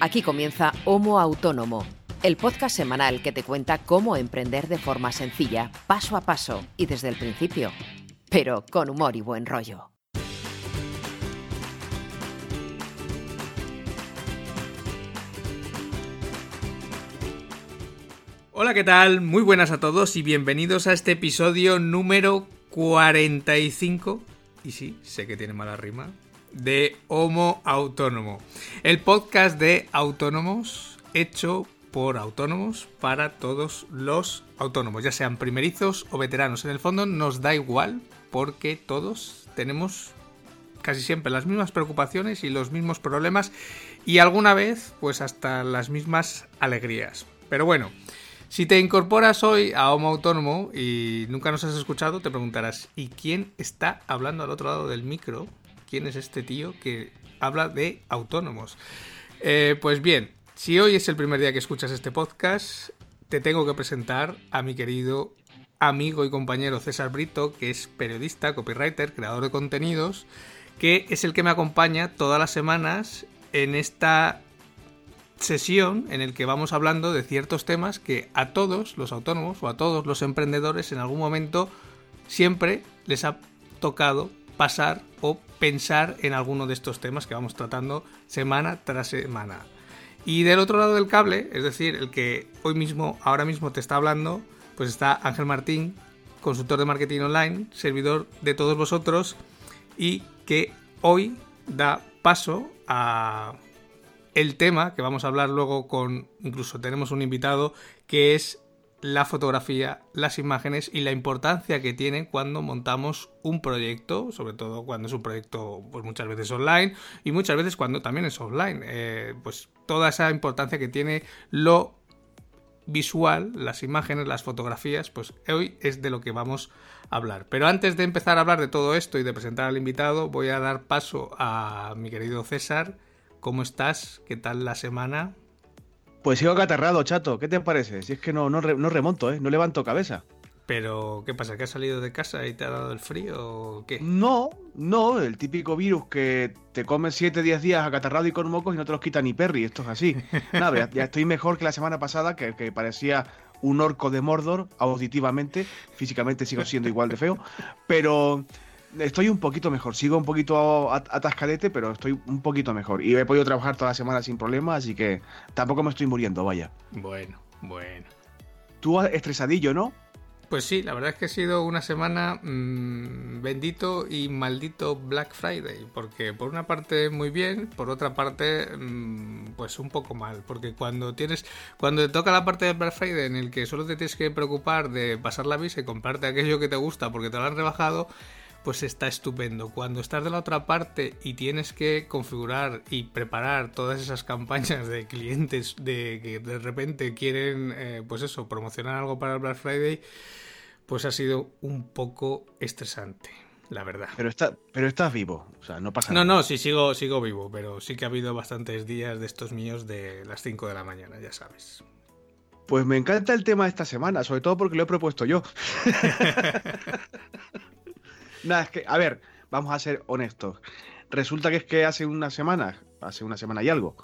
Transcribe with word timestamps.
Aquí 0.00 0.22
comienza 0.22 0.72
Homo 0.84 1.18
Autónomo, 1.20 1.86
el 2.22 2.36
podcast 2.36 2.76
semanal 2.76 3.22
que 3.22 3.32
te 3.32 3.42
cuenta 3.42 3.78
cómo 3.78 4.16
emprender 4.16 4.68
de 4.68 4.78
forma 4.78 5.12
sencilla, 5.12 5.70
paso 5.86 6.16
a 6.16 6.20
paso 6.20 6.64
y 6.76 6.86
desde 6.86 7.08
el 7.08 7.16
principio, 7.16 7.72
pero 8.30 8.64
con 8.70 8.90
humor 8.90 9.16
y 9.16 9.20
buen 9.20 9.46
rollo. 9.46 9.90
Hola, 18.56 18.72
¿qué 18.72 18.84
tal? 18.84 19.20
Muy 19.20 19.42
buenas 19.42 19.72
a 19.72 19.80
todos 19.80 20.14
y 20.16 20.22
bienvenidos 20.22 20.86
a 20.86 20.92
este 20.92 21.12
episodio 21.12 21.78
número 21.78 22.46
45. 22.70 24.22
Y 24.64 24.70
sí, 24.70 24.96
sé 25.02 25.26
que 25.26 25.36
tiene 25.36 25.52
mala 25.52 25.76
rima. 25.76 26.12
De 26.54 26.96
Homo 27.08 27.60
Autónomo. 27.64 28.38
El 28.82 29.00
podcast 29.00 29.58
de 29.58 29.88
autónomos 29.92 30.98
hecho 31.12 31.66
por 31.90 32.16
autónomos 32.16 32.88
para 33.00 33.34
todos 33.34 33.86
los 33.92 34.42
autónomos, 34.58 35.04
ya 35.04 35.12
sean 35.12 35.36
primerizos 35.36 36.06
o 36.10 36.18
veteranos. 36.18 36.64
En 36.64 36.70
el 36.70 36.80
fondo 36.80 37.06
nos 37.06 37.40
da 37.40 37.54
igual 37.54 38.00
porque 38.30 38.76
todos 38.76 39.46
tenemos 39.54 40.10
casi 40.82 41.00
siempre 41.00 41.32
las 41.32 41.46
mismas 41.46 41.72
preocupaciones 41.72 42.44
y 42.44 42.50
los 42.50 42.70
mismos 42.70 42.98
problemas 42.98 43.52
y 44.04 44.18
alguna 44.18 44.54
vez 44.54 44.92
pues 45.00 45.20
hasta 45.20 45.64
las 45.64 45.88
mismas 45.88 46.46
alegrías. 46.60 47.26
Pero 47.48 47.64
bueno, 47.64 47.90
si 48.48 48.66
te 48.66 48.78
incorporas 48.78 49.42
hoy 49.42 49.72
a 49.72 49.92
Homo 49.92 50.08
Autónomo 50.08 50.70
y 50.74 51.26
nunca 51.28 51.50
nos 51.50 51.64
has 51.64 51.74
escuchado, 51.74 52.20
te 52.20 52.30
preguntarás, 52.30 52.88
¿y 52.94 53.08
quién 53.08 53.52
está 53.58 54.02
hablando 54.06 54.44
al 54.44 54.50
otro 54.50 54.68
lado 54.68 54.88
del 54.88 55.02
micro? 55.02 55.48
¿Quién 55.94 56.08
es 56.08 56.16
este 56.16 56.42
tío 56.42 56.74
que 56.82 57.12
habla 57.38 57.68
de 57.68 58.02
autónomos? 58.08 58.76
Eh, 59.38 59.78
pues 59.80 60.02
bien, 60.02 60.32
si 60.56 60.80
hoy 60.80 60.96
es 60.96 61.08
el 61.08 61.14
primer 61.14 61.38
día 61.38 61.52
que 61.52 61.60
escuchas 61.60 61.92
este 61.92 62.10
podcast, 62.10 62.90
te 63.28 63.40
tengo 63.40 63.64
que 63.64 63.74
presentar 63.74 64.34
a 64.50 64.62
mi 64.62 64.74
querido 64.74 65.36
amigo 65.78 66.24
y 66.24 66.30
compañero 66.30 66.80
César 66.80 67.12
Brito, 67.12 67.52
que 67.52 67.70
es 67.70 67.86
periodista, 67.86 68.56
copywriter, 68.56 69.14
creador 69.14 69.44
de 69.44 69.52
contenidos, 69.52 70.26
que 70.80 71.06
es 71.10 71.22
el 71.22 71.32
que 71.32 71.44
me 71.44 71.50
acompaña 71.50 72.16
todas 72.16 72.40
las 72.40 72.50
semanas 72.50 73.24
en 73.52 73.76
esta 73.76 74.42
sesión 75.38 76.06
en 76.10 76.22
el 76.22 76.34
que 76.34 76.44
vamos 76.44 76.72
hablando 76.72 77.12
de 77.12 77.22
ciertos 77.22 77.64
temas 77.64 78.00
que 78.00 78.30
a 78.34 78.52
todos 78.52 78.98
los 78.98 79.12
autónomos 79.12 79.62
o 79.62 79.68
a 79.68 79.76
todos 79.76 80.06
los 80.06 80.22
emprendedores 80.22 80.90
en 80.90 80.98
algún 80.98 81.20
momento 81.20 81.68
siempre 82.26 82.82
les 83.06 83.24
ha 83.24 83.38
tocado 83.78 84.28
pasar 84.56 85.02
o 85.20 85.38
pensar 85.58 86.16
en 86.20 86.32
alguno 86.32 86.66
de 86.66 86.74
estos 86.74 87.00
temas 87.00 87.26
que 87.26 87.34
vamos 87.34 87.54
tratando 87.54 88.04
semana 88.26 88.80
tras 88.84 89.08
semana. 89.08 89.60
Y 90.24 90.42
del 90.42 90.58
otro 90.58 90.78
lado 90.78 90.94
del 90.94 91.06
cable, 91.06 91.50
es 91.52 91.62
decir, 91.62 91.96
el 91.96 92.10
que 92.10 92.48
hoy 92.62 92.74
mismo, 92.74 93.18
ahora 93.22 93.44
mismo 93.44 93.72
te 93.72 93.80
está 93.80 93.96
hablando, 93.96 94.40
pues 94.76 94.88
está 94.88 95.18
Ángel 95.22 95.46
Martín, 95.46 95.94
consultor 96.40 96.78
de 96.78 96.84
marketing 96.84 97.20
online, 97.20 97.66
servidor 97.72 98.26
de 98.40 98.54
todos 98.54 98.76
vosotros 98.76 99.36
y 99.96 100.22
que 100.46 100.72
hoy 101.00 101.36
da 101.66 102.00
paso 102.22 102.70
a 102.86 103.54
el 104.34 104.56
tema 104.56 104.94
que 104.94 105.02
vamos 105.02 105.24
a 105.24 105.28
hablar 105.28 105.48
luego 105.48 105.88
con, 105.88 106.26
incluso 106.40 106.80
tenemos 106.80 107.10
un 107.10 107.22
invitado, 107.22 107.72
que 108.06 108.34
es 108.34 108.58
la 109.04 109.26
fotografía, 109.26 110.00
las 110.14 110.38
imágenes 110.38 110.90
y 110.90 111.00
la 111.00 111.10
importancia 111.10 111.82
que 111.82 111.92
tienen 111.92 112.24
cuando 112.24 112.62
montamos 112.62 113.28
un 113.42 113.60
proyecto, 113.60 114.32
sobre 114.32 114.54
todo 114.54 114.86
cuando 114.86 115.08
es 115.08 115.12
un 115.12 115.22
proyecto 115.22 115.82
pues 115.92 116.02
muchas 116.06 116.26
veces 116.26 116.50
online 116.50 116.94
y 117.22 117.30
muchas 117.30 117.54
veces 117.54 117.76
cuando 117.76 118.00
también 118.00 118.24
es 118.24 118.40
offline, 118.40 118.80
eh, 118.82 119.34
pues 119.42 119.68
toda 119.84 120.08
esa 120.08 120.30
importancia 120.30 120.78
que 120.78 120.88
tiene 120.88 121.22
lo 121.50 121.98
visual, 122.86 123.52
las 123.54 123.82
imágenes, 123.82 124.26
las 124.26 124.42
fotografías, 124.42 125.10
pues 125.10 125.34
hoy 125.48 125.76
es 125.82 126.00
de 126.00 126.08
lo 126.08 126.22
que 126.22 126.30
vamos 126.30 126.70
a 127.10 127.16
hablar. 127.16 127.46
Pero 127.50 127.66
antes 127.66 127.98
de 127.98 128.04
empezar 128.04 128.38
a 128.38 128.40
hablar 128.40 128.58
de 128.58 128.68
todo 128.68 128.94
esto 128.94 129.18
y 129.18 129.22
de 129.22 129.34
presentar 129.34 129.66
al 129.66 129.76
invitado, 129.76 130.30
voy 130.30 130.48
a 130.48 130.60
dar 130.60 130.84
paso 130.84 131.30
a 131.38 131.92
mi 131.94 132.08
querido 132.08 132.42
César, 132.42 132.96
¿Cómo 133.44 133.60
estás? 133.60 134.22
¿Qué 134.24 134.38
tal 134.38 134.64
la 134.64 134.74
semana? 134.74 135.34
Pues 136.24 136.38
sigo 136.38 136.52
acatarrado, 136.52 137.02
chato. 137.02 137.38
¿Qué 137.38 137.48
te 137.48 137.60
parece? 137.60 138.00
Si 138.00 138.14
es 138.14 138.18
que 138.18 138.32
no, 138.32 138.48
no, 138.48 138.62
remonto, 138.62 139.30
¿eh? 139.30 139.40
No 139.40 139.50
levanto 139.50 139.84
cabeza. 139.84 140.24
Pero, 140.64 141.22
¿qué 141.26 141.34
pasa? 141.34 141.58
¿Que 141.58 141.64
has 141.64 141.70
salido 141.70 142.00
de 142.00 142.12
casa 142.12 142.46
y 142.46 142.54
te 142.54 142.64
ha 142.64 142.70
dado 142.70 142.92
el 142.92 142.98
frío 142.98 143.34
o 143.36 143.86
qué? 143.86 144.00
No, 144.00 144.48
no, 144.74 145.20
el 145.20 145.36
típico 145.36 145.76
virus 145.76 146.06
que 146.06 146.54
te 146.72 146.86
comes 146.86 147.14
7 147.14 147.42
10 147.42 147.60
días 147.60 147.86
acatarrado 147.86 148.26
y 148.26 148.32
con 148.32 148.50
mocos 148.50 148.74
y 148.74 148.78
no 148.78 148.86
te 148.86 148.92
los 148.92 149.02
quita 149.02 149.20
ni 149.20 149.34
Perry, 149.34 149.64
esto 149.64 149.82
es 149.82 149.88
así. 149.88 150.16
Nada, 150.54 150.88
ya, 150.90 151.04
estoy 151.04 151.26
mejor 151.26 151.58
que 151.58 151.64
la 151.64 151.72
semana 151.72 151.98
pasada, 151.98 152.36
que, 152.36 152.56
que 152.56 152.72
parecía 152.72 153.26
un 153.60 153.82
orco 153.82 154.08
de 154.08 154.22
Mordor 154.22 154.70
auditivamente, 154.78 155.66
físicamente 155.94 156.46
sigo 156.46 156.64
siendo 156.64 156.88
igual 156.88 157.10
de 157.10 157.18
feo, 157.18 157.38
pero 157.86 158.46
estoy 158.98 159.28
un 159.28 159.38
poquito 159.38 159.70
mejor. 159.70 159.94
Sigo 159.94 160.16
un 160.16 160.24
poquito 160.24 160.92
atascadete, 160.92 161.70
pero 161.70 161.92
estoy 161.92 162.18
un 162.26 162.42
poquito 162.42 162.74
mejor. 162.74 163.02
Y 163.02 163.16
he 163.16 163.24
podido 163.24 163.44
trabajar 163.44 163.76
toda 163.76 163.90
la 163.90 163.94
semana 163.94 164.22
sin 164.22 164.38
problemas, 164.38 164.84
así 164.84 164.94
que 164.94 165.22
tampoco 165.54 165.82
me 165.82 165.90
estoy 165.90 166.06
muriendo, 166.06 166.44
vaya. 166.44 166.70
Bueno, 166.92 167.40
bueno. 167.62 168.06
Tú 168.80 169.00
estresadillo, 169.00 169.72
¿no? 169.72 169.92
Pues 170.48 170.64
sí, 170.66 170.82
la 170.82 170.94
verdad 170.94 171.10
es 171.10 171.16
que 171.16 171.24
ha 171.24 171.28
sido 171.28 171.64
una 171.64 171.82
semana 171.82 172.38
mm, 172.42 173.42
bendito 173.42 174.06
y 174.08 174.28
maldito 174.28 174.94
Black 174.94 175.34
Friday, 175.34 175.86
porque 175.92 176.32
por 176.32 176.48
una 176.48 176.66
parte 176.66 177.10
muy 177.10 177.30
bien, 177.30 177.68
por 177.68 177.90
otra 177.90 178.14
parte 178.14 178.68
mm, 178.76 179.54
pues 179.56 179.78
un 179.78 179.88
poco 179.88 180.14
mal, 180.14 180.44
porque 180.46 180.74
cuando 180.74 181.14
tienes 181.14 181.44
cuando 181.76 182.02
te 182.02 182.08
toca 182.08 182.30
la 182.30 182.44
parte 182.44 182.66
de 182.66 182.72
Black 182.74 182.94
Friday 182.94 183.26
en 183.26 183.36
el 183.36 183.50
que 183.50 183.66
solo 183.66 183.86
te 183.86 183.96
tienes 183.96 184.16
que 184.16 184.30
preocupar 184.30 184.90
de 184.90 185.18
pasar 185.18 185.46
la 185.46 185.56
visa 185.56 185.80
y 185.80 185.84
comprarte 185.84 186.26
aquello 186.26 186.60
que 186.60 186.68
te 186.68 186.76
gusta 186.76 187.10
porque 187.10 187.30
te 187.30 187.38
lo 187.38 187.44
han 187.44 187.56
rebajado, 187.56 188.08
pues 188.64 188.82
está 188.82 189.06
estupendo. 189.06 189.68
Cuando 189.68 190.00
estás 190.00 190.24
de 190.24 190.30
la 190.30 190.38
otra 190.38 190.66
parte 190.66 191.14
y 191.22 191.34
tienes 191.34 191.72
que 191.72 192.06
configurar 192.08 192.82
y 192.90 193.04
preparar 193.04 193.70
todas 193.70 194.00
esas 194.00 194.24
campañas 194.24 194.88
de 194.88 195.06
clientes 195.06 195.76
de 195.80 196.20
que 196.22 196.40
de 196.40 196.58
repente 196.58 197.14
quieren, 197.14 197.72
eh, 197.76 198.02
pues 198.08 198.22
eso, 198.22 198.48
promocionar 198.48 198.96
algo 198.96 199.18
para 199.18 199.34
el 199.34 199.38
Black 199.38 199.58
Friday, 199.58 200.00
pues 200.86 201.04
ha 201.04 201.12
sido 201.12 201.50
un 201.60 201.86
poco 201.88 202.46
estresante. 202.58 203.30
La 203.70 203.82
verdad. 203.82 204.08
Pero, 204.16 204.28
está, 204.28 204.54
pero 204.72 204.86
estás 204.86 205.12
vivo, 205.12 205.50
o 205.58 205.64
sea, 205.64 205.80
no 205.80 205.92
pasa 205.92 206.12
nada. 206.12 206.24
No, 206.24 206.34
no, 206.36 206.42
sí, 206.42 206.58
sigo, 206.58 206.94
sigo 206.94 207.20
vivo, 207.20 207.50
pero 207.50 207.80
sí 207.80 207.96
que 207.96 208.04
ha 208.04 208.08
habido 208.08 208.34
bastantes 208.34 208.86
días 208.86 209.18
de 209.18 209.26
estos 209.26 209.52
míos 209.52 209.86
de 209.86 210.24
las 210.26 210.42
5 210.42 210.68
de 210.68 210.74
la 210.74 210.84
mañana, 210.84 211.18
ya 211.18 211.32
sabes. 211.32 211.82
Pues 212.66 212.84
me 212.84 212.98
encanta 212.98 213.32
el 213.32 213.42
tema 213.42 213.64
de 213.64 213.70
esta 213.70 213.86
semana, 213.86 214.22
sobre 214.22 214.42
todo 214.42 214.56
porque 214.56 214.76
lo 214.76 214.82
he 214.82 214.86
propuesto 214.86 215.24
yo. 215.24 215.42
Nada, 218.44 218.62
es 218.62 218.70
que, 218.70 218.84
a 218.86 218.98
ver, 218.98 219.20
vamos 219.50 219.72
a 219.72 219.78
ser 219.78 220.02
honestos. 220.06 220.60
Resulta 221.10 221.50
que 221.50 221.56
es 221.56 221.64
que 221.64 221.84
hace 221.84 222.06
una 222.06 222.30
semana, 222.30 222.76
hace 223.00 223.24
una 223.24 223.36
semana 223.36 223.62
y 223.62 223.68
algo, 223.68 223.96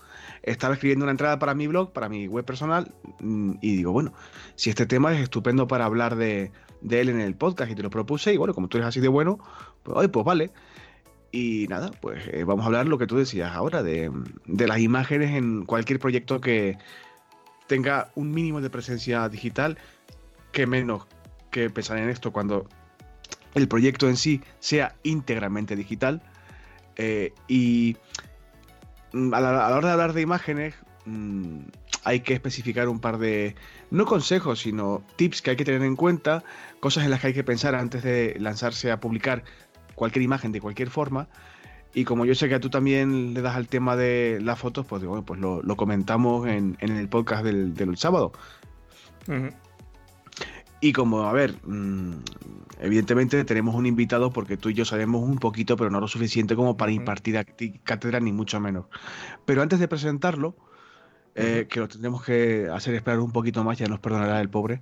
estaba 0.43 0.75
escribiendo 0.75 1.05
una 1.05 1.13
entrada 1.13 1.39
para 1.39 1.55
mi 1.55 1.67
blog, 1.67 1.93
para 1.93 2.09
mi 2.09 2.27
web 2.29 2.45
personal, 2.45 2.95
mm, 3.21 3.55
y 3.61 3.77
digo, 3.77 3.93
bueno, 3.93 4.13
si 4.55 4.71
este 4.71 4.87
tema 4.87 5.13
es 5.15 5.21
estupendo 5.21 5.67
para 5.67 5.85
hablar 5.85 6.17
de, 6.17 6.53
él 6.89 7.09
en 7.09 7.21
el 7.21 7.35
podcast 7.35 7.71
y 7.71 7.75
te 7.75 7.83
lo 7.83 7.91
propuse, 7.91 8.33
y 8.33 8.37
bueno, 8.37 8.55
como 8.55 8.69
tú 8.69 8.79
eres 8.79 8.89
así 8.89 9.01
de 9.01 9.09
bueno, 9.09 9.39
pues, 9.83 10.09
pues 10.09 10.25
vale. 10.25 10.51
Y 11.33 11.67
nada, 11.69 11.91
pues 12.01 12.27
eh, 12.29 12.45
vamos 12.45 12.65
a 12.65 12.67
hablar 12.67 12.89
lo 12.89 12.99
que 12.99 13.07
tú 13.07 13.17
decías 13.17 13.53
ahora, 13.55 13.83
de, 13.83 14.11
de 14.47 14.67
las 14.67 14.79
imágenes 14.81 15.31
en 15.31 15.65
cualquier 15.65 16.01
proyecto 16.01 16.41
que 16.41 16.77
tenga 17.67 18.11
un 18.17 18.33
mínimo 18.33 18.61
de 18.61 18.71
presencia 18.71 19.29
digital, 19.29 19.79
que 20.53 20.67
menos 20.67 21.07
que 21.51 21.71
pensar 21.71 21.99
en 21.99 22.09
esto 22.09 22.33
cuando 22.33 22.67
el 23.55 23.69
proyecto 23.69 24.09
en 24.09 24.17
sí 24.17 24.41
sea 24.59 24.95
íntegramente 25.03 25.77
digital. 25.77 26.23
Eh, 26.97 27.33
y 27.49 27.97
mm, 29.13 29.35
a 29.35 29.41
la, 29.41 29.77
hora 29.77 29.89
de 29.89 29.93
hablar 29.93 30.13
de 30.13 30.21
imágenes, 30.21 30.75
mm, 31.07 31.61
hay 32.05 32.21
que 32.21 32.35
especificar 32.35 32.89
un 32.89 33.01
par 33.01 33.19
de, 33.19 33.55
no 33.91 34.07
consejos, 34.07 34.61
sino 34.61 35.03
tips 35.17 35.43
que 35.43 35.51
hay 35.51 35.57
que 35.57 35.65
tener 35.65 35.83
en 35.83 35.97
cuenta, 35.97 36.45
cosas 36.81 37.05
en 37.05 37.11
las 37.11 37.21
que 37.21 37.29
hay 37.29 37.35
que 37.35 37.45
pensar 37.45 37.75
antes 37.75 38.03
de 38.03 38.37
lanzarse 38.39 38.91
a 38.91 39.01
publicar 39.01 39.45
cualquier 39.95 40.23
imagen 40.23 40.53
de 40.53 40.61
cualquier 40.61 40.91
forma. 40.91 41.29
Y 41.93 42.05
como 42.05 42.25
yo 42.25 42.35
sé 42.35 42.49
que 42.49 42.61
tú 42.61 42.71
también 42.71 43.35
le 43.35 43.43
das 43.43 43.57
al 43.57 43.67
tema 43.67 43.97
de 43.97 44.39
las 44.41 44.59
fotos, 44.59 44.87
pues, 44.87 45.05
bueno, 45.05 45.25
pues 45.25 45.41
lo, 45.41 45.77
comentamos 45.77 46.47
en, 46.47 46.77
el 46.81 47.09
podcast 47.09 47.45
del, 47.45 47.97
sábado. 47.97 48.33
Y 50.81 50.93
como, 50.93 51.23
a 51.23 51.33
ver, 51.33 51.55
mm, 51.65 52.13
evidentemente 52.81 53.45
tenemos 53.45 53.75
un 53.75 53.87
invitado 53.87 54.33
porque 54.33 54.57
tú 54.57 54.71
y 54.71 54.75
yo 54.75 54.85
sabemos 54.85 55.23
un 55.23 55.39
poquito, 55.39 55.77
pero 55.77 55.91
no 55.91 56.01
lo 56.01 56.09
suficiente 56.09 56.57
como 56.57 56.77
para 56.77 56.91
impartir 56.93 57.45
cátedra, 57.85 58.21
ni 58.21 58.33
mucho 58.33 58.61
menos. 58.61 58.87
Pero 59.45 59.63
antes 59.63 59.79
de 59.79 59.89
presentarlo, 59.89 60.57
eh, 61.35 61.67
que 61.69 61.81
lo 61.81 61.89
tendremos 61.89 62.25
que 62.25 62.69
hacer 62.73 62.95
esperar 62.95 63.21
un 63.21 63.33
poquito 63.33 63.63
más, 63.63 63.79
ya 63.79 63.87
nos 63.87 64.01
perdonará 64.01 64.41
el 64.41 64.49
pobre. 64.49 64.81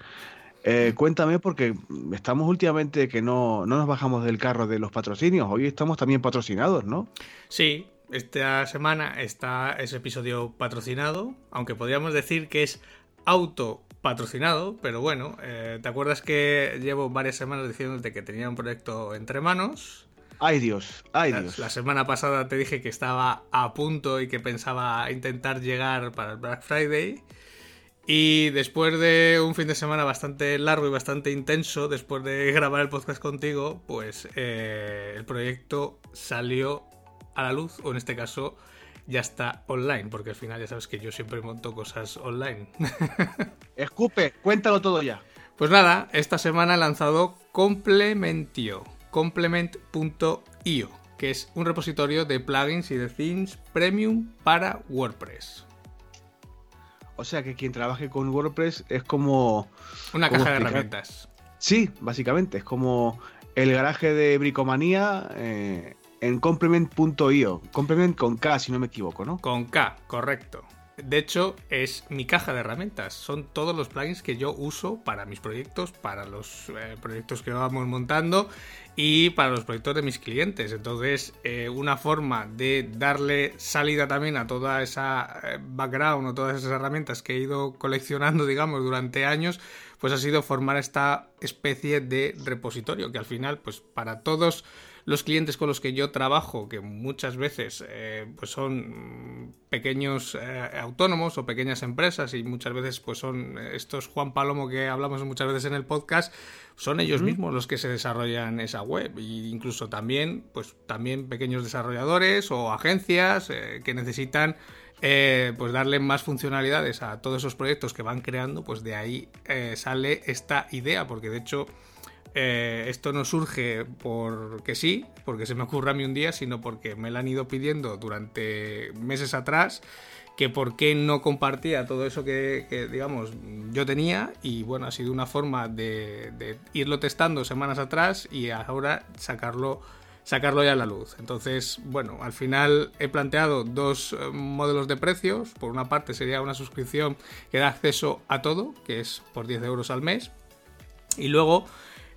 Eh, 0.65 0.93
cuéntame, 0.95 1.39
porque 1.39 1.75
estamos 2.13 2.49
últimamente 2.49 3.09
que 3.09 3.23
no, 3.23 3.67
no 3.67 3.79
nos 3.79 3.87
bajamos 3.87 4.25
del 4.25 4.39
carro 4.39 4.67
de 4.67 4.79
los 4.79 4.93
patrocinios. 4.93 5.49
Hoy 5.51 5.67
estamos 5.67 5.97
también 5.97 6.21
patrocinados, 6.21 6.85
¿no? 6.85 7.09
Sí, 7.49 7.87
esta 8.11 8.67
semana 8.67 9.21
está 9.21 9.73
ese 9.73 9.97
episodio 9.97 10.53
patrocinado, 10.57 11.35
aunque 11.51 11.75
podríamos 11.75 12.13
decir 12.13 12.49
que 12.49 12.63
es 12.63 12.81
auto 13.25 13.83
patrocinado, 14.01 14.77
pero 14.81 15.01
bueno, 15.01 15.37
eh, 15.43 15.79
¿te 15.83 15.89
acuerdas 15.89 16.23
que 16.23 16.79
llevo 16.81 17.11
varias 17.11 17.37
semanas 17.37 17.69
diciéndote 17.69 18.13
que 18.13 18.23
tenía 18.23 18.49
un 18.49 18.55
proyecto 18.55 19.15
entre 19.15 19.41
manos? 19.41 20.07
Ay 20.41 20.61
Dios, 20.61 21.05
ay 21.13 21.33
Dios. 21.33 21.59
La 21.59 21.69
semana 21.69 22.07
pasada 22.07 22.47
te 22.47 22.57
dije 22.57 22.81
que 22.81 22.89
estaba 22.89 23.43
a 23.51 23.75
punto 23.75 24.21
y 24.21 24.29
que 24.29 24.39
pensaba 24.39 25.11
intentar 25.11 25.61
llegar 25.61 26.13
para 26.13 26.33
el 26.33 26.39
Black 26.39 26.63
Friday. 26.63 27.23
Y 28.07 28.51
después 28.51 28.99
de 28.99 29.39
un 29.45 29.55
fin 29.55 29.69
de 29.69 29.75
semana 29.75 30.05
bastante 30.05 30.59
largo 30.59 30.87
y 30.87 30.91
bastante 30.91 31.31
intenso, 31.31 31.89
después 31.89 32.23
de 32.23 32.53
grabar 32.55 32.81
el 32.81 32.89
podcast 32.89 33.21
contigo, 33.21 33.83
pues 33.87 34.29
eh, 34.37 35.15
el 35.17 35.25
proyecto 35.25 35.99
salió 36.13 36.85
a 37.35 37.43
la 37.43 37.53
luz, 37.53 37.79
o 37.83 37.91
en 37.91 37.97
este 37.97 38.17
caso 38.17 38.57
ya 39.09 39.21
está 39.21 39.65
online, 39.67 40.11
porque 40.11 40.31
al 40.31 40.37
final 40.37 40.61
ya 40.61 40.67
sabes 40.67 40.87
que 40.87 41.01
yo 41.01 41.11
siempre 41.11 41.41
monto 41.41 41.75
cosas 41.75 42.19
online. 42.19 42.69
Escupe, 43.77 44.35
cuéntalo 44.43 44.81
todo 44.81 45.03
ya. 45.03 45.23
Pues 45.57 45.71
nada, 45.71 46.09
esta 46.13 46.39
semana 46.39 46.75
he 46.75 46.79
lanzado 46.79 47.37
Complementio, 47.51 48.85
complement.io, 49.11 50.91
que 51.17 51.31
es 51.31 51.51
un 51.55 51.65
repositorio 51.65 52.27
de 52.27 52.39
plugins 52.39 52.91
y 52.91 52.97
de 52.97 53.09
themes 53.09 53.59
premium 53.73 54.31
para 54.45 54.83
WordPress. 54.91 55.65
O 57.17 57.25
sea 57.25 57.43
que 57.43 57.55
quien 57.57 57.73
trabaje 57.73 58.11
con 58.11 58.29
WordPress 58.29 58.85
es 58.89 59.03
como... 59.03 59.69
Una 60.13 60.31
caja 60.31 60.51
de 60.51 60.57
herramientas. 60.57 61.29
Sí, 61.59 61.91
básicamente, 62.01 62.59
es 62.59 62.65
como 62.65 63.19
el 63.57 63.73
garaje 63.73 64.15
de 64.15 64.39
Bricomanía 64.39 65.29
eh, 65.35 65.97
en 66.21 66.41
complement.io. 66.41 67.63
Complement 67.73 68.17
con 68.17 68.37
K, 68.37 68.59
si 68.59 68.73
no 68.73 68.79
me 68.79 68.87
equivoco, 68.87 69.25
¿no? 69.25 69.39
Con 69.39 69.67
K, 69.67 69.97
correcto. 70.07 70.65
De 71.03 71.17
hecho, 71.17 71.55
es 71.71 72.05
mi 72.09 72.25
caja 72.25 72.53
de 72.53 72.61
herramientas. 72.61 73.15
Son 73.15 73.45
todos 73.45 73.75
los 73.75 73.89
plugins 73.89 74.23
que 74.23 74.37
yo 74.37 74.53
uso 74.53 74.99
para 75.05 75.27
mis 75.27 75.39
proyectos, 75.39 75.93
para 75.93 76.27
los 76.27 76.71
eh, 76.71 76.97
proyectos 77.01 77.43
que 77.43 77.53
vamos 77.53 77.87
montando 77.87 78.49
y 78.97 79.31
para 79.31 79.51
los 79.51 79.65
proyectos 79.65 79.95
de 79.95 80.03
mis 80.03 80.19
clientes. 80.19 80.73
Entonces, 80.73 81.35
eh, 81.45 81.69
una 81.69 81.97
forma 81.97 82.49
de 82.49 82.91
darle 82.97 83.55
salida 83.59 84.09
también 84.09 84.37
a 84.37 84.49
toda 84.49 84.83
esa 84.83 85.41
eh, 85.45 85.59
background 85.61 86.27
o 86.27 86.35
todas 86.35 86.57
esas 86.57 86.73
herramientas 86.73 87.23
que 87.23 87.37
he 87.37 87.39
ido 87.39 87.75
coleccionando, 87.75 88.45
digamos, 88.47 88.83
durante 88.83 89.25
años, 89.25 89.61
pues 89.99 90.13
ha 90.13 90.19
sido 90.19 90.43
formar 90.43 90.77
esta 90.77 91.31
especie 91.41 92.01
de 92.01 92.35
repositorio 92.45 93.13
que 93.13 93.19
al 93.19 93.25
final, 93.25 93.59
pues 93.59 93.81
para 93.81 94.21
todos 94.21 94.65
los 95.09 95.23
clientes 95.23 95.57
con 95.57 95.69
los 95.69 95.81
que 95.81 95.95
yo 95.95 96.11
trabajo, 96.11 96.69
que 96.69 96.81
muchas 96.81 97.39
veces 97.39 97.83
eh, 97.89 98.27
pues 98.37 98.51
son 98.51 99.55
pequeños 99.71 100.37
eh, 100.39 100.71
autónomos 100.79 101.39
o 101.39 101.47
pequeñas 101.47 101.83
empresas 101.83 102.35
y 102.35 102.45
muchas 102.45 102.75
veces 102.75 103.01
pues 103.01 103.17
son 103.17 103.57
estos 103.57 104.07
Juan 104.07 104.35
Palomo 104.35 104.69
que 104.69 104.87
hablamos 104.87 105.25
muchas 105.25 105.47
veces 105.49 105.65
en 105.65 105.73
el 105.73 105.87
podcast, 105.87 106.35
son 106.77 107.01
ellos 107.01 107.23
mismos 107.23 107.55
los 107.55 107.67
que 107.67 107.79
se 107.79 107.89
desarrollan 107.89 108.61
esa 108.61 108.83
web. 108.83 109.17
E 109.17 109.23
incluso 109.23 109.89
también 109.89 110.45
pues 110.53 110.77
también 110.87 111.31
pequeños 111.31 111.65
desarrolladores 111.65 112.51
o 112.51 112.71
agencias 112.71 113.49
eh, 113.49 113.81
que 113.83 113.95
necesitan 113.95 114.57
pues 115.01 115.73
darle 115.73 116.01
más 116.01 116.23
funcionalidades 116.23 117.03
a 117.03 117.21
todos 117.21 117.39
esos 117.39 117.55
proyectos 117.55 117.95
que 117.95 118.03
van 118.03 118.21
creando, 118.21 118.65
pues 118.65 118.83
de 118.83 118.95
ahí 118.95 119.29
sale 119.75 120.23
esta 120.27 120.67
idea, 120.71 121.07
porque 121.07 121.31
de 121.31 121.39
hecho 121.39 121.67
eh, 122.35 122.85
esto 122.89 123.13
no 123.13 123.25
surge 123.25 123.85
porque 123.85 124.75
sí, 124.75 125.05
porque 125.25 125.47
se 125.47 125.55
me 125.55 125.65
ocurra 125.65 125.93
a 125.93 125.95
mí 125.95 126.05
un 126.05 126.15
día, 126.15 126.33
sino 126.33 126.61
porque 126.61 126.95
me 126.95 127.11
lo 127.11 127.19
han 127.19 127.29
ido 127.29 127.49
pidiendo 127.49 127.97
durante 127.97 128.93
meses 129.01 129.35
atrás 129.35 129.83
que 130.37 130.49
por 130.49 130.77
qué 130.77 130.95
no 130.95 131.21
compartía 131.21 131.85
todo 131.87 132.07
eso 132.07 132.23
que, 132.23 132.89
digamos, 132.93 133.33
yo 133.73 133.85
tenía 133.85 134.33
y 134.41 134.63
bueno, 134.63 134.87
ha 134.87 134.93
sido 134.93 135.11
una 135.11 135.27
forma 135.27 135.67
de, 135.67 136.59
irlo 136.73 137.01
testando 137.01 137.45
semanas 137.45 137.81
atrás 137.81 138.29
y 138.31 138.51
ahora 138.51 139.05
sacarlo, 139.17 139.81
sacarlo 140.29 140.63
ya 140.63 140.73
a 140.73 140.77
la 140.77 140.85
luz. 140.85 141.17
Entonces, 141.19 141.81
bueno, 141.85 142.19
al 142.21 142.35
final 142.35 142.93
he 142.99 143.09
planteado 143.09 143.65
dos 143.65 144.13
eh, 144.13 144.29
modelos 144.31 144.87
de 144.87 144.99
precios. 144.99 145.55
Por 145.59 145.71
una 145.71 145.89
parte 145.89 146.13
sería 146.13 146.43
una 146.43 146.53
suscripción 146.53 147.17
que 147.51 147.57
da 147.57 147.69
acceso 147.69 148.21
a 148.29 148.43
todo, 148.43 148.75
que 148.85 149.01
es 149.01 149.23
por 149.33 149.47
10 149.47 149.63
euros 149.63 149.91
al 149.91 150.03
mes. 150.03 150.31
Y 151.17 151.29
luego 151.29 151.65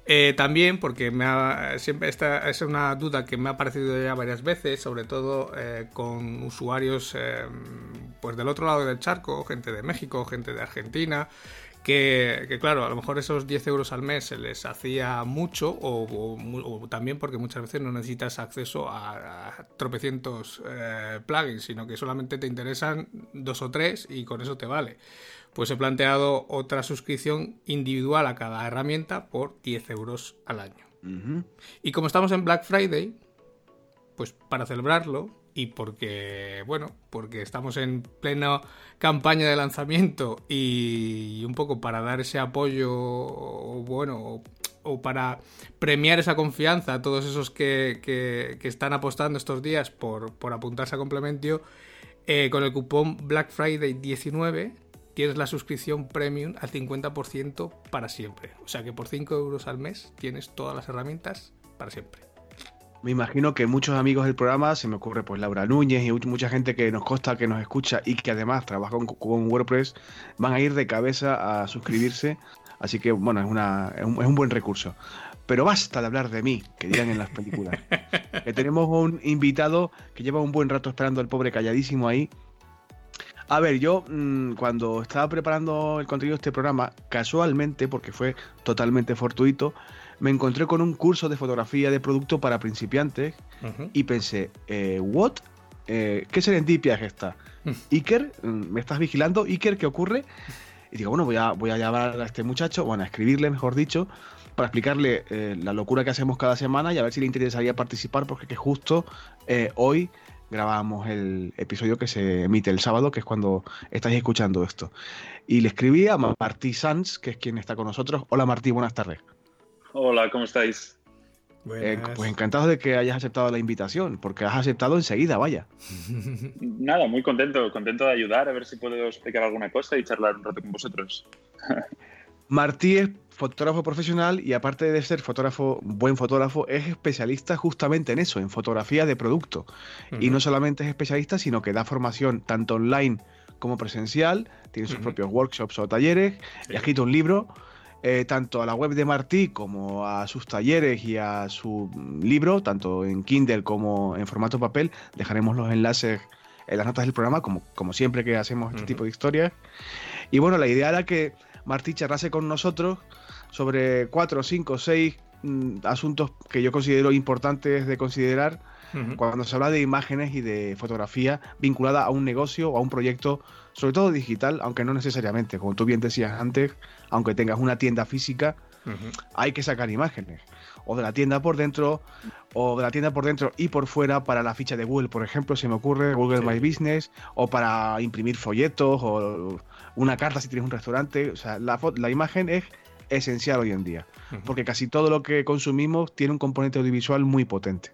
eh, 0.05 0.33
también 0.35 0.77
porque 0.77 1.09
me 1.09 1.25
siempre 1.79 2.09
esta 2.09 2.49
es 2.49 2.61
una 2.61 2.93
duda 2.95 3.23
que 3.23 3.37
me 3.37 3.47
ha 3.47 3.53
aparecido 3.53 4.03
ya 4.03 4.13
varias 4.13 4.43
veces, 4.43 4.81
sobre 4.81 5.05
todo 5.05 5.53
eh, 5.55 5.87
con 5.93 6.43
usuarios 6.43 7.15
pues 8.19 8.35
del 8.35 8.49
otro 8.49 8.65
lado 8.65 8.85
del 8.85 8.99
charco, 8.99 9.45
gente 9.45 9.71
de 9.71 9.83
México, 9.83 10.25
gente 10.25 10.53
de 10.53 10.61
Argentina, 10.61 11.29
que, 11.83 12.57
claro, 12.61 12.85
a 12.85 12.89
lo 12.89 12.95
mejor 12.95 13.17
esos 13.17 13.47
10 13.47 13.67
euros 13.67 13.91
al 13.91 14.01
mes 14.01 14.25
se 14.25 14.37
les 14.37 14.65
hacía 14.65 15.23
mucho 15.23 15.77
o, 15.81 16.87
también 16.89 17.17
porque 17.17 17.37
muchas 17.37 17.63
veces 17.63 17.81
no 17.81 17.91
necesitas 17.91 18.39
acceso 18.39 18.87
a, 18.89 19.67
tropecientos 19.77 20.61
plugins, 21.25 21.63
sino 21.63 21.87
que 21.87 21.97
solamente 21.97 22.37
te 22.37 22.47
interesan 22.47 23.07
dos 23.33 23.61
o 23.61 23.71
tres 23.71 24.07
y 24.09 24.25
con 24.25 24.41
eso 24.41 24.57
te 24.57 24.65
vale 24.65 24.97
pues 25.53 25.69
he 25.69 25.75
planteado 25.75 26.45
otra 26.47 26.83
suscripción 26.83 27.59
individual 27.65 28.27
a 28.27 28.35
cada 28.35 28.65
herramienta 28.65 29.27
por 29.27 29.61
10 29.63 29.89
euros 29.89 30.35
al 30.45 30.59
año. 30.59 30.85
Y 31.81 31.91
como 31.91 32.07
estamos 32.07 32.31
en 32.31 32.45
Black 32.45 32.63
Friday, 32.63 33.15
pues 34.15 34.33
para 34.33 34.65
celebrarlo 34.65 35.29
y 35.53 35.67
porque, 35.67 36.63
bueno, 36.65 36.91
porque 37.09 37.41
estamos 37.41 37.77
en 37.77 38.01
plena 38.01 38.61
campaña 38.97 39.49
de 39.49 39.55
lanzamiento 39.55 40.37
y 40.47 41.43
un 41.45 41.53
poco 41.53 41.81
para 41.81 42.01
dar 42.01 42.21
ese 42.21 42.39
apoyo, 42.39 42.89
bueno, 42.89 44.43
o 44.83 45.01
para 45.01 45.39
premiar 45.79 46.19
esa 46.19 46.35
confianza 46.35 46.95
a 46.95 47.01
todos 47.01 47.25
esos 47.25 47.51
que, 47.51 48.59
están 48.63 48.93
apostando 48.93 49.37
estos 49.37 49.61
días 49.61 49.91
por, 49.91 50.33
apuntarse 50.51 50.95
a 50.95 50.97
complemento, 50.97 51.61
eh, 52.27 52.49
con 52.51 52.63
el 52.63 52.71
cupón 52.71 53.17
Black 53.27 53.49
Friday 53.49 53.93
19 53.93 54.75
tienes 55.13 55.37
la 55.37 55.47
suscripción 55.47 56.07
premium 56.07 56.55
al 56.61 56.71
50% 56.71 57.71
para 57.89 58.09
siempre. 58.09 58.51
O 58.63 58.67
sea 58.67 58.83
que 58.83 58.93
por 58.93 59.07
5 59.07 59.35
euros 59.35 59.67
al 59.67 59.77
mes 59.77 60.13
tienes 60.17 60.49
todas 60.55 60.75
las 60.75 60.87
herramientas 60.87 61.53
para 61.77 61.91
siempre. 61.91 62.30
Me 63.03 63.11
imagino 63.11 63.53
que 63.53 63.65
muchos 63.65 63.95
amigos 63.95 64.25
del 64.25 64.35
programa, 64.35 64.75
se 64.75 64.87
me 64.87 64.95
ocurre 64.95 65.23
pues 65.23 65.41
Laura 65.41 65.65
Núñez 65.65 66.03
y 66.05 66.11
mucha 66.27 66.49
gente 66.49 66.75
que 66.75 66.91
nos 66.91 67.03
consta, 67.03 67.35
que 67.35 67.47
nos 67.47 67.59
escucha 67.59 68.01
y 68.05 68.15
que 68.15 68.31
además 68.31 68.65
trabaja 68.65 68.95
con, 69.17 69.51
WordPress, 69.51 69.95
van 70.37 70.53
a 70.53 70.59
ir 70.59 70.73
de 70.75 70.85
cabeza 70.85 71.61
a 71.63 71.67
suscribirse. 71.67 72.37
Así 72.79 72.99
que 72.99 73.11
bueno, 73.11 73.39
es, 73.39 73.47
una, 73.47 73.93
es, 73.97 74.05
un, 74.05 74.35
buen 74.35 74.49
recurso. 74.49 74.95
Pero 75.47 75.65
basta 75.65 76.01
de 76.01 76.07
hablar 76.07 76.29
de 76.29 76.43
mí, 76.43 76.63
que 76.79 76.87
dirán 76.87 77.09
en 77.09 77.17
las 77.17 77.29
películas. 77.31 77.79
que 78.43 78.53
tenemos 78.53 78.87
un 78.87 79.19
invitado 79.23 79.91
que 80.13 80.23
lleva 80.23 80.39
un 80.39 80.51
buen 80.51 80.69
rato 80.69 80.89
esperando 80.89 81.21
al 81.21 81.27
pobre 81.27 81.51
calladísimo 81.51 82.07
ahí 82.07 82.29
a 83.51 83.59
ver, 83.59 83.79
yo 83.79 84.05
mm, 84.07 84.53
cuando 84.53 85.01
estaba 85.01 85.27
preparando 85.27 85.99
el 85.99 86.07
contenido 86.07 86.37
de 86.37 86.39
este 86.39 86.53
programa, 86.53 86.93
casualmente, 87.09 87.89
porque 87.89 88.13
fue 88.13 88.33
totalmente 88.63 89.13
fortuito, 89.13 89.73
me 90.21 90.29
encontré 90.29 90.67
con 90.67 90.81
un 90.81 90.93
curso 90.93 91.29
de 91.29 91.35
fotografía 91.35 91.89
de 91.89 91.99
producto 91.99 92.39
para 92.39 92.59
principiantes 92.59 93.33
y 93.91 94.03
pensé, 94.03 94.51
eh, 94.67 94.99
¿what? 95.01 95.33
Eh, 95.87 96.27
¿Qué 96.31 96.43
serendipia 96.43 96.93
es 96.93 97.01
esta? 97.01 97.35
Mm. 97.63 97.71
Iker, 97.91 98.31
mm, 98.43 98.47
¿me 98.47 98.79
estás 98.79 98.99
vigilando? 98.99 99.45
Iker, 99.45 99.77
¿qué 99.79 99.87
ocurre? 99.87 100.23
Y 100.91 100.97
digo, 100.97 101.09
bueno, 101.09 101.25
voy 101.25 101.37
a, 101.37 101.53
voy 101.53 101.71
a 101.71 101.77
llamar 101.77 102.21
a 102.21 102.25
este 102.25 102.43
muchacho, 102.43 102.85
bueno, 102.85 103.01
a 103.01 103.07
escribirle, 103.07 103.49
mejor 103.49 103.73
dicho, 103.73 104.07
para 104.53 104.67
explicarle 104.67 105.25
eh, 105.31 105.55
la 105.59 105.73
locura 105.73 106.03
que 106.03 106.11
hacemos 106.11 106.37
cada 106.37 106.55
semana 106.55 106.93
y 106.93 106.99
a 106.99 107.03
ver 107.03 107.13
si 107.13 107.19
le 107.19 107.25
interesaría 107.25 107.75
participar, 107.75 108.27
porque 108.27 108.45
que 108.45 108.55
justo 108.55 109.05
hoy 109.73 110.09
grabábamos 110.51 111.07
el 111.09 111.51
episodio 111.57 111.97
que 111.97 112.05
se 112.05 112.43
emite 112.43 112.69
el 112.69 112.79
sábado, 112.79 113.09
que 113.09 113.21
es 113.21 113.25
cuando 113.25 113.63
estáis 113.89 114.17
escuchando 114.17 114.63
esto. 114.63 114.91
Y 115.47 115.61
le 115.61 115.69
escribí 115.69 116.07
a 116.07 116.17
Martí 116.17 116.73
Sanz, 116.73 117.17
que 117.17 117.31
es 117.31 117.37
quien 117.37 117.57
está 117.57 117.75
con 117.75 117.87
nosotros. 117.87 118.25
Hola 118.29 118.45
Martí, 118.45 118.69
buenas 118.69 118.93
tardes. 118.93 119.17
Hola, 119.93 120.29
¿cómo 120.29 120.45
estáis? 120.45 120.97
Eh, 121.75 121.99
pues 122.15 122.29
encantado 122.29 122.67
de 122.67 122.79
que 122.79 122.97
hayas 122.97 123.17
aceptado 123.17 123.51
la 123.51 123.59
invitación, 123.59 124.17
porque 124.17 124.45
has 124.45 124.55
aceptado 124.55 124.95
enseguida, 124.95 125.37
vaya. 125.37 125.67
Nada, 126.59 127.07
muy 127.07 127.21
contento, 127.21 127.71
contento 127.71 128.05
de 128.05 128.13
ayudar, 128.13 128.49
a 128.49 128.51
ver 128.51 128.65
si 128.65 128.77
puedo 128.77 128.95
explicar 129.05 129.43
alguna 129.43 129.71
cosa 129.71 129.97
y 129.97 130.03
charlar 130.03 130.37
un 130.37 130.43
rato 130.43 130.61
con 130.61 130.71
vosotros. 130.71 131.27
Martí 132.47 132.97
es 132.97 133.09
fotógrafo 133.29 133.81
profesional 133.81 134.41
y 134.41 134.53
aparte 134.53 134.91
de 134.91 135.01
ser 135.03 135.21
fotógrafo, 135.21 135.79
buen 135.83 136.17
fotógrafo, 136.17 136.67
es 136.67 136.87
especialista 136.87 137.55
justamente 137.55 138.11
en 138.11 138.19
eso, 138.19 138.39
en 138.39 138.49
fotografía 138.49 139.05
de 139.05 139.15
producto. 139.15 139.65
Y 140.19 140.29
no 140.31 140.41
solamente 140.41 140.83
es 140.83 140.89
especialista, 140.89 141.37
sino 141.37 141.61
que 141.61 141.71
da 141.71 141.85
formación 141.85 142.41
tanto 142.41 142.75
online 142.75 143.19
como 143.59 143.77
presencial, 143.77 144.49
tiene 144.71 144.89
sus 144.89 144.99
propios 144.99 145.29
workshops 145.31 145.79
o 145.79 145.87
talleres, 145.87 146.33
y 146.67 146.73
ha 146.73 146.77
escrito 146.77 147.03
un 147.03 147.13
libro 147.13 147.47
eh, 148.03 148.25
tanto 148.25 148.61
a 148.61 148.65
la 148.65 148.73
web 148.73 148.93
de 148.93 149.05
Martí 149.05 149.49
como 149.49 150.07
a 150.07 150.27
sus 150.27 150.47
talleres 150.47 151.03
y 151.03 151.17
a 151.17 151.49
su 151.49 151.89
libro, 152.21 152.63
tanto 152.63 153.05
en 153.05 153.23
Kindle 153.23 153.63
como 153.63 154.15
en 154.17 154.27
formato 154.27 154.59
papel. 154.59 154.91
Dejaremos 155.15 155.55
los 155.55 155.71
enlaces 155.71 156.21
en 156.67 156.77
las 156.77 156.87
notas 156.87 157.05
del 157.05 157.13
programa, 157.13 157.41
como, 157.41 157.61
como 157.75 157.93
siempre 157.93 158.23
que 158.23 158.37
hacemos 158.37 158.73
este 158.73 158.85
tipo 158.85 159.03
de 159.03 159.09
historias. 159.09 159.51
Y 160.31 160.39
bueno, 160.39 160.57
la 160.57 160.67
idea 160.67 160.89
era 160.89 161.05
que 161.05 161.33
Martí 161.65 161.93
charlase 161.93 162.31
con 162.31 162.47
nosotros 162.47 162.99
sobre 163.51 164.07
cuatro, 164.07 164.41
cinco, 164.41 164.77
seis 164.77 165.17
mm, 165.43 165.79
asuntos 165.83 166.31
que 166.49 166.61
yo 166.61 166.71
considero 166.71 167.11
importantes 167.11 167.85
de 167.85 167.97
considerar 167.97 168.59
cuando 169.15 169.45
se 169.45 169.55
habla 169.55 169.69
de 169.69 169.79
imágenes 169.79 170.35
y 170.35 170.41
de 170.41 170.75
fotografía 170.77 171.39
vinculada 171.59 172.03
a 172.03 172.09
un 172.09 172.25
negocio 172.25 172.71
o 172.71 172.77
a 172.77 172.81
un 172.81 172.89
proyecto, 172.89 173.41
sobre 173.73 173.93
todo 173.93 174.11
digital, 174.11 174.59
aunque 174.61 174.83
no 174.83 174.93
necesariamente, 174.93 175.59
como 175.59 175.75
tú 175.75 175.85
bien 175.85 175.99
decías 175.99 176.39
antes, 176.39 176.75
aunque 177.09 177.35
tengas 177.35 177.59
una 177.59 177.77
tienda 177.77 178.05
física, 178.05 178.55
hay 179.35 179.51
que 179.51 179.61
sacar 179.63 179.89
imágenes. 179.89 180.41
O 180.85 180.95
de 180.95 181.03
la 181.03 181.13
tienda 181.13 181.41
por 181.41 181.55
dentro, 181.55 182.01
o 182.53 182.75
de 182.77 182.83
la 182.83 182.91
tienda 182.91 183.11
por 183.11 183.25
dentro 183.25 183.51
y 183.55 183.67
por 183.67 183.85
fuera 183.85 184.23
para 184.23 184.41
la 184.41 184.55
ficha 184.55 184.75
de 184.75 184.83
Google, 184.83 185.09
por 185.09 185.23
ejemplo, 185.23 185.55
se 185.55 185.67
me 185.67 185.75
ocurre 185.75 186.15
Google 186.15 186.41
My 186.41 186.59
Business, 186.59 187.11
o 187.35 187.47
para 187.47 188.01
imprimir 188.01 188.35
folletos, 188.35 188.99
o 189.03 189.59
una 189.95 190.17
carta 190.17 190.41
si 190.41 190.47
tienes 190.47 190.65
un 190.65 190.71
restaurante. 190.71 191.29
O 191.31 191.35
sea, 191.35 191.59
la, 191.59 191.79
la 191.95 192.09
imagen 192.09 192.49
es 192.49 192.63
esencial 193.09 193.59
hoy 193.59 193.71
en 193.71 193.83
día, 193.83 194.07
porque 194.45 194.63
casi 194.65 194.87
todo 194.87 195.09
lo 195.09 195.21
que 195.21 195.45
consumimos 195.45 196.15
tiene 196.15 196.33
un 196.33 196.39
componente 196.39 196.79
audiovisual 196.79 197.23
muy 197.23 197.45
potente. 197.45 197.91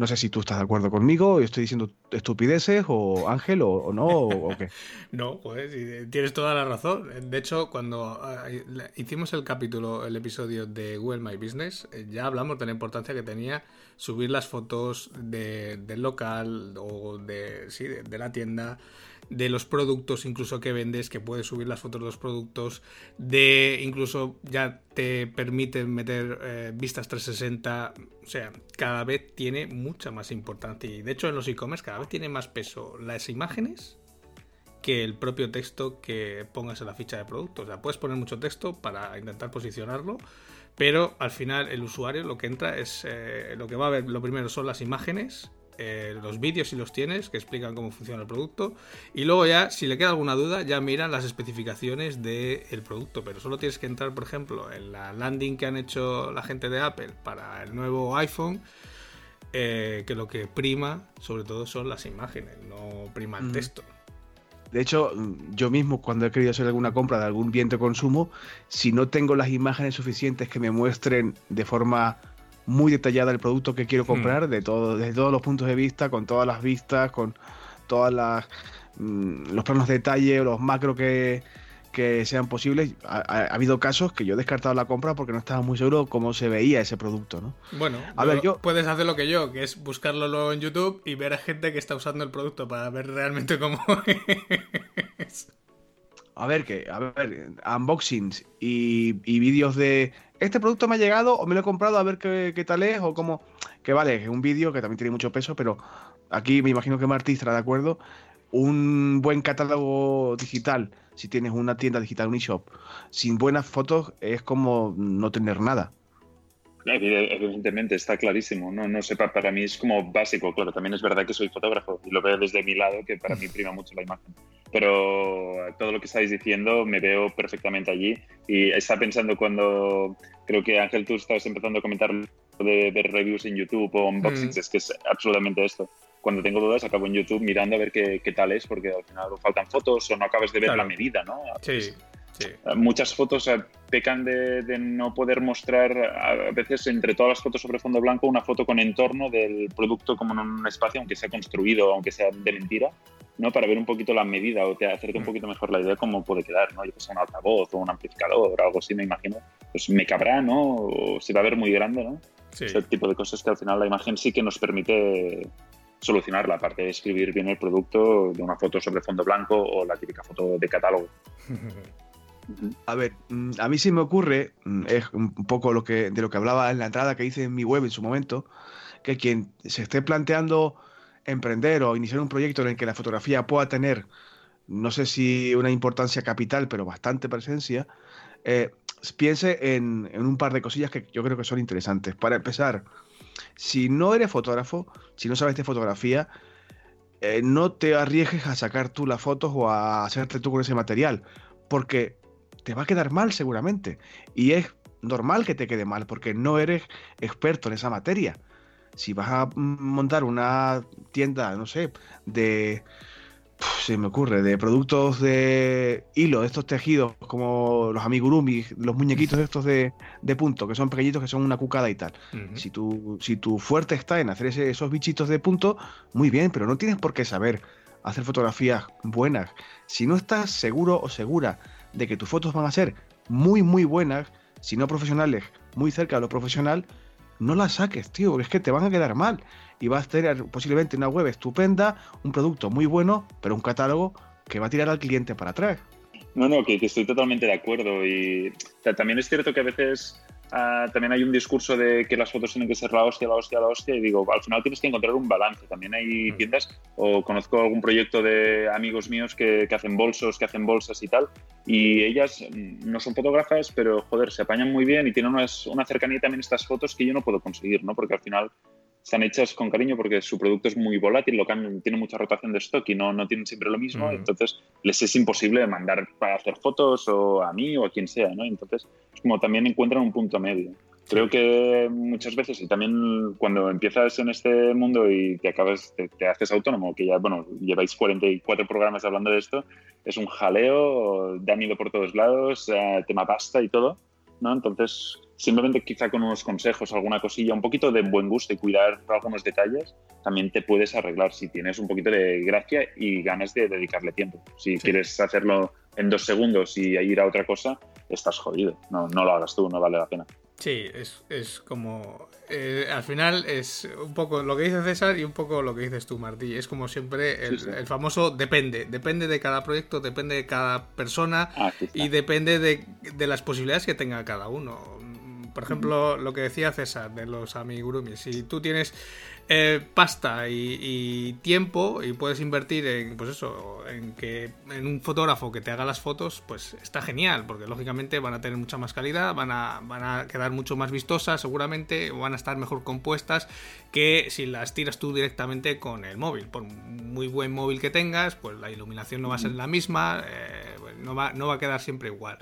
No 0.00 0.06
sé 0.06 0.16
si 0.16 0.30
tú 0.30 0.40
estás 0.40 0.56
de 0.56 0.64
acuerdo 0.64 0.90
conmigo, 0.90 1.40
estoy 1.40 1.64
diciendo 1.64 1.90
estupideces 2.10 2.86
o 2.88 3.28
Ángel 3.28 3.60
o, 3.60 3.92
no 3.92 4.06
o, 4.06 4.56
qué. 4.56 4.70
no, 5.12 5.42
pues 5.42 5.70
tienes 6.08 6.32
toda 6.32 6.54
la 6.54 6.64
razón. 6.64 7.10
De 7.30 7.36
hecho, 7.36 7.68
cuando 7.68 8.18
eh, 8.48 8.64
hicimos 8.96 9.34
el 9.34 9.44
capítulo, 9.44 10.06
el 10.06 10.16
episodio 10.16 10.64
de 10.64 10.96
Google 10.96 11.20
My 11.20 11.36
Business, 11.36 11.86
eh, 11.92 12.06
ya 12.08 12.24
hablamos 12.24 12.58
de 12.58 12.64
la 12.64 12.72
importancia 12.72 13.12
que 13.12 13.22
tenía 13.22 13.62
subir 13.96 14.30
las 14.30 14.48
fotos 14.48 15.10
del 15.18 16.00
local 16.00 16.72
o 16.78 17.18
de, 17.18 17.70
sí, 17.70 17.84
de 17.84 18.18
la 18.18 18.32
tienda 18.32 18.78
de 19.28 19.48
los 19.48 19.64
productos 19.64 20.24
incluso 20.24 20.60
que 20.60 20.72
vendes, 20.72 21.08
que 21.10 21.20
puedes 21.20 21.46
subir 21.46 21.68
las 21.68 21.80
fotos 21.80 22.00
de 22.00 22.06
los 22.06 22.16
productos, 22.16 22.82
de 23.18 23.80
incluso 23.82 24.36
ya 24.42 24.82
te 24.94 25.26
permiten 25.26 25.92
meter 25.94 26.38
eh, 26.42 26.72
vistas 26.74 27.08
360, 27.08 27.94
o 28.22 28.26
sea, 28.26 28.52
cada 28.76 29.04
vez 29.04 29.34
tiene 29.34 29.66
mucha 29.66 30.10
más 30.10 30.30
importancia 30.30 30.90
y 30.90 31.02
de 31.02 31.12
hecho 31.12 31.28
en 31.28 31.34
los 31.34 31.46
e-commerce 31.48 31.84
cada 31.84 31.98
vez 31.98 32.08
tiene 32.08 32.28
más 32.28 32.48
peso 32.48 32.96
las 32.98 33.28
imágenes 33.28 33.96
que 34.82 35.04
el 35.04 35.14
propio 35.14 35.50
texto 35.50 36.00
que 36.00 36.46
pongas 36.52 36.80
en 36.80 36.86
la 36.86 36.94
ficha 36.94 37.18
de 37.18 37.24
producto. 37.24 37.62
O 37.62 37.66
sea, 37.66 37.82
puedes 37.82 37.98
poner 37.98 38.16
mucho 38.16 38.38
texto 38.38 38.80
para 38.80 39.18
intentar 39.18 39.50
posicionarlo, 39.50 40.18
pero 40.74 41.16
al 41.18 41.30
final 41.30 41.68
el 41.68 41.82
usuario 41.82 42.24
lo 42.24 42.38
que 42.38 42.46
entra 42.46 42.78
es, 42.78 43.04
eh, 43.06 43.54
lo 43.56 43.66
que 43.66 43.76
va 43.76 43.88
a 43.88 43.90
ver, 43.90 44.08
lo 44.08 44.22
primero 44.22 44.48
son 44.48 44.66
las 44.66 44.80
imágenes 44.80 45.50
eh, 45.82 46.14
los 46.22 46.40
vídeos 46.40 46.68
si 46.68 46.76
los 46.76 46.92
tienes 46.92 47.30
que 47.30 47.38
explican 47.38 47.74
cómo 47.74 47.90
funciona 47.90 48.20
el 48.20 48.28
producto. 48.28 48.74
Y 49.14 49.24
luego 49.24 49.46
ya 49.46 49.70
si 49.70 49.86
le 49.86 49.96
queda 49.96 50.10
alguna 50.10 50.34
duda 50.34 50.60
ya 50.60 50.78
miran 50.82 51.10
las 51.10 51.24
especificaciones 51.24 52.22
del 52.22 52.82
producto. 52.82 53.24
Pero 53.24 53.40
solo 53.40 53.56
tienes 53.56 53.78
que 53.78 53.86
entrar 53.86 54.14
por 54.14 54.24
ejemplo 54.24 54.70
en 54.70 54.92
la 54.92 55.14
landing 55.14 55.56
que 55.56 55.64
han 55.64 55.78
hecho 55.78 56.32
la 56.32 56.42
gente 56.42 56.68
de 56.68 56.80
Apple 56.80 57.08
para 57.24 57.62
el 57.62 57.74
nuevo 57.74 58.14
iPhone 58.18 58.60
eh, 59.54 60.04
que 60.06 60.14
lo 60.14 60.28
que 60.28 60.46
prima 60.46 61.08
sobre 61.18 61.44
todo 61.44 61.66
son 61.66 61.88
las 61.88 62.04
imágenes 62.04 62.58
no 62.68 63.10
prima 63.14 63.38
el 63.38 63.50
texto. 63.50 63.82
De 64.72 64.80
hecho, 64.80 65.12
yo 65.50 65.70
mismo 65.70 66.00
cuando 66.00 66.26
he 66.26 66.30
querido 66.30 66.50
hacer 66.50 66.66
alguna 66.66 66.92
compra 66.92 67.18
de 67.18 67.24
algún 67.24 67.50
bien 67.50 67.68
de 67.68 67.78
consumo, 67.78 68.30
si 68.68 68.92
no 68.92 69.08
tengo 69.08 69.34
las 69.34 69.48
imágenes 69.48 69.96
suficientes 69.96 70.48
que 70.48 70.60
me 70.60 70.70
muestren 70.70 71.34
de 71.48 71.64
forma 71.64 72.18
muy 72.70 72.92
detallada 72.92 73.32
el 73.32 73.40
producto 73.40 73.74
que 73.74 73.86
quiero 73.86 74.04
hmm. 74.04 74.06
comprar, 74.06 74.48
de 74.48 74.62
todo, 74.62 74.96
desde 74.96 75.12
todos 75.12 75.32
los 75.32 75.42
puntos 75.42 75.66
de 75.66 75.74
vista, 75.74 76.08
con 76.08 76.24
todas 76.24 76.46
las 76.46 76.62
vistas, 76.62 77.10
con 77.10 77.34
todas 77.88 78.12
las 78.12 78.48
mm, 78.96 79.52
los 79.52 79.64
planos 79.64 79.88
de 79.88 79.94
detalle, 79.94 80.42
los 80.44 80.60
macros 80.60 80.96
que, 80.96 81.42
sean 82.24 82.48
posibles. 82.48 82.94
Ha, 83.04 83.52
habido 83.52 83.78
casos 83.78 84.12
que 84.12 84.24
yo 84.24 84.32
he 84.34 84.36
descartado 84.36 84.74
la 84.74 84.86
compra 84.86 85.14
porque 85.14 85.32
no 85.32 85.38
estaba 85.38 85.60
muy 85.60 85.76
seguro 85.76 86.06
cómo 86.06 86.32
se 86.32 86.48
veía 86.48 86.80
ese 86.80 86.96
producto, 86.96 87.42
¿no? 87.42 87.54
Bueno, 87.72 87.98
a 88.16 88.24
ver, 88.24 88.40
yo 88.40 88.56
puedes 88.56 88.86
hacer 88.86 89.04
lo 89.04 89.16
que 89.16 89.28
yo, 89.28 89.52
que 89.52 89.62
es 89.64 89.82
buscarlo 89.82 90.26
luego 90.28 90.52
en 90.52 90.60
YouTube 90.60 91.02
y 91.04 91.16
ver 91.16 91.34
a 91.34 91.38
gente 91.38 91.74
que 91.74 91.78
está 91.78 91.94
usando 91.96 92.24
el 92.24 92.30
producto 92.30 92.68
para 92.68 92.88
ver 92.88 93.08
realmente 93.08 93.58
cómo 93.58 93.78
es. 95.18 95.52
A 96.34 96.46
ver, 96.46 96.64
que, 96.64 96.86
a 96.90 96.98
ver, 96.98 97.50
unboxings 97.66 98.46
y, 98.60 99.16
y 99.24 99.40
vídeos 99.40 99.76
de 99.76 100.12
este 100.40 100.58
producto 100.58 100.88
me 100.88 100.94
ha 100.94 100.98
llegado 100.98 101.36
o 101.36 101.46
me 101.46 101.54
lo 101.54 101.60
he 101.60 101.64
comprado 101.64 101.98
a 101.98 102.02
ver 102.02 102.18
qué, 102.18 102.64
tal 102.66 102.82
es 102.82 103.00
o 103.00 103.14
cómo. 103.14 103.42
Que 103.82 103.92
vale, 103.92 104.16
es 104.16 104.28
un 104.28 104.40
vídeo 104.40 104.72
que 104.72 104.80
también 104.80 104.96
tiene 104.96 105.10
mucho 105.10 105.30
peso, 105.30 105.54
pero 105.54 105.78
aquí 106.30 106.62
me 106.62 106.70
imagino 106.70 106.98
que 106.98 107.06
Martí 107.06 107.32
estará 107.32 107.52
de 107.52 107.58
acuerdo. 107.58 107.98
Un 108.50 109.20
buen 109.22 109.42
catálogo 109.42 110.36
digital, 110.36 110.90
si 111.14 111.28
tienes 111.28 111.52
una 111.52 111.76
tienda 111.76 112.00
digital, 112.00 112.28
un 112.28 112.34
eShop, 112.34 112.68
sin 113.10 113.38
buenas 113.38 113.66
fotos 113.66 114.14
es 114.20 114.42
como 114.42 114.94
no 114.96 115.30
tener 115.30 115.60
nada. 115.60 115.92
Evidentemente, 116.86 117.94
está 117.94 118.16
clarísimo. 118.16 118.72
No, 118.72 118.88
no 118.88 119.02
sé, 119.02 119.14
para 119.16 119.52
mí 119.52 119.64
es 119.64 119.76
como 119.76 120.10
básico, 120.10 120.54
claro. 120.54 120.72
También 120.72 120.94
es 120.94 121.02
verdad 121.02 121.26
que 121.26 121.34
soy 121.34 121.50
fotógrafo 121.50 122.00
y 122.04 122.10
lo 122.10 122.22
veo 122.22 122.38
desde 122.38 122.62
mi 122.62 122.74
lado, 122.74 123.04
que 123.06 123.18
para 123.18 123.36
mí 123.36 123.46
prima 123.48 123.72
mucho 123.72 123.94
la 123.94 124.02
imagen. 124.02 124.34
Pero 124.72 125.56
todo 125.78 125.92
lo 125.92 126.00
que 126.00 126.06
estáis 126.06 126.30
diciendo 126.30 126.84
me 126.84 127.00
veo 127.00 127.30
perfectamente 127.30 127.90
allí. 127.90 128.18
Y 128.46 128.70
está 128.70 128.96
pensando 128.96 129.36
cuando 129.36 130.16
creo 130.46 130.62
que 130.62 130.78
Ángel, 130.78 131.04
tú 131.04 131.14
estabas 131.14 131.44
empezando 131.46 131.78
a 131.78 131.82
comentar 131.82 132.10
de 132.12 132.90
ver 132.90 133.10
reviews 133.10 133.44
en 133.46 133.56
YouTube 133.56 133.90
o 133.94 134.08
unboxings, 134.08 134.56
mm. 134.56 134.60
es 134.60 134.68
que 134.68 134.78
es 134.78 134.92
absolutamente 135.10 135.64
esto. 135.64 135.90
Cuando 136.20 136.42
tengo 136.42 136.60
dudas, 136.60 136.84
acabo 136.84 137.06
en 137.06 137.14
YouTube 137.14 137.40
mirando 137.40 137.76
a 137.76 137.78
ver 137.78 137.90
qué, 137.90 138.20
qué 138.22 138.32
tal 138.32 138.52
es, 138.52 138.66
porque 138.66 138.90
al 138.90 139.04
final 139.04 139.30
faltan 139.40 139.66
fotos 139.66 140.10
o 140.10 140.16
no 140.16 140.26
acabas 140.26 140.52
de 140.52 140.60
ver 140.60 140.76
la 140.76 140.84
medida, 140.84 141.24
¿no? 141.24 141.40
Sí. 141.62 141.92
Eh, 142.40 142.74
muchas 142.74 143.14
fotos 143.14 143.50
pecan 143.90 144.24
de, 144.24 144.78
no 144.78 145.12
poder 145.14 145.40
mostrar, 145.40 145.96
a 145.96 146.50
veces 146.52 146.86
entre 146.86 147.14
todas 147.14 147.30
las 147.30 147.42
fotos 147.42 147.60
sobre 147.60 147.78
fondo 147.78 148.00
blanco, 148.00 148.26
una 148.26 148.42
foto 148.42 148.64
con 148.64 148.78
entorno 148.78 149.28
del 149.30 149.68
producto 149.74 150.16
como 150.16 150.32
en 150.34 150.40
un 150.40 150.66
espacio, 150.66 151.00
aunque 151.00 151.16
sea 151.16 151.28
construido, 151.28 151.92
aunque 151.92 152.12
sea 152.12 152.28
de 152.32 152.52
mentira, 152.52 152.90
¿no? 153.38 153.50
Para 153.50 153.66
ver 153.66 153.78
un 153.78 153.86
poquito 153.86 154.14
la 154.14 154.24
medida 154.24 154.66
o 154.66 154.76
te 154.76 154.86
hacerte 154.86 155.18
un 155.18 155.24
mm. 155.24 155.26
poquito 155.26 155.46
mejor 155.46 155.70
la 155.70 155.80
idea 155.80 155.90
de 155.90 155.96
cómo 155.96 156.24
puede 156.24 156.42
quedar, 156.42 156.72
¿no? 156.74 156.84
Yo 156.84 156.92
que 156.92 157.00
sé, 157.00 157.12
un 157.12 157.18
altavoz 157.18 157.72
o 157.74 157.78
un 157.78 157.90
amplificador 157.90 158.60
o 158.60 158.64
algo 158.64 158.78
así, 158.78 158.94
me 158.94 159.04
imagino. 159.04 159.36
Pues 159.72 159.88
me 159.90 160.06
cabrá, 160.06 160.40
¿no? 160.40 160.76
O 160.76 161.20
se 161.20 161.32
va 161.32 161.40
a 161.40 161.44
ver 161.44 161.56
muy 161.56 161.72
grande, 161.72 162.04
¿no? 162.04 162.20
Ese 162.58 162.82
tipo 162.82 163.08
de 163.08 163.14
cosas 163.14 163.42
que 163.42 163.50
al 163.50 163.56
final 163.56 163.78
la 163.78 163.86
imagen 163.86 164.16
sí 164.16 164.32
que 164.32 164.42
nos 164.42 164.58
permite 164.58 165.48
solucionar 166.00 166.48
la 166.48 166.58
parte 166.58 166.82
de 166.82 166.90
escribir 166.90 167.32
bien 167.32 167.48
el 167.48 167.58
producto 167.58 168.32
de 168.32 168.42
una 168.42 168.56
foto 168.56 168.80
sobre 168.80 169.02
fondo 169.02 169.22
blanco 169.22 169.56
o 169.56 169.84
la 169.84 169.96
típica 169.96 170.22
foto 170.22 170.58
de 170.58 170.68
catálogo. 170.68 171.08
A 172.86 172.94
ver, 172.94 173.12
mm, 173.28 173.52
a 173.58 173.68
mí 173.68 173.78
sí 173.78 173.92
me 173.92 174.00
ocurre, 174.00 174.52
mm, 174.64 174.86
es 174.88 175.12
un 175.12 175.32
poco 175.32 175.72
lo 175.72 175.84
que, 175.84 176.10
de 176.10 176.22
lo 176.22 176.30
que 176.30 176.36
hablaba 176.36 176.70
en 176.70 176.78
la 176.78 176.86
entrada 176.86 177.16
que 177.16 177.24
hice 177.24 177.44
en 177.44 177.54
mi 177.54 177.64
web 177.64 177.84
en 177.84 177.90
su 177.90 178.02
momento, 178.02 178.44
que 179.02 179.16
quien 179.16 179.52
se 179.64 179.82
esté 179.82 180.02
planteando 180.02 180.74
emprender 181.24 181.82
o 181.82 181.96
iniciar 181.96 182.20
un 182.20 182.28
proyecto 182.28 182.62
en 182.62 182.68
el 182.68 182.76
que 182.76 182.86
la 182.86 182.94
fotografía 182.94 183.46
pueda 183.46 183.68
tener, 183.68 184.06
no 184.66 184.90
sé 184.90 185.06
si 185.06 185.54
una 185.54 185.70
importancia 185.70 186.22
capital, 186.22 186.68
pero 186.68 186.84
bastante 186.84 187.28
presencia, 187.28 187.86
eh, 188.44 188.70
piense 189.16 189.74
en, 189.74 190.10
un 190.14 190.36
par 190.36 190.52
de 190.52 190.62
cosillas 190.62 190.90
que 190.90 191.06
yo 191.12 191.22
creo 191.22 191.36
que 191.36 191.44
son 191.44 191.58
interesantes. 191.58 192.14
Para 192.14 192.36
empezar, 192.36 192.84
si 193.56 193.88
no 193.88 194.14
eres 194.14 194.30
fotógrafo, 194.30 194.86
si 195.16 195.28
no 195.28 195.36
sabes 195.36 195.56
de 195.56 195.64
fotografía, 195.64 196.28
eh, 197.20 197.40
no 197.42 197.72
te 197.72 197.94
arriesgues 197.94 198.46
a 198.46 198.54
sacar 198.54 198.88
tú 198.88 199.06
las 199.06 199.20
fotos 199.20 199.52
o 199.54 199.70
a 199.70 200.04
hacerte 200.04 200.40
tú 200.40 200.50
con 200.50 200.60
ese 200.60 200.74
material, 200.74 201.22
porque 201.68 202.19
te 202.70 202.74
va 202.76 202.82
a 202.82 202.86
quedar 202.86 203.10
mal 203.10 203.32
seguramente. 203.32 203.98
Y 204.32 204.52
es 204.52 204.72
normal 205.02 205.44
que 205.44 205.56
te 205.56 205.66
quede 205.66 205.84
mal 205.84 206.06
porque 206.06 206.34
no 206.34 206.60
eres 206.60 206.84
experto 207.20 207.68
en 207.68 207.74
esa 207.74 207.90
materia. 207.90 208.36
Si 208.94 209.12
vas 209.12 209.28
a 209.28 209.50
montar 209.56 210.22
una 210.22 210.82
tienda, 211.10 211.56
no 211.56 211.66
sé, 211.66 211.92
de... 212.26 212.84
se 213.84 213.98
me 213.98 214.06
ocurre, 214.06 214.42
de 214.42 214.56
productos 214.56 215.18
de 215.20 216.04
hilo, 216.14 216.42
de 216.42 216.46
estos 216.46 216.64
tejidos 216.64 217.16
como 217.26 217.90
los 217.92 218.04
amigurumi, 218.04 218.64
los 218.76 218.94
muñequitos 218.94 219.40
estos 219.40 219.64
de, 219.64 219.92
de 220.22 220.36
punto, 220.36 220.68
que 220.68 220.76
son 220.76 220.90
pequeñitos, 220.90 221.22
que 221.22 221.28
son 221.28 221.42
una 221.42 221.56
cucada 221.56 221.90
y 221.90 221.96
tal. 221.96 222.12
si, 222.54 222.70
tu, 222.70 223.18
si 223.20 223.36
tu 223.36 223.58
fuerte 223.58 223.96
está 223.96 224.20
en 224.20 224.30
hacer 224.30 224.46
esos 224.46 224.92
bichitos 224.92 225.28
de 225.28 225.40
punto, 225.40 225.76
muy 226.12 226.30
bien, 226.30 226.52
pero 226.52 226.68
no 226.68 226.78
tienes 226.78 226.98
por 226.98 227.14
qué 227.14 227.24
saber 227.24 227.62
hacer 228.04 228.22
fotografías 228.22 228.84
buenas. 229.02 229.50
Si 229.86 230.06
no 230.06 230.14
estás 230.14 230.52
seguro 230.52 231.00
o 231.02 231.08
segura 231.08 231.58
de 231.92 232.06
que 232.06 232.16
tus 232.16 232.28
fotos 232.28 232.52
van 232.52 232.66
a 232.66 232.70
ser 232.70 232.94
muy, 233.28 233.62
muy 233.62 233.84
buenas, 233.84 234.32
si 234.60 234.76
no 234.76 234.86
profesionales, 234.86 235.44
muy 235.74 235.90
cerca 235.90 236.16
de 236.16 236.22
lo 236.22 236.28
profesional, 236.28 236.86
no 237.38 237.54
las 237.54 237.74
saques, 237.74 238.10
tío, 238.10 238.38
es 238.38 238.48
que 238.48 238.60
te 238.60 238.70
van 238.70 238.84
a 238.84 238.90
quedar 238.90 239.14
mal. 239.14 239.42
Y 239.80 239.88
vas 239.88 240.04
a 240.06 240.08
tener 240.08 240.44
posiblemente 240.44 240.96
una 240.96 241.08
web 241.08 241.26
estupenda, 241.26 241.96
un 242.22 242.32
producto 242.32 242.70
muy 242.70 242.86
bueno, 242.86 243.26
pero 243.40 243.54
un 243.54 243.62
catálogo 243.62 244.12
que 244.46 244.60
va 244.60 244.66
a 244.66 244.70
tirar 244.70 244.88
al 244.88 244.98
cliente 244.98 245.34
para 245.34 245.52
atrás. 245.52 245.78
No, 246.34 246.48
no, 246.48 246.64
que, 246.64 246.78
estoy 246.80 247.06
totalmente 247.06 247.46
de 247.46 247.54
acuerdo. 247.54 248.06
Y 248.06 248.52
también 248.96 249.18
es 249.18 249.28
cierto 249.28 249.54
que 249.54 249.60
a 249.60 249.64
veces 249.64 250.22
ah, 250.52 250.86
también 250.92 251.12
hay 251.12 251.22
un 251.22 251.32
discurso 251.32 251.76
de 251.76 252.06
que 252.06 252.16
las 252.16 252.30
fotos 252.30 252.52
tienen 252.52 252.68
que 252.68 252.74
ser 252.74 252.92
la 252.92 253.04
hostia, 253.04 253.28
la 253.28 253.34
hostia, 253.34 253.60
la 253.60 253.68
hostia. 253.68 253.94
Y 253.94 254.00
digo, 254.00 254.26
al 254.32 254.42
final 254.42 254.62
tienes 254.62 254.80
que 254.80 254.88
encontrar 254.88 255.14
un 255.14 255.28
balance. 255.28 255.66
También 255.66 255.94
hay 255.94 256.32
mm. 256.32 256.36
tiendas, 256.36 256.80
o 256.96 257.22
conozco 257.22 257.60
algún 257.60 257.80
proyecto 257.80 258.22
de 258.22 258.68
amigos 258.68 259.08
míos 259.08 259.34
que, 259.34 259.66
que, 259.68 259.74
hacen 259.74 259.96
bolsos, 259.96 260.38
que 260.38 260.44
hacen 260.44 260.66
bolsas 260.66 261.02
y 261.02 261.08
tal. 261.08 261.28
Y 261.66 262.02
ellas 262.04 262.44
mm, 262.50 262.90
no 262.90 263.00
son 263.00 263.14
fotógrafas, 263.14 263.72
pero 263.72 264.02
joder, 264.02 264.30
se 264.30 264.42
apañan 264.42 264.72
muy 264.72 264.84
bien 264.84 265.06
y 265.06 265.12
tienen 265.12 265.34
una 265.34 265.86
cercanía 265.86 266.20
también 266.20 266.40
estas 266.40 266.66
fotos 266.66 266.94
que 266.94 267.06
yo 267.06 267.12
no 267.12 267.22
puedo 267.22 267.40
conseguir, 267.40 267.84
¿no? 267.84 267.94
Porque 267.94 268.14
al 268.14 268.20
final 268.20 268.50
están 269.10 269.24
hechas 269.24 269.54
con 269.54 269.70
cariño 269.70 269.96
porque 269.96 270.22
su 270.22 270.38
producto 270.38 270.68
es 270.68 270.76
muy 270.76 270.96
volátil, 270.98 271.36
lo 271.36 271.44
cambian, 271.44 271.80
tiene 271.80 271.98
mucha 271.98 272.16
rotación 272.16 272.52
de 272.52 272.58
stock 272.58 272.88
y 272.90 272.94
no, 272.94 273.12
no 273.12 273.26
tienen 273.26 273.44
siempre 273.44 273.68
lo 273.68 273.76
mismo, 273.76 274.06
mm. 274.06 274.14
entonces 274.14 274.60
les 274.84 275.02
es 275.02 275.16
imposible 275.16 275.66
mandar 275.66 276.06
para 276.20 276.36
hacer 276.36 276.54
fotos 276.54 277.08
o 277.08 277.42
a 277.42 277.52
mí 277.52 277.76
o 277.76 277.84
a 277.84 277.90
quien 277.90 278.06
sea, 278.06 278.32
¿no? 278.32 278.44
Entonces, 278.44 278.86
es 279.12 279.20
como 279.20 279.40
también 279.40 279.66
encuentran 279.66 280.00
un 280.04 280.12
punto 280.12 280.38
medio. 280.38 280.70
Creo 281.08 281.28
que 281.28 281.88
muchas 281.90 282.36
veces, 282.36 282.60
y 282.60 282.68
también 282.68 283.34
cuando 283.36 283.68
empiezas 283.68 284.16
en 284.20 284.28
este 284.28 284.74
mundo 284.74 285.10
y 285.10 285.38
te 285.38 285.48
acabas, 285.48 285.92
te, 285.96 286.28
haces 286.28 286.52
autónomo, 286.52 286.94
que 286.94 287.06
ya, 287.06 287.18
bueno, 287.18 287.46
lleváis 287.60 287.96
44 287.96 288.64
programas 288.68 289.04
hablando 289.04 289.32
de 289.32 289.38
esto, 289.38 289.64
es 290.04 290.16
un 290.18 290.26
jaleo, 290.26 291.36
da 291.40 291.56
miedo 291.56 291.76
por 291.76 291.90
todos 291.90 292.14
lados, 292.14 292.68
eh, 292.68 293.02
tema 293.08 293.26
pasta 293.26 293.60
y 293.60 293.68
todo, 293.68 293.98
¿no? 294.40 294.52
Entonces, 294.52 295.18
simplemente 295.40 295.80
quizá 295.80 296.10
con 296.10 296.22
unos 296.22 296.44
consejos, 296.44 296.92
alguna 296.92 297.18
cosilla, 297.18 297.54
un 297.54 297.62
poquito 297.62 297.90
de 297.90 298.02
buen 298.02 298.28
gusto 298.28 298.52
y 298.52 298.58
cuidar 298.58 299.00
algunos 299.08 299.42
detalles, 299.42 299.94
también 300.22 300.50
te 300.50 300.60
puedes 300.60 300.94
arreglar 300.94 301.32
si 301.32 301.48
tienes 301.48 301.78
un 301.78 301.88
poquito 301.88 302.10
de 302.10 302.42
gracia 302.44 302.86
y 302.94 303.22
ganas 303.22 303.54
de 303.54 303.66
dedicarle 303.66 304.12
tiempo. 304.12 304.42
Si 304.58 304.76
quieres 304.76 305.18
hacerlo 305.18 305.72
en 305.96 306.10
dos 306.10 306.26
segundos 306.26 306.76
y 306.76 306.90
ir 306.90 307.20
a 307.20 307.26
otra 307.26 307.46
cosa, 307.46 307.80
estás 308.10 308.38
jodido. 308.38 308.78
No, 308.90 309.08
no 309.08 309.24
lo 309.24 309.32
hagas 309.32 309.56
tú, 309.56 309.66
no 309.70 309.80
vale 309.80 309.96
la 309.96 310.06
pena. 310.06 310.26
Sí, 310.58 310.84
es, 311.30 311.60
como. 311.60 312.28
Eh, 312.50 312.86
al 312.92 313.02
final 313.02 313.46
es 313.46 313.88
un 314.04 314.12
poco 314.12 314.42
lo 314.42 314.58
que 314.58 314.64
dice 314.64 314.82
César 314.82 315.18
y 315.18 315.24
un 315.24 315.32
poco 315.32 315.62
lo 315.62 315.74
que 315.74 315.82
dices 315.82 316.04
tú, 316.04 316.18
Martí. 316.18 316.54
Es 316.54 316.68
como 316.68 316.86
siempre 316.86 317.46
el, 317.46 317.86
famoso 317.86 318.30
depende. 318.30 318.84
Depende 318.84 319.26
de 319.26 319.40
cada 319.40 319.64
proyecto, 319.64 320.00
depende 320.00 320.34
de 320.34 320.44
cada 320.44 320.88
persona 320.88 321.50
ah, 321.56 321.72
y 321.94 322.10
depende 322.10 322.58
de, 322.58 322.84
de, 323.14 323.26
las 323.26 323.40
posibilidades 323.40 323.86
que 323.86 323.94
tenga 323.94 324.22
cada 324.26 324.48
uno 324.48 324.98
por 325.52 325.64
ejemplo, 325.64 326.16
lo 326.16 326.32
que 326.32 326.42
decía 326.42 326.72
César 326.72 327.14
de 327.14 327.26
los 327.26 327.56
amigurumis. 327.56 328.20
Si 328.20 328.42
tú 328.42 328.60
tienes 328.60 328.94
eh, 329.52 329.84
pasta 329.94 330.48
y, 330.48 331.32
tiempo 331.42 332.04
y 332.04 332.12
puedes 332.12 332.38
invertir 332.38 332.86
en, 332.86 333.16
pues 333.16 333.30
eso, 333.30 333.82
en 333.88 334.12
que 334.12 334.52
en 334.70 334.86
un 334.86 335.00
fotógrafo 335.00 335.50
que 335.50 335.60
te 335.60 335.72
haga 335.72 335.84
las 335.84 336.00
fotos, 336.00 336.40
pues 336.46 336.74
está 336.80 337.02
genial, 337.02 337.46
porque 337.46 337.66
lógicamente 337.66 338.20
van 338.20 338.32
a 338.32 338.40
tener 338.40 338.56
mucha 338.56 338.78
más 338.78 338.92
calidad, 338.92 339.34
van 339.34 339.50
a, 339.50 339.80
van 339.82 340.04
a 340.04 340.28
quedar 340.28 340.52
mucho 340.52 340.76
más 340.76 340.92
vistosas, 340.92 341.40
seguramente, 341.40 342.12
van 342.12 342.32
a 342.32 342.36
estar 342.36 342.56
mejor 342.58 342.84
compuestas 342.84 343.48
que 343.90 344.28
si 344.30 344.46
las 344.46 344.72
tiras 344.72 345.00
tú 345.00 345.12
directamente 345.12 345.80
con 345.80 346.04
el 346.04 346.16
móvil. 346.16 346.46
Por 346.46 346.62
muy 346.62 347.26
buen 347.26 347.50
móvil 347.50 347.80
que 347.80 347.90
tengas, 347.90 348.36
pues 348.36 348.56
la 348.56 348.70
iluminación 348.70 349.20
no 349.20 349.30
va 349.30 349.34
a 349.34 349.38
ser 349.38 349.50
la 349.50 349.66
misma, 349.66 350.22
eh, 350.28 350.76
no, 351.00 351.16
va, 351.16 351.32
no 351.32 351.48
va 351.48 351.54
a 351.54 351.58
quedar 351.58 351.80
siempre 351.80 352.08
igual. 352.08 352.38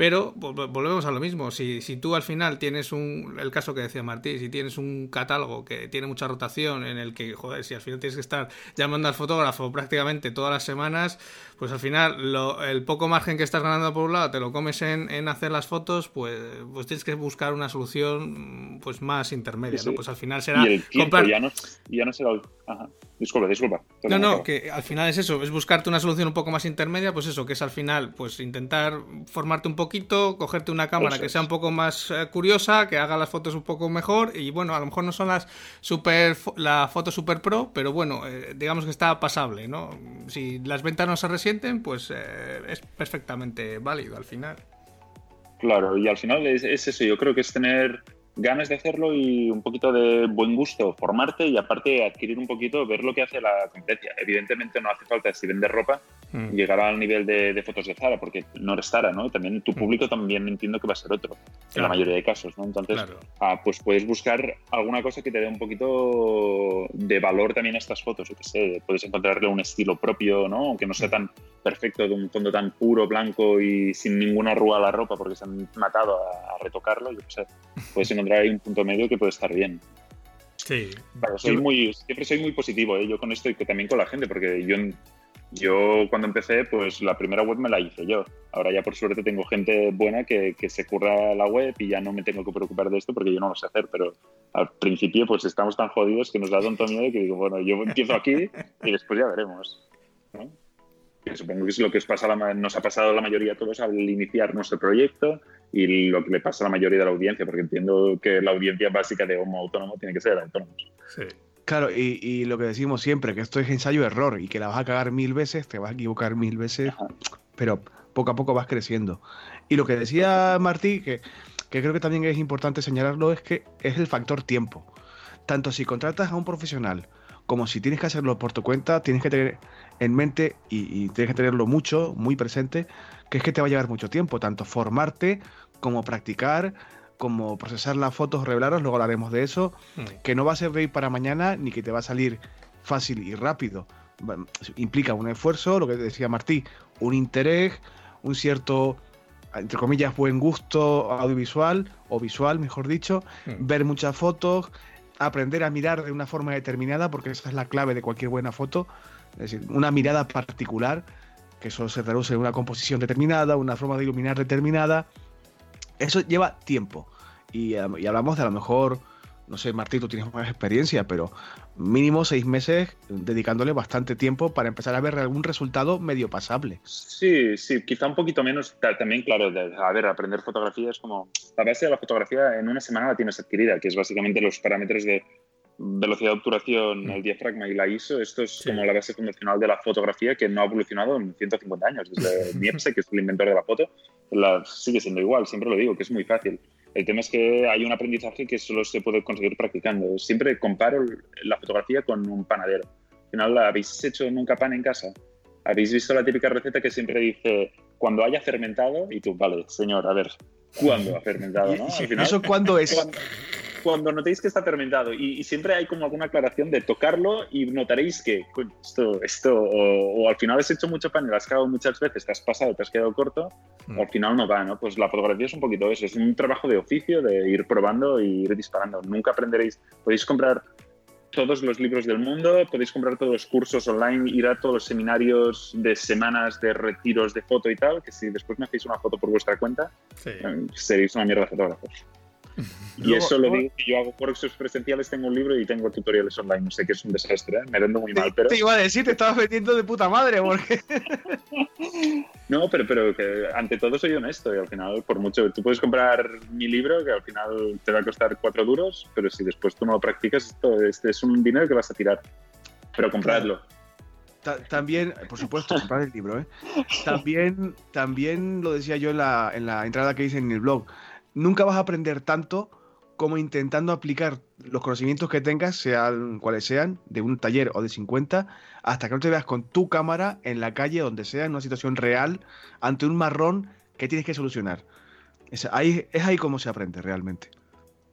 Pero 0.00 0.32
volvemos 0.34 1.04
a 1.04 1.10
lo 1.10 1.20
mismo. 1.20 1.50
Si, 1.50 1.82
si 1.82 1.98
tú 1.98 2.14
al 2.14 2.22
final 2.22 2.58
tienes 2.58 2.90
un. 2.90 3.36
El 3.38 3.50
caso 3.50 3.74
que 3.74 3.82
decía 3.82 4.02
Martí, 4.02 4.38
si 4.38 4.48
tienes 4.48 4.78
un 4.78 5.08
catálogo 5.08 5.66
que 5.66 5.88
tiene 5.88 6.06
mucha 6.06 6.26
rotación, 6.26 6.49
en 6.58 6.98
el 6.98 7.14
que, 7.14 7.34
joder, 7.34 7.64
si 7.64 7.74
al 7.74 7.80
final 7.80 8.00
tienes 8.00 8.16
que 8.16 8.20
estar 8.20 8.48
llamando 8.76 9.08
al 9.08 9.14
fotógrafo 9.14 9.70
prácticamente 9.72 10.30
todas 10.30 10.52
las 10.52 10.62
semanas, 10.62 11.18
pues 11.58 11.72
al 11.72 11.78
final 11.78 12.32
lo, 12.32 12.64
el 12.64 12.84
poco 12.84 13.08
margen 13.08 13.36
que 13.36 13.42
estás 13.42 13.62
ganando 13.62 13.92
por 13.92 14.04
un 14.04 14.12
lado 14.12 14.30
te 14.30 14.40
lo 14.40 14.52
comes 14.52 14.82
en, 14.82 15.10
en 15.10 15.28
hacer 15.28 15.50
las 15.50 15.66
fotos, 15.66 16.08
pues, 16.08 16.40
pues 16.72 16.86
tienes 16.86 17.04
que 17.04 17.14
buscar 17.14 17.52
una 17.52 17.68
solución 17.68 18.80
pues 18.82 19.02
más 19.02 19.32
intermedia, 19.32 19.80
¿no? 19.84 19.94
Pues 19.94 20.08
al 20.08 20.16
final 20.16 20.42
será. 20.42 20.68
Y 20.68 20.74
el 20.74 20.82
tiempo 20.84 21.22
ya, 21.22 21.40
no, 21.40 21.52
ya 21.88 22.04
no 22.04 22.12
será. 22.12 22.30
Ajá. 22.66 22.88
Disculpa, 23.20 23.48
disculpa. 23.48 23.82
No, 24.04 24.18
no, 24.18 24.42
que 24.42 24.70
al 24.70 24.82
final 24.82 25.10
es 25.10 25.18
eso, 25.18 25.42
es 25.42 25.50
buscarte 25.50 25.90
una 25.90 26.00
solución 26.00 26.28
un 26.28 26.32
poco 26.32 26.50
más 26.50 26.64
intermedia, 26.64 27.12
pues 27.12 27.26
eso, 27.26 27.44
que 27.44 27.52
es 27.52 27.60
al 27.60 27.68
final, 27.68 28.14
pues 28.14 28.40
intentar 28.40 28.94
formarte 29.26 29.68
un 29.68 29.76
poquito, 29.76 30.38
cogerte 30.38 30.72
una 30.72 30.88
cámara 30.88 31.18
que 31.18 31.28
sea 31.28 31.42
un 31.42 31.46
poco 31.46 31.70
más 31.70 32.10
eh, 32.10 32.28
curiosa, 32.32 32.88
que 32.88 32.96
haga 32.96 33.18
las 33.18 33.28
fotos 33.28 33.54
un 33.54 33.62
poco 33.62 33.90
mejor, 33.90 34.34
y 34.34 34.50
bueno, 34.50 34.74
a 34.74 34.80
lo 34.80 34.86
mejor 34.86 35.04
no 35.04 35.12
son 35.12 35.28
las 35.28 35.46
super, 35.82 36.34
la 36.56 36.88
foto 36.90 37.10
super 37.10 37.42
pro, 37.42 37.72
pero 37.74 37.92
bueno, 37.92 38.26
eh, 38.26 38.54
digamos 38.56 38.86
que 38.86 38.90
está 38.90 39.20
pasable, 39.20 39.68
¿no? 39.68 39.90
Si 40.28 40.58
las 40.60 40.82
ventas 40.82 41.06
no 41.06 41.14
se 41.18 41.28
resienten, 41.28 41.82
pues 41.82 42.10
eh, 42.10 42.62
es 42.68 42.80
perfectamente 42.80 43.76
válido 43.80 44.16
al 44.16 44.24
final. 44.24 44.56
Claro, 45.58 45.94
y 45.98 46.08
al 46.08 46.16
final 46.16 46.46
es 46.46 46.64
eso, 46.64 47.04
yo 47.04 47.18
creo 47.18 47.34
que 47.34 47.42
es 47.42 47.52
tener 47.52 48.02
ganas 48.36 48.68
de 48.68 48.76
hacerlo 48.76 49.14
y 49.14 49.50
un 49.50 49.62
poquito 49.62 49.92
de 49.92 50.26
buen 50.26 50.54
gusto, 50.56 50.94
formarte 50.94 51.46
y 51.46 51.56
aparte 51.56 52.04
adquirir 52.04 52.38
un 52.38 52.46
poquito, 52.46 52.86
ver 52.86 53.02
lo 53.04 53.14
que 53.14 53.22
hace 53.22 53.40
la 53.40 53.68
competencia. 53.70 54.12
Evidentemente 54.16 54.80
no 54.80 54.90
hace 54.90 55.04
falta, 55.04 55.32
si 55.32 55.46
vendes 55.46 55.70
ropa, 55.70 56.00
mm. 56.32 56.50
llegar 56.50 56.80
al 56.80 56.98
nivel 56.98 57.26
de, 57.26 57.62
fotos 57.64 57.86
de 57.86 57.94
Zara, 57.94 58.18
porque 58.18 58.44
no 58.54 58.74
eres 58.74 58.90
Zara, 58.90 59.12
¿no? 59.12 59.30
También 59.30 59.60
tu 59.62 59.72
mm. 59.72 59.74
público 59.74 60.08
también 60.08 60.46
entiendo 60.48 60.78
que 60.78 60.86
va 60.86 60.92
a 60.92 60.96
ser 60.96 61.12
otro, 61.12 61.36
en 61.74 61.82
la 61.82 61.88
mayoría 61.88 62.14
de 62.14 62.22
casos, 62.22 62.56
¿no? 62.56 62.64
Entonces, 62.64 63.04
ah, 63.40 63.60
pues 63.62 63.80
puedes 63.82 64.06
buscar 64.06 64.54
alguna 64.70 65.02
cosa 65.02 65.22
que 65.22 65.30
te 65.30 65.40
dé 65.40 65.46
un 65.46 65.58
poquito 65.58 66.86
de 66.92 67.20
valor 67.20 67.54
también 67.54 67.74
a 67.74 67.78
estas 67.78 68.02
fotos, 68.02 68.28
yo 68.28 68.36
que 68.36 68.44
sé, 68.44 68.82
puedes 68.86 69.04
encontrarle 69.04 69.48
un 69.48 69.60
estilo 69.60 69.96
propio, 69.96 70.48
¿no? 70.48 70.66
Aunque 70.66 70.86
no 70.86 70.94
sea 70.94 71.08
mm. 71.08 71.10
tan 71.10 71.30
perfecto, 71.62 72.06
de 72.08 72.14
un 72.14 72.30
fondo 72.30 72.50
tan 72.50 72.70
puro, 72.70 73.06
blanco 73.06 73.60
y 73.60 73.92
sin 73.94 74.18
ninguna 74.18 74.54
rúa 74.54 74.78
a 74.78 74.80
la 74.80 74.90
ropa 74.90 75.16
porque 75.16 75.36
se 75.36 75.44
han 75.44 75.68
matado 75.76 76.18
a, 76.18 76.58
retocarlo, 76.62 77.12
yo 77.12 77.18
que 77.18 77.30
sé, 77.30 77.46
puedes 77.94 78.10
encontrar 78.20 78.42
ahí 78.42 78.50
un 78.50 78.58
punto 78.58 78.84
medio 78.84 79.08
que 79.08 79.18
puede 79.18 79.30
estar 79.30 79.52
bien. 79.52 79.80
Sí. 80.56 80.90
soy 81.36 81.56
muy, 81.56 81.92
siempre 81.92 82.24
soy 82.24 82.40
muy 82.40 82.52
positivo, 82.52 82.96
¿eh? 82.96 83.08
yo 83.08 83.18
con 83.18 83.32
esto 83.32 83.48
y 83.48 83.54
también 83.54 83.88
con 83.88 83.98
la 83.98 84.06
gente, 84.06 84.28
porque 84.28 84.64
yo, 84.64 84.76
yo 85.52 86.06
cuando 86.10 86.28
empecé, 86.28 86.64
pues 86.64 87.00
la 87.00 87.16
primera 87.16 87.42
web 87.42 87.58
me 87.58 87.68
la 87.68 87.80
hice 87.80 88.06
yo. 88.06 88.24
Ahora 88.52 88.72
ya 88.72 88.82
por 88.82 88.94
suerte 88.94 89.22
tengo 89.22 89.44
gente 89.44 89.90
buena 89.92 90.24
que, 90.24 90.54
que 90.54 90.68
se 90.68 90.86
curra 90.86 91.34
la 91.34 91.46
web 91.46 91.74
y 91.78 91.88
ya 91.88 92.00
no 92.00 92.12
me 92.12 92.22
tengo 92.22 92.44
que 92.44 92.52
preocupar 92.52 92.90
de 92.90 92.98
esto 92.98 93.14
porque 93.14 93.32
yo 93.32 93.40
no 93.40 93.48
lo 93.48 93.54
sé 93.54 93.66
hacer, 93.66 93.88
pero 93.90 94.12
al 94.52 94.70
principio 94.72 95.26
pues 95.26 95.44
estamos 95.44 95.76
tan 95.76 95.88
jodidos 95.88 96.30
que 96.30 96.38
nos 96.38 96.50
da 96.50 96.60
tanto 96.60 96.84
miedo 96.86 97.10
que 97.10 97.20
digo, 97.20 97.36
bueno, 97.36 97.60
yo 97.60 97.82
empiezo 97.82 98.14
aquí 98.14 98.50
y 98.84 98.92
después 98.92 99.18
ya 99.18 99.26
veremos. 99.26 99.88
¿no? 100.32 100.50
Que 101.24 101.36
supongo 101.36 101.64
que 101.64 101.70
es 101.70 101.78
lo 101.78 101.90
que 101.90 101.98
os 101.98 102.06
pasa 102.06 102.34
nos 102.54 102.76
ha 102.76 102.80
pasado 102.80 103.10
a 103.10 103.12
la 103.12 103.20
mayoría 103.20 103.52
de 103.52 103.58
todos 103.58 103.80
al 103.80 103.98
iniciar 103.98 104.54
nuestro 104.54 104.78
proyecto 104.78 105.40
y 105.72 106.08
lo 106.08 106.24
que 106.24 106.30
le 106.30 106.40
pasa 106.40 106.64
a 106.64 106.68
la 106.68 106.70
mayoría 106.70 106.98
de 106.98 107.04
la 107.04 107.10
audiencia, 107.10 107.44
porque 107.44 107.60
entiendo 107.60 108.18
que 108.20 108.40
la 108.40 108.50
audiencia 108.52 108.88
básica 108.88 109.26
de 109.26 109.36
Homo 109.36 109.58
Autónomo 109.58 109.96
tiene 109.98 110.14
que 110.14 110.20
ser 110.20 110.38
autónomos. 110.38 110.90
Sí. 111.08 111.22
Claro, 111.64 111.88
y, 111.94 112.46
lo 112.46 112.58
que 112.58 112.64
decimos 112.64 113.00
siempre, 113.00 113.32
que 113.32 113.42
esto 113.42 113.60
es 113.60 113.70
ensayo-error 113.70 114.40
y 114.40 114.48
que 114.48 114.58
la 114.58 114.66
vas 114.66 114.78
a 114.78 114.84
cagar 114.84 115.12
mil 115.12 115.34
veces, 115.34 115.68
te 115.68 115.78
vas 115.78 115.92
a 115.92 115.94
equivocar 115.94 116.34
mil 116.34 116.56
veces, 116.56 116.92
pero 117.54 117.80
poco 118.12 118.32
a 118.32 118.34
poco 118.34 118.54
vas 118.54 118.66
creciendo. 118.66 119.20
Y 119.68 119.76
lo 119.76 119.86
que 119.86 119.94
decía 119.94 120.56
Martí, 120.58 121.00
que, 121.00 121.20
que 121.70 121.80
creo 121.80 121.92
que 121.92 122.00
también 122.00 122.24
es 122.24 122.38
importante 122.38 122.82
señalarlo, 122.82 123.30
es 123.30 123.40
que 123.40 123.62
es 123.82 123.98
el 123.98 124.08
factor 124.08 124.42
tiempo. 124.42 124.84
Tanto 125.46 125.70
si 125.70 125.84
contratas 125.84 126.32
a 126.32 126.36
un 126.36 126.44
profesional 126.44 127.06
como 127.50 127.66
si 127.66 127.80
tienes 127.80 127.98
que 127.98 128.06
hacerlo 128.06 128.38
por 128.38 128.52
tu 128.52 128.62
cuenta, 128.62 129.02
tienes 129.02 129.24
que 129.24 129.28
tener 129.28 129.58
en 129.98 130.14
mente 130.14 130.54
y, 130.68 131.08
tienes 131.08 131.34
que 131.34 131.34
tenerlo 131.34 131.66
mucho, 131.66 132.14
muy 132.16 132.36
presente, 132.36 132.86
que 133.28 133.38
es 133.38 133.42
que 133.42 133.50
te 133.50 133.60
va 133.60 133.66
a 133.66 133.68
llevar 133.68 133.88
mucho 133.88 134.08
tiempo, 134.08 134.38
tanto 134.38 134.64
formarte 134.64 135.40
como 135.80 136.04
practicar, 136.04 136.74
como 137.18 137.58
procesar 137.58 137.96
las 137.96 138.14
fotos, 138.14 138.46
revelarlas, 138.46 138.82
luego 138.82 138.98
hablaremos 138.98 139.32
de 139.32 139.42
eso, 139.42 139.72
mm. 139.96 140.02
que 140.22 140.36
no 140.36 140.44
va 140.44 140.52
a 140.52 140.54
ser 140.54 140.70
de 140.70 140.88
para 140.88 141.10
mañana 141.10 141.56
ni 141.56 141.72
que 141.72 141.82
te 141.82 141.90
va 141.90 141.98
a 141.98 142.02
salir 142.02 142.38
fácil 142.84 143.26
y 143.26 143.34
rápido. 143.34 143.88
Implica 144.76 145.12
un 145.14 145.28
esfuerzo, 145.28 145.80
lo 145.80 145.88
que 145.88 145.96
decía 145.96 146.28
Martí, 146.28 146.62
un 147.00 147.14
interés, 147.14 147.72
un 148.22 148.36
cierto, 148.36 148.96
entre 149.56 149.76
comillas, 149.76 150.16
buen 150.16 150.38
gusto 150.38 151.10
audiovisual 151.10 151.90
o 152.10 152.20
visual, 152.20 152.60
mejor 152.60 152.86
dicho, 152.86 153.24
mm. 153.46 153.66
ver 153.66 153.84
muchas 153.84 154.14
fotos, 154.14 154.70
aprender 155.20 155.62
a 155.62 155.70
mirar 155.70 156.02
de 156.02 156.10
una 156.10 156.26
forma 156.26 156.52
determinada, 156.52 157.10
porque 157.10 157.30
esa 157.30 157.48
es 157.50 157.54
la 157.54 157.66
clave 157.66 157.94
de 157.94 158.02
cualquier 158.02 158.30
buena 158.30 158.52
foto, 158.52 158.88
es 159.34 159.50
decir, 159.50 159.66
una 159.68 159.90
mirada 159.90 160.26
particular, 160.26 161.04
que 161.60 161.68
eso 161.68 161.88
se 161.88 162.02
traduce 162.02 162.34
en 162.34 162.40
una 162.40 162.52
composición 162.52 162.98
determinada, 162.98 163.56
una 163.56 163.76
forma 163.76 163.96
de 163.98 164.04
iluminar 164.04 164.36
determinada. 164.36 165.06
Eso 165.98 166.20
lleva 166.20 166.58
tiempo. 166.60 167.06
Y, 167.52 167.74
y 167.74 168.06
hablamos 168.06 168.36
de 168.36 168.42
a 168.42 168.46
lo 168.46 168.50
mejor 168.50 168.98
no 169.50 169.58
sé, 169.58 169.72
Martí, 169.72 169.98
tú 169.98 170.06
tienes 170.06 170.32
más 170.32 170.48
experiencia, 170.48 171.08
pero 171.08 171.32
mínimo 171.80 172.24
seis 172.24 172.44
meses 172.44 172.96
dedicándole 173.08 173.72
bastante 173.72 174.14
tiempo 174.14 174.52
para 174.52 174.68
empezar 174.68 174.94
a 174.94 175.00
ver 175.00 175.18
algún 175.18 175.42
resultado 175.42 175.98
medio 175.98 176.28
pasable. 176.28 176.80
Sí, 176.84 177.56
sí, 177.56 177.82
quizá 177.84 178.06
un 178.06 178.14
poquito 178.14 178.44
menos. 178.44 178.76
También, 178.98 179.22
claro, 179.22 179.46
a 179.46 179.92
ver, 179.92 180.06
aprender 180.06 180.42
fotografía 180.42 180.90
es 180.90 180.98
como. 180.98 181.28
La 181.56 181.64
base 181.64 181.86
de 181.86 181.90
la 181.90 181.98
fotografía 181.98 182.58
en 182.58 182.68
una 182.68 182.80
semana 182.80 183.08
la 183.08 183.16
tienes 183.16 183.40
adquirida, 183.40 183.80
que 183.80 183.88
es 183.88 183.96
básicamente 183.96 184.40
los 184.40 184.58
parámetros 184.60 185.04
de 185.04 185.22
velocidad 185.78 186.32
de 186.32 186.36
obturación, 186.36 187.06
Mm. 187.06 187.10
el 187.10 187.22
diafragma 187.22 187.66
y 187.66 187.74
la 187.74 187.86
ISO, 187.88 188.20
esto 188.20 188.42
es 188.42 188.58
Sí. 188.58 188.68
como 188.68 188.84
la 188.84 188.92
base 188.92 189.14
fundacional 189.14 189.58
de 189.58 189.66
la 189.66 189.78
fotografía 189.78 190.34
que 190.34 190.46
no 190.46 190.60
ha 190.60 190.66
evolucionado 190.66 191.16
en 191.16 191.34
150 191.34 191.86
años. 191.86 192.10
Desde 192.10 192.52
Niepce, 192.60 192.92
que 192.92 193.00
es 193.00 193.06
el 193.12 193.20
inventor 193.20 193.48
de 193.48 193.54
la 193.54 193.62
foto, 193.62 193.88
la, 194.30 194.62
sigue 194.66 195.00
siendo 195.00 195.22
igual, 195.22 195.46
siempre 195.46 195.70
lo 195.70 195.76
digo, 195.76 195.96
que 195.96 196.02
es 196.02 196.10
muy 196.10 196.24
fácil. 196.24 196.60
El 196.94 197.04
tema 197.04 197.20
es 197.20 197.30
que 197.30 197.68
hay 197.68 197.84
un 197.84 197.92
aprendizaje 197.92 198.46
que 198.46 198.58
solo 198.58 198.84
se 198.84 199.00
puede 199.00 199.22
conseguir 199.22 199.56
practicando. 199.56 200.18
Siempre 200.18 200.58
comparo 200.58 201.04
la 201.44 201.56
fotografía 201.58 202.02
con 202.02 202.28
un 202.28 202.44
panadero. 202.44 202.88
Al 203.12 203.30
final, 203.30 203.58
¿habéis 203.58 204.02
hecho 204.02 204.28
nunca 204.30 204.56
pan 204.56 204.72
en 204.72 204.82
casa? 204.82 205.12
¿Habéis 205.64 205.92
visto 205.92 206.14
la 206.14 206.24
típica 206.24 206.48
receta 206.48 206.80
que 206.80 206.90
siempre 206.90 207.20
dice 207.20 207.72
cuando 207.98 208.24
haya 208.24 208.40
fermentado? 208.40 209.06
Y 209.10 209.20
tú, 209.20 209.34
vale, 209.34 209.64
señor, 209.68 210.06
a 210.06 210.12
ver, 210.12 210.28
¿cuándo 210.76 211.16
ha 211.16 211.20
fermentado? 211.20 211.74
¿no? 211.76 211.84
Al 211.86 211.92
final, 212.08 212.24
¿Eso 212.26 212.42
cuándo 212.46 212.78
es? 212.78 212.94
cuando, 212.94 213.18
cuando 213.82 214.12
notéis 214.12 214.40
que 214.40 214.48
está 214.48 214.62
fermentado 214.62 215.12
y, 215.12 215.38
y 215.40 215.44
siempre 215.44 215.74
hay 215.74 215.86
como 215.86 216.04
alguna 216.04 216.26
aclaración 216.26 216.70
de 216.70 216.82
tocarlo 216.82 217.46
y 217.50 217.66
notaréis 217.66 218.22
que 218.22 218.44
coño, 218.52 218.70
esto, 218.82 219.22
esto 219.22 219.54
o, 219.58 220.22
o 220.24 220.28
al 220.28 220.36
final 220.36 220.58
has 220.58 220.70
hecho 220.70 220.86
mucho 220.88 221.10
pan 221.10 221.24
y 221.24 221.28
lo 221.28 221.36
has 221.36 221.46
cagado 221.46 221.66
muchas 221.66 221.98
veces, 221.98 222.26
te 222.26 222.32
has 222.32 222.40
pasado, 222.42 222.74
te 222.74 222.82
has 222.82 222.90
quedado 222.90 223.12
corto, 223.14 223.48
Mm. 223.86 223.98
o 223.98 224.02
al 224.02 224.08
final 224.10 224.36
no 224.36 224.46
va, 224.46 224.62
¿no? 224.62 224.78
Pues 224.78 224.98
la 224.98 225.08
fotografía 225.08 225.46
es 225.46 225.54
un 225.54 225.60
poquito 225.60 225.90
eso, 225.90 226.04
es 226.04 226.14
un 226.14 226.34
trabajo 226.36 226.68
de 226.68 226.76
oficio, 226.76 227.22
de 227.22 227.48
ir 227.48 227.66
probando 227.66 228.20
y 228.20 228.42
ir 228.42 228.54
disparando. 228.54 229.00
Nunca 229.02 229.30
aprenderéis, 229.30 229.80
podéis 230.04 230.24
comprar 230.26 230.62
todos 231.32 231.62
los 231.62 231.78
libros 231.78 232.06
del 232.06 232.18
mundo, 232.18 232.66
podéis 232.70 232.92
comprar 232.92 233.16
todos 233.16 233.32
los 233.32 233.46
cursos 233.46 233.86
online, 233.88 234.30
ir 234.30 234.46
a 234.46 234.58
todos 234.58 234.74
los 234.74 234.84
seminarios 234.84 235.72
de 235.74 235.94
semanas 235.94 236.60
de 236.60 236.72
retiros 236.72 237.34
de 237.34 237.42
foto 237.42 237.70
y 237.70 237.76
tal, 237.76 238.02
que 238.02 238.12
si 238.12 238.30
después 238.30 238.58
me 238.58 238.64
hacéis 238.64 238.86
una 238.86 238.98
foto 238.98 239.16
por 239.16 239.30
vuestra 239.30 239.56
cuenta, 239.56 239.90
Sí. 240.16 240.30
eh, 240.30 240.66
seréis 240.74 241.14
una 241.14 241.24
mierda 241.24 241.42
de 241.42 241.48
fotógrafos. 241.48 242.04
Y 242.96 243.02
Luego- 243.04 243.24
eso 243.24 243.38
lo 243.38 243.50
digo 243.50 243.72
yo 243.86 243.98
hago 243.98 244.14
workshops 244.18 244.54
presenciales, 244.54 245.08
tengo 245.08 245.28
un 245.28 245.34
libro 245.34 245.58
y 245.58 245.64
tengo 245.64 245.90
tutoriales 245.90 246.36
online. 246.38 246.60
No 246.62 246.70
sé 246.70 246.84
que 246.86 246.92
es 246.92 247.04
un 247.04 247.12
desastre, 247.12 247.58
¿eh? 247.58 247.62
me 247.70 247.78
vendo 247.80 248.00
muy 248.00 248.12
mal, 248.12 248.32
pero 248.34 248.48
Te 248.50 248.58
iba 248.58 248.74
a 248.74 248.76
decir, 248.76 249.04
te 249.04 249.12
estabas 249.12 249.36
metiendo 249.36 249.74
de 249.74 249.84
puta 249.84 250.08
madre, 250.08 250.42
porque 250.42 250.80
no, 252.48 252.68
pero, 252.68 252.86
pero 252.86 253.14
que 253.16 253.46
ante 253.54 253.78
todo 253.78 253.98
soy 253.98 254.12
honesto 254.12 254.54
y 254.54 254.58
al 254.58 254.68
final, 254.68 255.02
por 255.06 255.18
mucho, 255.18 255.50
tú 255.52 255.62
puedes 255.62 255.80
comprar 255.80 256.28
mi 256.50 256.68
libro 256.68 257.04
que 257.04 257.12
al 257.12 257.22
final 257.22 257.80
te 257.84 257.92
va 257.92 258.00
a 258.00 258.02
costar 258.04 258.36
cuatro 258.40 258.64
duros, 258.64 259.06
pero 259.14 259.30
si 259.30 259.44
después 259.44 259.74
tú 259.74 259.86
no 259.86 259.92
lo 259.92 260.00
practicas, 260.00 260.46
esto 260.48 260.82
este 260.82 261.10
es 261.10 261.22
un 261.22 261.42
dinero 261.42 261.66
que 261.68 261.74
vas 261.74 261.90
a 261.90 261.94
tirar. 261.94 262.20
Pero 262.96 263.10
compradlo. 263.10 263.60
Ta- 264.42 264.58
también, 264.64 265.14
por 265.28 265.38
supuesto, 265.38 265.74
comprar 265.74 266.02
el 266.02 266.10
libro, 266.10 266.40
¿eh? 266.40 266.46
También, 267.04 267.74
también 267.92 268.62
lo 268.62 268.72
decía 268.72 268.96
yo 268.96 269.10
en 269.10 269.18
la, 269.18 269.52
en 269.54 269.66
la 269.66 269.84
entrada 269.86 270.14
que 270.14 270.24
hice 270.24 270.38
en 270.38 270.50
el 270.50 270.60
blog. 270.60 270.86
Nunca 271.34 271.64
vas 271.64 271.76
a 271.76 271.80
aprender 271.80 272.20
tanto 272.20 272.70
como 273.16 273.36
intentando 273.36 273.92
aplicar 273.92 274.38
los 274.64 274.82
conocimientos 274.82 275.28
que 275.28 275.42
tengas, 275.42 275.76
sean 275.76 276.38
cuales 276.38 276.64
sean, 276.64 276.98
de 277.04 277.20
un 277.20 277.38
taller 277.38 277.70
o 277.74 277.82
de 277.82 277.90
50, 277.90 278.46
hasta 278.82 279.08
que 279.08 279.14
no 279.14 279.20
te 279.20 279.28
veas 279.28 279.44
con 279.44 279.62
tu 279.62 279.90
cámara 279.90 280.38
en 280.42 280.58
la 280.58 280.72
calle, 280.72 281.00
donde 281.00 281.26
sea, 281.26 281.44
en 281.44 281.50
una 281.50 281.60
situación 281.60 281.96
real, 281.96 282.40
ante 282.80 283.04
un 283.04 283.14
marrón 283.16 283.68
que 283.98 284.08
tienes 284.08 284.24
que 284.24 284.32
solucionar. 284.32 284.84
Es 285.50 285.66
ahí, 285.66 286.06
es 286.12 286.24
ahí 286.24 286.38
como 286.38 286.58
se 286.58 286.70
aprende 286.70 287.02
realmente. 287.02 287.50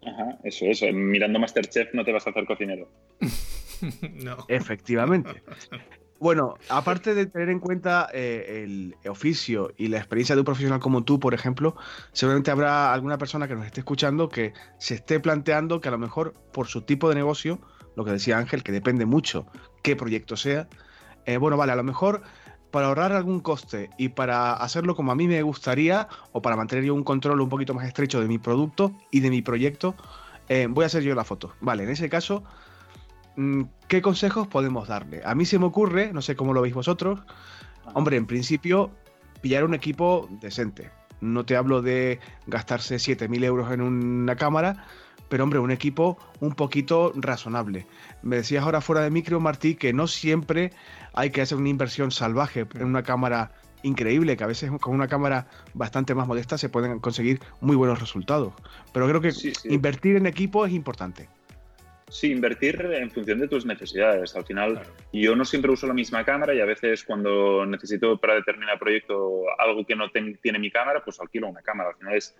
Ajá, 0.06 0.40
eso, 0.44 0.66
eso. 0.66 0.86
Mirando 0.92 1.40
Masterchef 1.40 1.94
no 1.94 2.04
te 2.04 2.12
vas 2.12 2.28
a 2.28 2.32
hacer 2.32 2.46
cocinero. 2.46 2.90
no. 4.14 4.46
Efectivamente. 4.50 5.42
Bueno, 6.20 6.56
aparte 6.70 7.14
de 7.14 7.28
tener 7.28 7.50
en 7.50 7.60
cuenta 7.60 8.10
eh, 8.12 8.64
el 8.64 8.96
oficio 9.08 9.72
y 9.78 9.88
la 9.88 9.98
experiencia 9.98 10.36
de 10.36 10.42
un 10.42 10.46
profesional 10.46 10.80
como 10.80 11.04
tú, 11.04 11.20
por 11.20 11.36
ejemplo, 11.36 11.76
seguramente 12.12 12.50
habrá 12.50 12.92
alguna 12.92 13.20
persona 13.20 13.48
que 13.48 13.56
nos 13.56 13.66
esté 13.66 13.82
escuchando 13.82 14.28
que 14.28 14.54
se 14.80 14.96
esté 14.96 15.20
planteando 15.20 15.80
que 15.80 15.90
a 15.90 15.92
lo 15.92 16.00
mejor 16.00 16.34
por 16.54 16.68
su 16.68 16.82
tipo 16.82 17.08
de 17.10 17.16
negocio, 17.16 17.60
lo 17.96 18.04
que 18.04 18.12
decía 18.12 18.40
Ángel, 18.40 18.64
que 18.64 18.72
depende 18.72 19.06
mucho 19.06 19.46
qué 19.84 19.96
proyecto 19.96 20.38
sea, 20.38 20.68
eh, 21.28 21.38
bueno, 21.38 21.56
vale, 21.56 21.74
a 21.74 21.76
lo 21.76 21.84
mejor 21.84 22.24
para 22.72 22.88
ahorrar 22.88 23.12
algún 23.12 23.40
coste 23.40 23.92
y 23.98 24.10
para 24.10 24.54
hacerlo 24.54 24.96
como 24.96 25.12
a 25.12 25.16
mí 25.16 25.28
me 25.28 25.42
gustaría 25.44 26.08
o 26.32 26.42
para 26.42 26.56
mantener 26.56 26.84
yo 26.86 26.96
un 26.96 27.04
control 27.04 27.42
un 27.42 27.50
poquito 27.50 27.74
más 27.74 27.88
estrecho 27.88 28.20
de 28.20 28.28
mi 28.28 28.40
producto 28.40 28.92
y 29.12 29.20
de 29.20 29.30
mi 29.30 29.42
proyecto, 29.42 29.96
eh, 30.50 30.68
voy 30.70 30.84
a 30.84 30.88
hacer 30.88 31.04
yo 31.04 31.14
la 31.14 31.24
foto. 31.24 31.54
Vale, 31.62 31.84
en 31.84 31.90
ese 31.90 32.10
caso, 32.10 32.44
¿qué 33.88 34.02
consejos 34.02 34.48
podemos 34.48 34.88
darle? 34.88 35.22
A 35.26 35.36
mí 35.36 35.46
se 35.46 35.60
me 35.60 35.66
ocurre, 35.66 36.12
no 36.14 36.22
sé 36.22 36.36
cómo 36.36 36.54
lo 36.54 36.62
veis 36.62 36.74
vosotros, 36.74 37.20
hombre, 37.94 38.18
en 38.18 38.26
principio, 38.26 38.92
pillar 39.42 39.64
un 39.64 39.74
equipo 39.74 40.28
decente. 40.42 40.90
No 41.22 41.46
te 41.46 41.56
hablo 41.56 41.82
de 41.82 42.20
gastarse 42.46 42.98
7.000 42.98 43.44
euros 43.44 43.72
en 43.72 43.82
una 43.82 44.36
cámara, 44.36 44.86
pero 45.30 45.44
hombre, 45.44 45.60
un 45.60 45.72
equipo 45.72 46.18
un 46.40 46.54
poquito 46.54 47.12
razonable. 47.16 47.88
Me 48.22 48.38
decías 48.38 48.64
ahora 48.64 48.82
fuera 48.82 49.02
de 49.02 49.10
micro, 49.10 49.40
Martí, 49.40 49.76
que 49.76 49.94
no 49.94 50.08
siempre 50.08 50.72
hay 51.14 51.32
que 51.32 51.42
hacer 51.42 51.58
una 51.58 51.70
inversión 51.70 52.12
salvaje 52.12 52.68
en 52.76 52.86
una 52.86 53.04
cámara 53.04 53.52
increíble, 53.84 54.38
que 54.38 54.44
a 54.44 54.48
veces 54.48 54.72
con 54.82 54.96
una 54.96 55.08
cámara 55.08 55.48
bastante 55.74 56.16
más 56.16 56.28
modesta 56.28 56.58
se 56.58 56.70
pueden 56.70 57.00
conseguir 57.00 57.40
muy 57.62 57.76
buenos 57.76 58.00
resultados. 58.00 58.54
Pero 58.94 59.08
creo 59.08 59.22
que 59.22 59.32
Sí, 59.32 59.54
sí. 59.54 59.74
invertir 59.74 60.16
en 60.16 60.26
equipo 60.26 60.66
es 60.66 60.74
importante. 60.74 61.30
Sí, 62.10 62.32
invertir 62.32 62.80
en 62.82 63.12
función 63.12 63.40
de 63.40 63.48
tus 63.50 63.66
necesidades. 63.66 64.34
Al 64.36 64.46
final, 64.46 64.74
Claro. 64.74 64.90
yo 65.12 65.36
no 65.36 65.44
siempre 65.44 65.72
uso 65.72 65.88
la 65.88 65.94
misma 65.94 66.24
cámara 66.24 66.54
y 66.54 66.62
a 66.62 66.66
veces 66.66 67.04
cuando 67.04 67.66
necesito 67.66 68.18
para 68.18 68.36
determinado 68.36 68.80
proyecto 68.80 69.42
algo 69.60 69.86
que 69.86 69.96
no 69.96 70.10
ten- 70.10 70.38
tiene 70.42 70.58
mi 70.58 70.72
cámara, 70.72 71.04
pues 71.04 71.20
alquilo 71.20 71.48
una 71.50 71.62
cámara. 71.62 71.90
Al 71.90 71.96
final 71.98 72.16
es, 72.16 72.34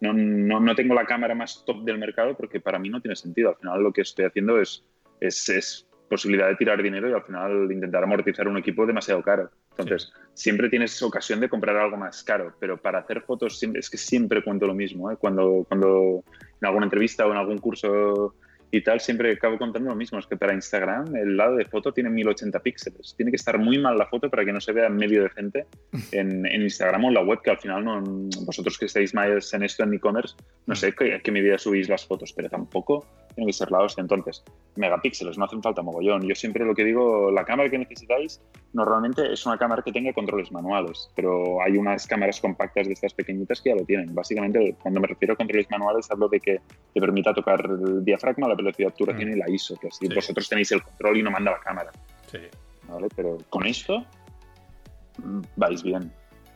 no, 0.00 0.12
no, 0.12 0.58
no 0.58 0.74
tengo 0.74 0.94
la 0.94 1.06
cámara 1.06 1.36
más 1.36 1.64
top 1.64 1.84
del 1.84 1.98
mercado 1.98 2.36
porque 2.36 2.58
para 2.58 2.80
mí 2.80 2.88
no 2.88 3.00
tiene 3.00 3.14
sentido. 3.14 3.50
Al 3.50 3.56
final 3.56 3.82
lo 3.82 3.92
que 3.92 4.00
estoy 4.00 4.24
haciendo 4.24 4.60
es, 4.60 4.84
es, 5.20 5.48
es 5.48 5.88
posibilidad 6.08 6.48
de 6.48 6.56
tirar 6.56 6.82
dinero 6.82 7.08
y 7.08 7.12
al 7.12 7.22
final 7.22 7.70
intentar 7.70 8.02
amortizar 8.02 8.48
un 8.48 8.58
equipo 8.58 8.84
demasiado 8.86 9.22
caro. 9.22 9.50
Entonces, 9.70 10.12
siempre 10.34 10.68
tienes 10.68 11.00
ocasión 11.00 11.38
de 11.40 11.48
comprar 11.48 11.76
algo 11.76 11.96
más 11.96 12.22
caro, 12.24 12.54
pero 12.58 12.76
para 12.76 12.98
hacer 12.98 13.22
fotos 13.22 13.62
es 13.62 13.88
que 13.88 13.96
siempre 13.96 14.42
cuento 14.42 14.66
lo 14.66 14.74
mismo. 14.74 15.10
¿eh? 15.12 15.16
Cuando, 15.16 15.64
cuando 15.68 16.24
en 16.60 16.66
alguna 16.66 16.86
entrevista 16.86 17.24
o 17.26 17.30
en 17.30 17.38
algún 17.38 17.58
curso 17.58 18.34
y 18.74 18.80
tal, 18.82 19.00
siempre 19.00 19.32
acabo 19.32 19.58
contando 19.58 19.90
lo 19.90 19.94
mismo. 19.94 20.18
Es 20.18 20.26
que 20.26 20.36
para 20.38 20.54
Instagram 20.54 21.14
el 21.14 21.36
lado 21.36 21.56
de 21.56 21.66
foto 21.66 21.92
tiene 21.92 22.08
1080 22.08 22.58
píxeles. 22.60 23.14
Tiene 23.14 23.30
que 23.30 23.36
estar 23.36 23.58
muy 23.58 23.78
mal 23.78 23.98
la 23.98 24.06
foto 24.06 24.30
para 24.30 24.46
que 24.46 24.52
no 24.52 24.62
se 24.62 24.72
vea 24.72 24.88
medio 24.88 25.22
decente 25.22 25.66
en, 26.10 26.46
en 26.46 26.62
Instagram 26.62 27.04
o 27.04 27.08
en 27.08 27.14
la 27.14 27.22
web, 27.22 27.42
que 27.42 27.50
al 27.50 27.58
final 27.58 27.84
no, 27.84 28.02
vosotros 28.46 28.78
que 28.78 28.86
estáis 28.86 29.12
más 29.12 29.52
en 29.52 29.62
esto 29.62 29.82
en 29.82 29.92
e-commerce, 29.92 30.36
no 30.64 30.74
sé 30.74 30.94
qué, 30.94 31.14
a 31.14 31.20
qué 31.20 31.30
medida 31.30 31.58
subís 31.58 31.90
las 31.90 32.06
fotos, 32.06 32.32
pero 32.32 32.48
tampoco 32.48 33.06
tiene 33.34 33.48
que 33.48 33.52
ser 33.52 33.70
la 33.70 33.80
hostia. 33.80 34.00
Entonces, 34.00 34.42
megapíxeles, 34.76 35.36
no 35.36 35.44
hacen 35.44 35.62
falta 35.62 35.82
mogollón. 35.82 36.22
Yo 36.22 36.34
siempre 36.34 36.64
lo 36.64 36.74
que 36.74 36.84
digo, 36.84 37.30
la 37.30 37.44
cámara 37.44 37.70
que 37.70 37.78
necesitáis 37.78 38.40
normalmente 38.72 39.32
es 39.32 39.44
una 39.44 39.58
cámara 39.58 39.82
que 39.82 39.92
tenga 39.92 40.12
controles 40.12 40.50
manuales, 40.50 41.10
pero 41.14 41.62
hay 41.62 41.76
unas 41.76 42.06
cámaras 42.06 42.40
compactas 42.40 42.86
de 42.86 42.94
estas 42.94 43.12
pequeñitas 43.12 43.60
que 43.60 43.70
ya 43.70 43.76
lo 43.76 43.84
tienen. 43.84 44.14
Básicamente, 44.14 44.76
cuando 44.82 45.00
me 45.00 45.06
refiero 45.06 45.34
a 45.34 45.36
controles 45.36 45.70
manuales, 45.70 46.10
hablo 46.10 46.28
de 46.28 46.40
que 46.40 46.60
te 46.94 47.00
permita 47.00 47.34
tocar 47.34 47.60
el 47.64 48.04
diafragma, 48.04 48.48
la 48.48 48.56
velocidad 48.62 48.92
Mm. 49.26 49.32
y 49.32 49.36
la 49.36 49.50
ISO, 49.50 49.76
que 49.76 49.88
así 49.88 50.06
Sí. 50.06 50.14
vosotros 50.14 50.48
tenéis 50.48 50.72
el 50.72 50.82
control 50.82 51.16
y 51.18 51.22
no 51.22 51.30
manda 51.30 51.50
la 51.52 51.60
cámara. 51.60 51.90
Sí. 52.30 52.38
¿vale? 52.88 53.08
Pero 53.14 53.38
con 53.50 53.66
esto 53.66 54.04
mm, 55.18 55.40
vais 55.56 55.82
bien. 55.82 56.12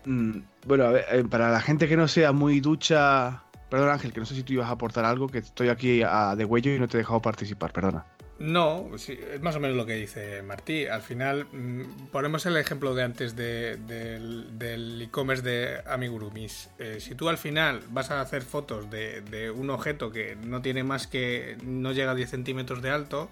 Mm, 0.07 0.39
bueno, 0.67 0.85
a 0.85 0.91
ver, 0.91 1.05
eh, 1.11 1.25
para 1.25 1.51
la 1.51 1.61
gente 1.61 1.89
que 1.89 1.97
no 1.97 2.09
sea 2.09 2.33
muy 2.33 2.61
ducha. 2.61 3.43
Perdón, 3.69 3.91
Ángel, 3.91 4.13
que 4.13 4.21
no 4.21 4.27
sé 4.27 4.35
si 4.35 4.43
tú 4.45 4.53
ibas 4.53 4.69
a 4.69 4.73
aportar 4.73 5.05
algo, 5.05 5.27
que 5.29 5.39
estoy 5.39 5.69
aquí 5.69 6.03
a, 6.03 6.37
de 6.37 6.45
huello 6.45 6.73
y 6.73 6.79
no 6.79 6.87
te 6.89 6.97
he 6.97 7.01
dejado 7.01 7.21
participar, 7.21 7.73
perdona. 7.73 8.07
No, 8.39 8.91
sí, 8.99 9.19
es 9.33 9.41
más 9.41 9.57
o 9.57 9.61
menos 9.61 9.79
lo 9.79 9.87
que 9.87 9.95
dice 9.95 10.43
Martí. 10.43 10.87
Al 10.87 11.01
final, 11.01 11.47
mm, 11.51 12.09
ponemos 12.13 12.45
el 12.45 12.59
ejemplo 12.59 12.95
de 12.95 13.03
antes 13.03 13.35
de- 13.35 13.77
del 13.79 15.01
e-commerce 15.01 15.43
de 15.43 15.81
Amigurumis. 15.87 16.69
Eh, 16.79 16.99
si 17.01 17.15
tú 17.15 17.31
al 17.31 17.39
final 17.39 17.81
vas 17.91 18.11
a 18.11 18.21
hacer 18.21 18.43
fotos 18.43 18.91
de, 18.91 19.23
de 19.23 19.51
un 19.51 19.71
objeto 19.71 20.11
que 20.13 20.37
no 20.37 20.61
tiene 20.61 20.85
más 20.85 21.07
que. 21.07 21.57
no 21.65 21.93
llega 21.93 22.11
a 22.11 22.15
10 22.15 22.29
centímetros 22.29 22.83
de 22.83 22.91
alto, 22.91 23.31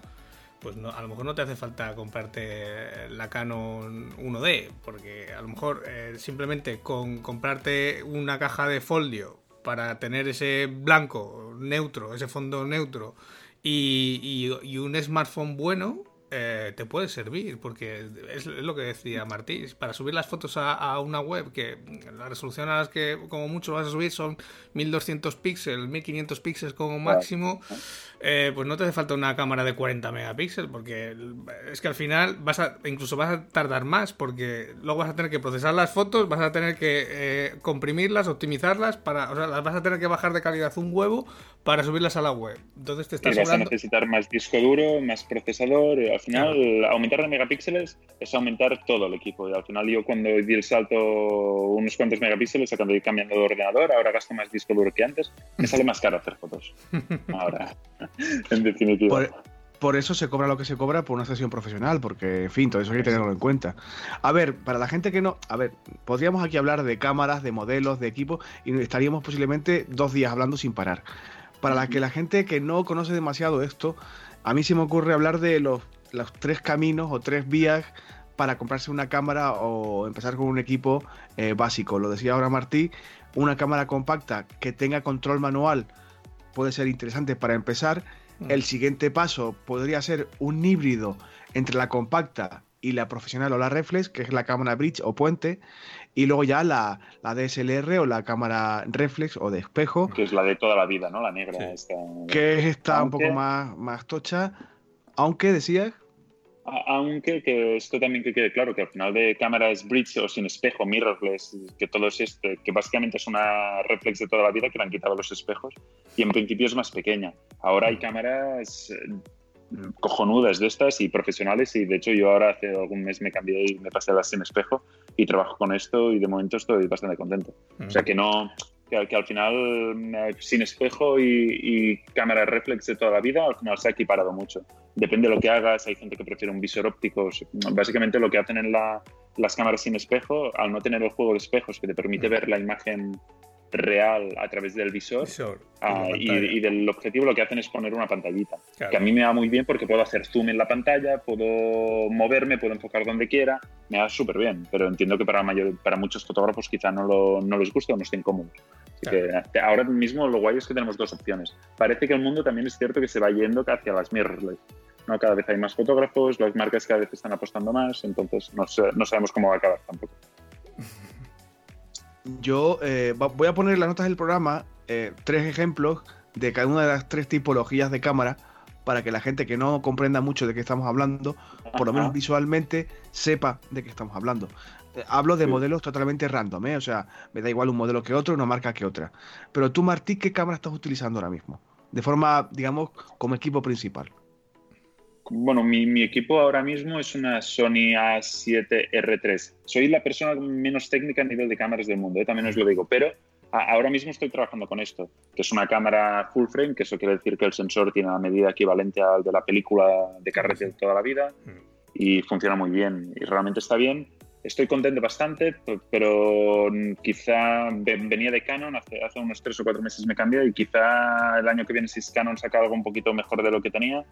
pues 0.59 0.75
no, 0.75 0.89
a 0.89 1.01
lo 1.03 1.07
mejor 1.09 1.25
no 1.25 1.35
te 1.35 1.43
hace 1.43 1.55
falta 1.55 1.93
comprarte 1.93 3.07
la 3.09 3.29
Canon 3.29 4.09
1D, 4.17 4.71
porque 4.83 5.31
a 5.37 5.41
lo 5.43 5.49
mejor 5.49 5.83
eh, 5.87 6.15
simplemente 6.17 6.79
con 6.79 7.19
comprarte 7.19 8.01
una 8.03 8.39
caja 8.39 8.67
de 8.67 8.81
folio 8.81 9.37
para 9.63 9.99
tener 9.99 10.27
ese 10.27 10.67
blanco 10.67 11.55
neutro, 11.59 12.15
ese 12.15 12.27
fondo 12.27 12.65
neutro 12.65 13.15
y, 13.69 14.19
y- 14.61 14.67
y 14.69 14.77
un 14.77 14.95
smartphone 15.01 15.57
bueno, 15.57 16.03
eh, 16.31 16.73
te 16.75 16.85
puede 16.85 17.07
servir, 17.07 17.59
porque 17.59 18.07
es 18.33 18.45
lo 18.45 18.75
que 18.75 18.81
decía 18.81 19.25
Martí, 19.25 19.65
para 19.79 19.93
subir 19.93 20.13
las 20.13 20.25
fotos 20.27 20.57
a, 20.57 20.99
una 20.99 21.19
web 21.19 21.51
que 21.53 21.77
la 22.17 22.27
resolución 22.27 22.67
a 22.67 22.77
las 22.77 22.89
que 22.89 23.17
como 23.29 23.47
mucho 23.47 23.73
vas 23.73 23.87
a 23.87 23.91
subir 23.91 24.11
son 24.11 24.37
1200 24.73 25.35
píxeles, 25.37 25.87
1500 25.87 26.39
píxeles 26.41 26.73
como 26.73 26.99
máximo, 26.99 27.61
eh, 28.19 28.51
pues 28.53 28.67
no 28.67 28.77
te 28.77 28.83
hace 28.83 28.93
falta 28.93 29.13
una 29.13 29.35
cámara 29.35 29.63
de 29.63 29.75
40 29.75 30.11
megapíxeles, 30.11 30.69
porque 30.71 31.15
es 31.71 31.81
que 31.81 31.87
al 31.87 31.95
final 31.95 32.37
vas 32.39 32.59
a, 32.59 32.77
incluso 32.85 33.15
vas 33.15 33.31
a 33.31 33.47
tardar 33.47 33.85
más, 33.85 34.13
porque 34.13 34.73
luego 34.81 34.99
vas 34.99 35.09
a 35.09 35.15
tener 35.15 35.31
que 35.31 35.39
procesar 35.39 35.73
las 35.73 35.93
fotos, 35.93 36.29
vas 36.29 36.41
a 36.41 36.51
tener 36.51 36.77
que 36.77 37.05
eh, 37.07 37.55
comprimirlas, 37.61 38.27
optimizarlas, 38.27 38.97
para, 38.97 39.31
o 39.31 39.35
sea, 39.35 39.47
las 39.47 39.63
vas 39.63 39.75
a 39.75 39.81
tener 39.81 39.99
que 39.99 40.07
bajar 40.07 40.33
de 40.33 40.41
calidad 40.41 40.71
un 40.77 40.91
huevo 40.93 41.25
para 41.63 41.83
subirlas 41.83 42.15
a 42.15 42.21
la 42.21 42.31
web. 42.31 42.57
Entonces 42.77 43.07
te 43.07 43.15
estás 43.15 43.35
y 43.35 43.39
vas 43.39 43.49
a 43.49 43.57
necesitar 43.57 44.05
más 44.07 44.29
disco 44.29 44.57
duro, 44.57 45.01
más 45.01 45.23
procesador. 45.23 45.99
Al 45.99 46.19
final, 46.19 46.85
aumentar 46.85 47.21
de 47.21 47.27
megapíxeles 47.27 47.97
es 48.19 48.33
aumentar 48.33 48.85
todo 48.85 49.07
el 49.07 49.13
equipo. 49.15 49.49
Y 49.49 49.53
al 49.53 49.63
final, 49.63 49.87
yo 49.87 50.03
cuando 50.03 50.29
di 50.29 50.53
el 50.53 50.63
salto 50.63 50.95
unos 50.95 51.97
cuantos 51.97 52.19
megapíxeles, 52.19 52.69
de 52.69 52.93
ir 52.93 53.01
cambiando 53.01 53.35
de 53.35 53.41
ordenador, 53.41 53.91
ahora 53.91 54.11
gasto 54.11 54.33
más 54.33 54.51
disco 54.51 54.73
duro 54.73 54.91
que 54.93 55.03
antes. 55.03 55.31
Me 55.57 55.67
sale 55.67 55.83
más 55.83 55.99
caro 55.99 56.17
hacer 56.17 56.35
fotos. 56.35 56.73
Ahora, 57.33 57.75
en 58.49 58.63
definitiva. 58.63 59.27
Por, 59.79 59.97
eso 59.97 60.15
se 60.15 60.29
cobra 60.29 60.47
lo 60.47 60.57
que 60.57 60.65
se 60.65 60.77
cobra 60.77 61.03
por 61.03 61.15
una 61.15 61.25
sesión 61.25 61.49
profesional, 61.49 61.99
porque, 61.99 62.45
en 62.45 62.51
fin, 62.51 62.69
todo 62.69 62.81
eso 62.81 62.91
hay 62.91 62.99
que 62.99 63.03
tenerlo 63.03 63.31
en 63.31 63.37
cuenta. 63.37 63.75
A 64.21 64.31
ver, 64.31 64.55
para 64.55 64.79
la 64.79 64.87
gente 64.87 65.11
que 65.11 65.21
no. 65.21 65.37
A 65.47 65.57
ver, 65.57 65.73
podríamos 66.05 66.43
aquí 66.43 66.57
hablar 66.57 66.83
de 66.83 66.97
cámaras, 66.97 67.43
de 67.43 67.51
modelos, 67.51 67.99
de 67.99 68.07
equipos, 68.07 68.43
y 68.63 68.75
estaríamos 68.79 69.23
posiblemente 69.23 69.85
dos 69.89 70.13
días 70.13 70.31
hablando 70.31 70.57
sin 70.57 70.73
parar 70.73 71.03
para 71.65 71.73
la 71.73 71.87
que 71.87 71.99
la 71.99 72.11
gente 72.11 72.45
que 72.45 72.61
no 72.61 72.83
conoce 72.85 73.11
demasiado 73.11 73.63
esto, 73.63 73.95
a 74.43 74.53
mí 74.53 74.61
se 74.61 74.75
me 74.75 74.81
ocurre 74.81 75.13
hablar 75.13 75.39
de 75.39 75.59
los, 75.59 75.81
los 76.11 76.31
tres 76.33 76.61
caminos 76.61 77.11
o 77.11 77.19
tres 77.19 77.49
vías 77.49 77.85
para 78.35 78.59
comprarse 78.59 78.91
una 78.91 79.09
cámara 79.09 79.53
o 79.53 80.05
empezar 80.05 80.35
con 80.35 80.45
un 80.45 80.59
equipo 80.59 81.03
eh, 81.37 81.53
básico. 81.53 81.97
Lo 81.97 82.11
decía 82.11 82.33
ahora 82.33 82.49
Martí, 82.49 82.91
una 83.33 83.57
cámara 83.57 83.87
compacta 83.87 84.45
que 84.59 84.73
tenga 84.73 85.01
control 85.01 85.39
manual 85.39 85.87
puede 86.55 86.71
ser 86.71 86.87
interesante 86.87 87.35
para 87.35 87.53
empezar. 87.53 88.03
Mm. 88.39 88.49
El 88.49 88.63
siguiente 88.63 89.11
paso 89.11 89.55
podría 89.65 90.01
ser 90.01 90.27
un 90.39 90.65
híbrido 90.65 91.15
entre 91.53 91.77
la 91.77 91.87
compacta 91.87 92.63
y 92.81 92.93
la 92.93 93.07
profesional 93.07 93.53
o 93.53 93.57
la 93.57 93.69
reflex, 93.69 94.09
que 94.09 94.23
es 94.23 94.33
la 94.33 94.43
cámara 94.43 94.75
bridge 94.75 95.01
o 95.03 95.13
puente, 95.13 95.59
y 96.13 96.25
luego 96.25 96.43
ya 96.43 96.63
la, 96.63 96.99
la, 97.23 97.35
DSLR 97.35 97.99
o 97.99 98.05
la 98.05 98.23
cámara 98.23 98.83
reflex 98.87 99.37
o 99.37 99.49
de 99.51 99.59
espejo. 99.59 100.07
Que 100.07 100.23
es 100.23 100.33
la 100.33 100.43
de 100.43 100.55
toda 100.55 100.75
la 100.75 100.85
vida, 100.85 101.09
¿no? 101.09 101.21
La 101.21 101.31
negra. 101.31 101.57
Que 102.27 102.69
está 102.69 103.03
un 103.03 103.11
poco 103.11 103.31
más, 103.31 103.75
más 103.77 104.05
tocha, 104.05 104.53
aunque 105.15 105.51
decías... 105.51 105.93
Aunque 106.65 107.43
que 107.43 107.75
esto 107.75 107.99
también 107.99 108.23
que 108.23 108.33
quede 108.33 108.51
claro, 108.51 108.73
que 108.73 108.81
al 108.81 108.87
final 108.87 109.13
de 109.13 109.35
cámara 109.37 109.69
es 109.69 109.87
bridge 109.87 110.17
o 110.17 110.27
sin 110.27 110.47
espejo, 110.47 110.83
mirrorless, 110.83 111.55
que 111.77 111.87
todo 111.87 112.07
es 112.07 112.19
este, 112.19 112.57
que 112.63 112.71
básicamente 112.71 113.17
es 113.17 113.27
una 113.27 113.83
reflex 113.83 114.17
de 114.17 114.27
toda 114.27 114.43
la 114.43 114.51
vida 114.51 114.69
que 114.69 114.79
le 114.79 114.85
han 114.85 114.89
quitado 114.89 115.15
los 115.15 115.31
espejos 115.31 115.75
y 116.17 116.23
en 116.23 116.29
principio 116.29 116.65
es 116.65 116.75
más 116.75 116.89
pequeña. 116.89 117.33
Ahora 117.61 117.89
hay 117.89 117.97
cámaras 117.97 118.91
cojonudas 119.99 120.59
de 120.59 120.67
estas 120.67 121.01
y 121.01 121.09
profesionales 121.09 121.75
y 121.75 121.85
de 121.85 121.95
hecho 121.97 122.11
yo 122.11 122.31
ahora 122.31 122.51
hace 122.51 122.69
algún 122.69 123.03
mes 123.03 123.21
me 123.21 123.31
cambié 123.31 123.65
y 123.67 123.79
me 123.79 123.89
pasé 123.89 124.11
a 124.11 124.15
las 124.15 124.29
sin 124.29 124.41
espejo 124.41 124.83
y 125.17 125.25
trabajo 125.25 125.57
con 125.57 125.73
esto 125.73 126.13
y 126.13 126.19
de 126.19 126.27
momento 126.27 126.57
estoy 126.57 126.87
bastante 126.87 127.17
contento. 127.17 127.53
O 127.85 127.89
sea 127.89 128.03
que 128.03 128.15
no, 128.15 128.51
que, 129.07 129.15
al 129.15 129.25
final 129.25 129.53
eh, 130.15 130.35
sin 130.39 130.61
espejo 130.61 131.19
y, 131.19 132.01
cámara 132.13 132.45
reflex 132.45 132.85
de 132.85 132.95
toda 132.95 133.11
la 133.11 133.21
vida 133.21 133.45
al 133.45 133.55
final 133.57 133.77
se 133.77 133.89
ha 133.89 133.91
equiparado 133.91 134.31
mucho. 134.31 134.65
Depende 134.95 135.27
de 135.27 135.35
lo 135.35 135.41
que 135.41 135.49
hagas, 135.49 135.87
hay 135.87 135.95
gente 135.95 136.15
que 136.15 136.23
prefiere 136.23 136.51
un 136.51 136.61
visor 136.61 136.87
óptico. 136.87 137.29
Básicamente 137.71 138.19
lo 138.19 138.29
que 138.29 138.37
hacen 138.37 138.57
en 138.57 138.71
la, 138.71 139.01
las 139.37 139.55
cámaras 139.55 139.81
sin 139.81 139.95
espejo, 139.95 140.57
al 140.57 140.71
no 140.71 140.81
tener 140.81 141.03
el 141.03 141.09
juego 141.09 141.33
de 141.33 141.37
espejos 141.37 141.79
que 141.79 141.87
te 141.87 141.95
permite 141.95 142.29
ver 142.29 142.47
la 142.47 142.57
imagen 142.57 143.19
real 143.77 144.35
a 144.37 144.47
través 144.49 144.75
del 144.75 144.91
visor, 144.91 145.27
ah, 145.81 146.07
y, 146.13 146.59
del 146.59 146.87
objetivo 146.89 147.25
lo 147.25 147.35
que 147.35 147.41
hacen 147.41 147.59
es 147.59 147.69
poner 147.69 147.93
una 147.93 148.07
pantallita, 148.07 148.57
que 148.89 148.97
a 148.97 148.99
mí 148.99 149.11
me 149.11 149.23
va 149.23 149.33
muy 149.33 149.49
bien 149.49 149.65
porque 149.65 149.87
puedo 149.87 150.01
hacer 150.01 150.25
zoom 150.25 150.49
en 150.49 150.57
la 150.57 150.67
pantalla, 150.67 151.19
puedo 151.19 152.09
moverme, 152.09 152.57
puedo 152.57 152.73
enfocar 152.73 153.05
donde 153.05 153.27
quiera, 153.27 153.59
me 153.89 153.99
va 153.99 154.09
súper 154.09 154.37
bien, 154.37 154.67
pero 154.71 154.87
entiendo 154.87 155.17
que 155.17 155.25
para, 155.25 155.43
mayor, 155.43 155.77
para 155.81 155.97
muchos 155.97 156.25
fotógrafos 156.25 156.69
quizá 156.69 156.91
no, 156.91 157.05
lo, 157.05 157.41
no 157.41 157.57
les 157.57 157.71
guste 157.71 157.93
o 157.93 157.97
no 157.97 158.03
estén 158.03 158.21
cómodos. 158.21 158.53
que 159.01 159.59
ahora 159.59 159.83
mismo 159.83 160.27
lo 160.27 160.39
guay 160.39 160.57
es 160.57 160.67
que 160.67 160.73
tenemos 160.73 160.97
dos 160.97 161.13
opciones. 161.13 161.55
Parece 161.77 162.07
que 162.07 162.13
el 162.13 162.21
mundo 162.21 162.43
también 162.43 162.67
es 162.67 162.77
cierto 162.77 162.99
que 162.99 163.07
se 163.07 163.19
va 163.19 163.29
yendo 163.29 163.63
hacia 163.67 163.93
las 163.93 164.11
mirrorless. 164.11 164.57
¿no? 165.07 165.19
Cada 165.19 165.35
vez 165.35 165.47
hay 165.49 165.57
más 165.57 165.75
fotógrafos, 165.75 166.39
las 166.39 166.55
marcas 166.55 166.87
cada 166.87 167.01
vez 167.01 167.09
están 167.13 167.33
apostando 167.33 167.71
más, 167.71 168.03
entonces 168.03 168.51
no, 168.53 168.65
no 168.95 169.05
sabemos 169.05 169.31
cómo 169.31 169.49
va 169.49 169.55
a 169.55 169.57
acabar 169.57 169.79
tampoco. 169.85 170.13
yo 172.41 172.79
eh, 172.81 173.13
voy 173.17 173.47
a 173.47 173.53
poner 173.53 173.75
en 173.75 173.79
las 173.79 173.89
notas 173.89 174.05
del 174.05 174.15
programa 174.15 174.65
eh, 174.87 175.13
tres 175.23 175.45
ejemplos 175.45 176.01
de 176.33 176.51
cada 176.53 176.67
una 176.67 176.81
de 176.81 176.87
las 176.87 177.07
tres 177.07 177.27
tipologías 177.27 177.91
de 177.91 178.01
cámara 178.01 178.37
para 178.83 179.03
que 179.03 179.11
la 179.11 179.19
gente 179.19 179.45
que 179.45 179.57
no 179.57 179.81
comprenda 179.81 180.21
mucho 180.21 180.45
de 180.45 180.53
qué 180.53 180.59
estamos 180.59 180.87
hablando, 180.87 181.35
por 181.77 181.87
lo 181.87 181.93
menos 181.93 182.13
visualmente, 182.13 182.87
sepa 183.11 183.59
de 183.71 183.83
qué 183.83 183.89
estamos 183.89 184.15
hablando. 184.15 184.47
Eh, 184.95 185.03
hablo 185.07 185.37
de 185.37 185.47
modelos 185.47 185.81
totalmente 185.81 186.27
random, 186.27 186.65
o 186.75 186.81
sea, 186.81 187.07
me 187.33 187.41
da 187.41 187.49
igual 187.49 187.69
un 187.69 187.77
modelo 187.77 188.03
que 188.03 188.13
otro, 188.13 188.33
una 188.33 188.45
marca 188.45 188.73
que 188.73 188.85
otra. 188.85 189.11
Pero 189.51 189.71
tú, 189.71 189.81
Martí, 189.81 190.17
¿qué 190.17 190.31
cámara 190.31 190.55
estás 190.55 190.73
utilizando 190.73 191.19
ahora 191.19 191.31
mismo? 191.31 191.59
De 191.91 192.01
forma, 192.01 192.47
digamos, 192.51 192.91
como 193.17 193.35
equipo 193.35 193.61
principal. 193.61 194.11
Bueno, 195.31 195.63
mi, 195.63 196.03
equipo 196.03 196.39
ahora 196.39 196.61
mismo 196.61 196.99
es 196.99 197.15
una 197.15 197.41
Sony 197.41 197.95
A7R3. 197.97 199.53
Soy 199.65 199.87
la 199.87 200.03
persona 200.03 200.35
menos 200.35 200.89
técnica 200.89 201.23
a 201.23 201.25
nivel 201.25 201.49
de 201.49 201.57
cámaras 201.57 201.87
del 201.87 201.97
mundo, 201.97 202.21
¿eh? 202.21 202.25
también 202.25 202.47
os 202.47 202.55
lo 202.55 202.65
digo, 202.65 202.85
pero 202.87 203.11
ahora 203.51 203.89
mismo 203.89 204.11
estoy 204.11 204.29
trabajando 204.29 204.67
con 204.67 204.79
esto, 204.79 205.09
que 205.35 205.41
es 205.41 205.51
una 205.51 205.65
cámara 205.65 206.29
full 206.31 206.47
frame, 206.47 206.75
que 206.75 206.83
eso 206.83 206.99
quiere 206.99 207.15
decir 207.15 207.37
que 207.37 207.45
el 207.45 207.53
sensor 207.53 207.91
tiene 207.91 208.09
una 208.09 208.19
medida 208.19 208.51
equivalente 208.51 209.01
al 209.01 209.23
de 209.23 209.31
la 209.31 209.43
película 209.43 209.85
de 210.19 210.31
carrete 210.31 210.65
de 210.65 210.73
toda 210.73 210.93
la 210.93 211.01
vida 211.01 211.33
y 211.95 212.21
funciona 212.21 212.55
muy 212.55 212.69
bien 212.69 213.11
y 213.15 213.25
realmente 213.25 213.61
está 213.61 213.77
bien. 213.77 214.07
Estoy 214.43 214.67
contento 214.67 215.01
bastante, 215.01 215.55
pero 215.89 216.67
quizá 217.01 217.71
venía 217.71 218.29
de 218.29 218.43
Canon, 218.43 218.75
hace, 218.75 219.03
hace 219.03 219.19
unos 219.19 219.41
tres 219.41 219.59
o 219.59 219.63
cuatro 219.63 219.81
meses 219.81 220.05
me 220.05 220.13
cambié 220.13 220.45
y 220.45 220.53
quizá 220.53 221.39
el 221.39 221.47
año 221.47 221.65
que 221.65 221.73
viene 221.73 221.87
si 221.87 221.99
Canon 222.13 222.37
saca 222.37 222.59
algo 222.59 222.75
un 222.75 222.83
poquito 222.83 223.11
mejor 223.11 223.41
de 223.41 223.49
lo 223.49 223.59
que 223.59 223.71
tenía, 223.71 224.05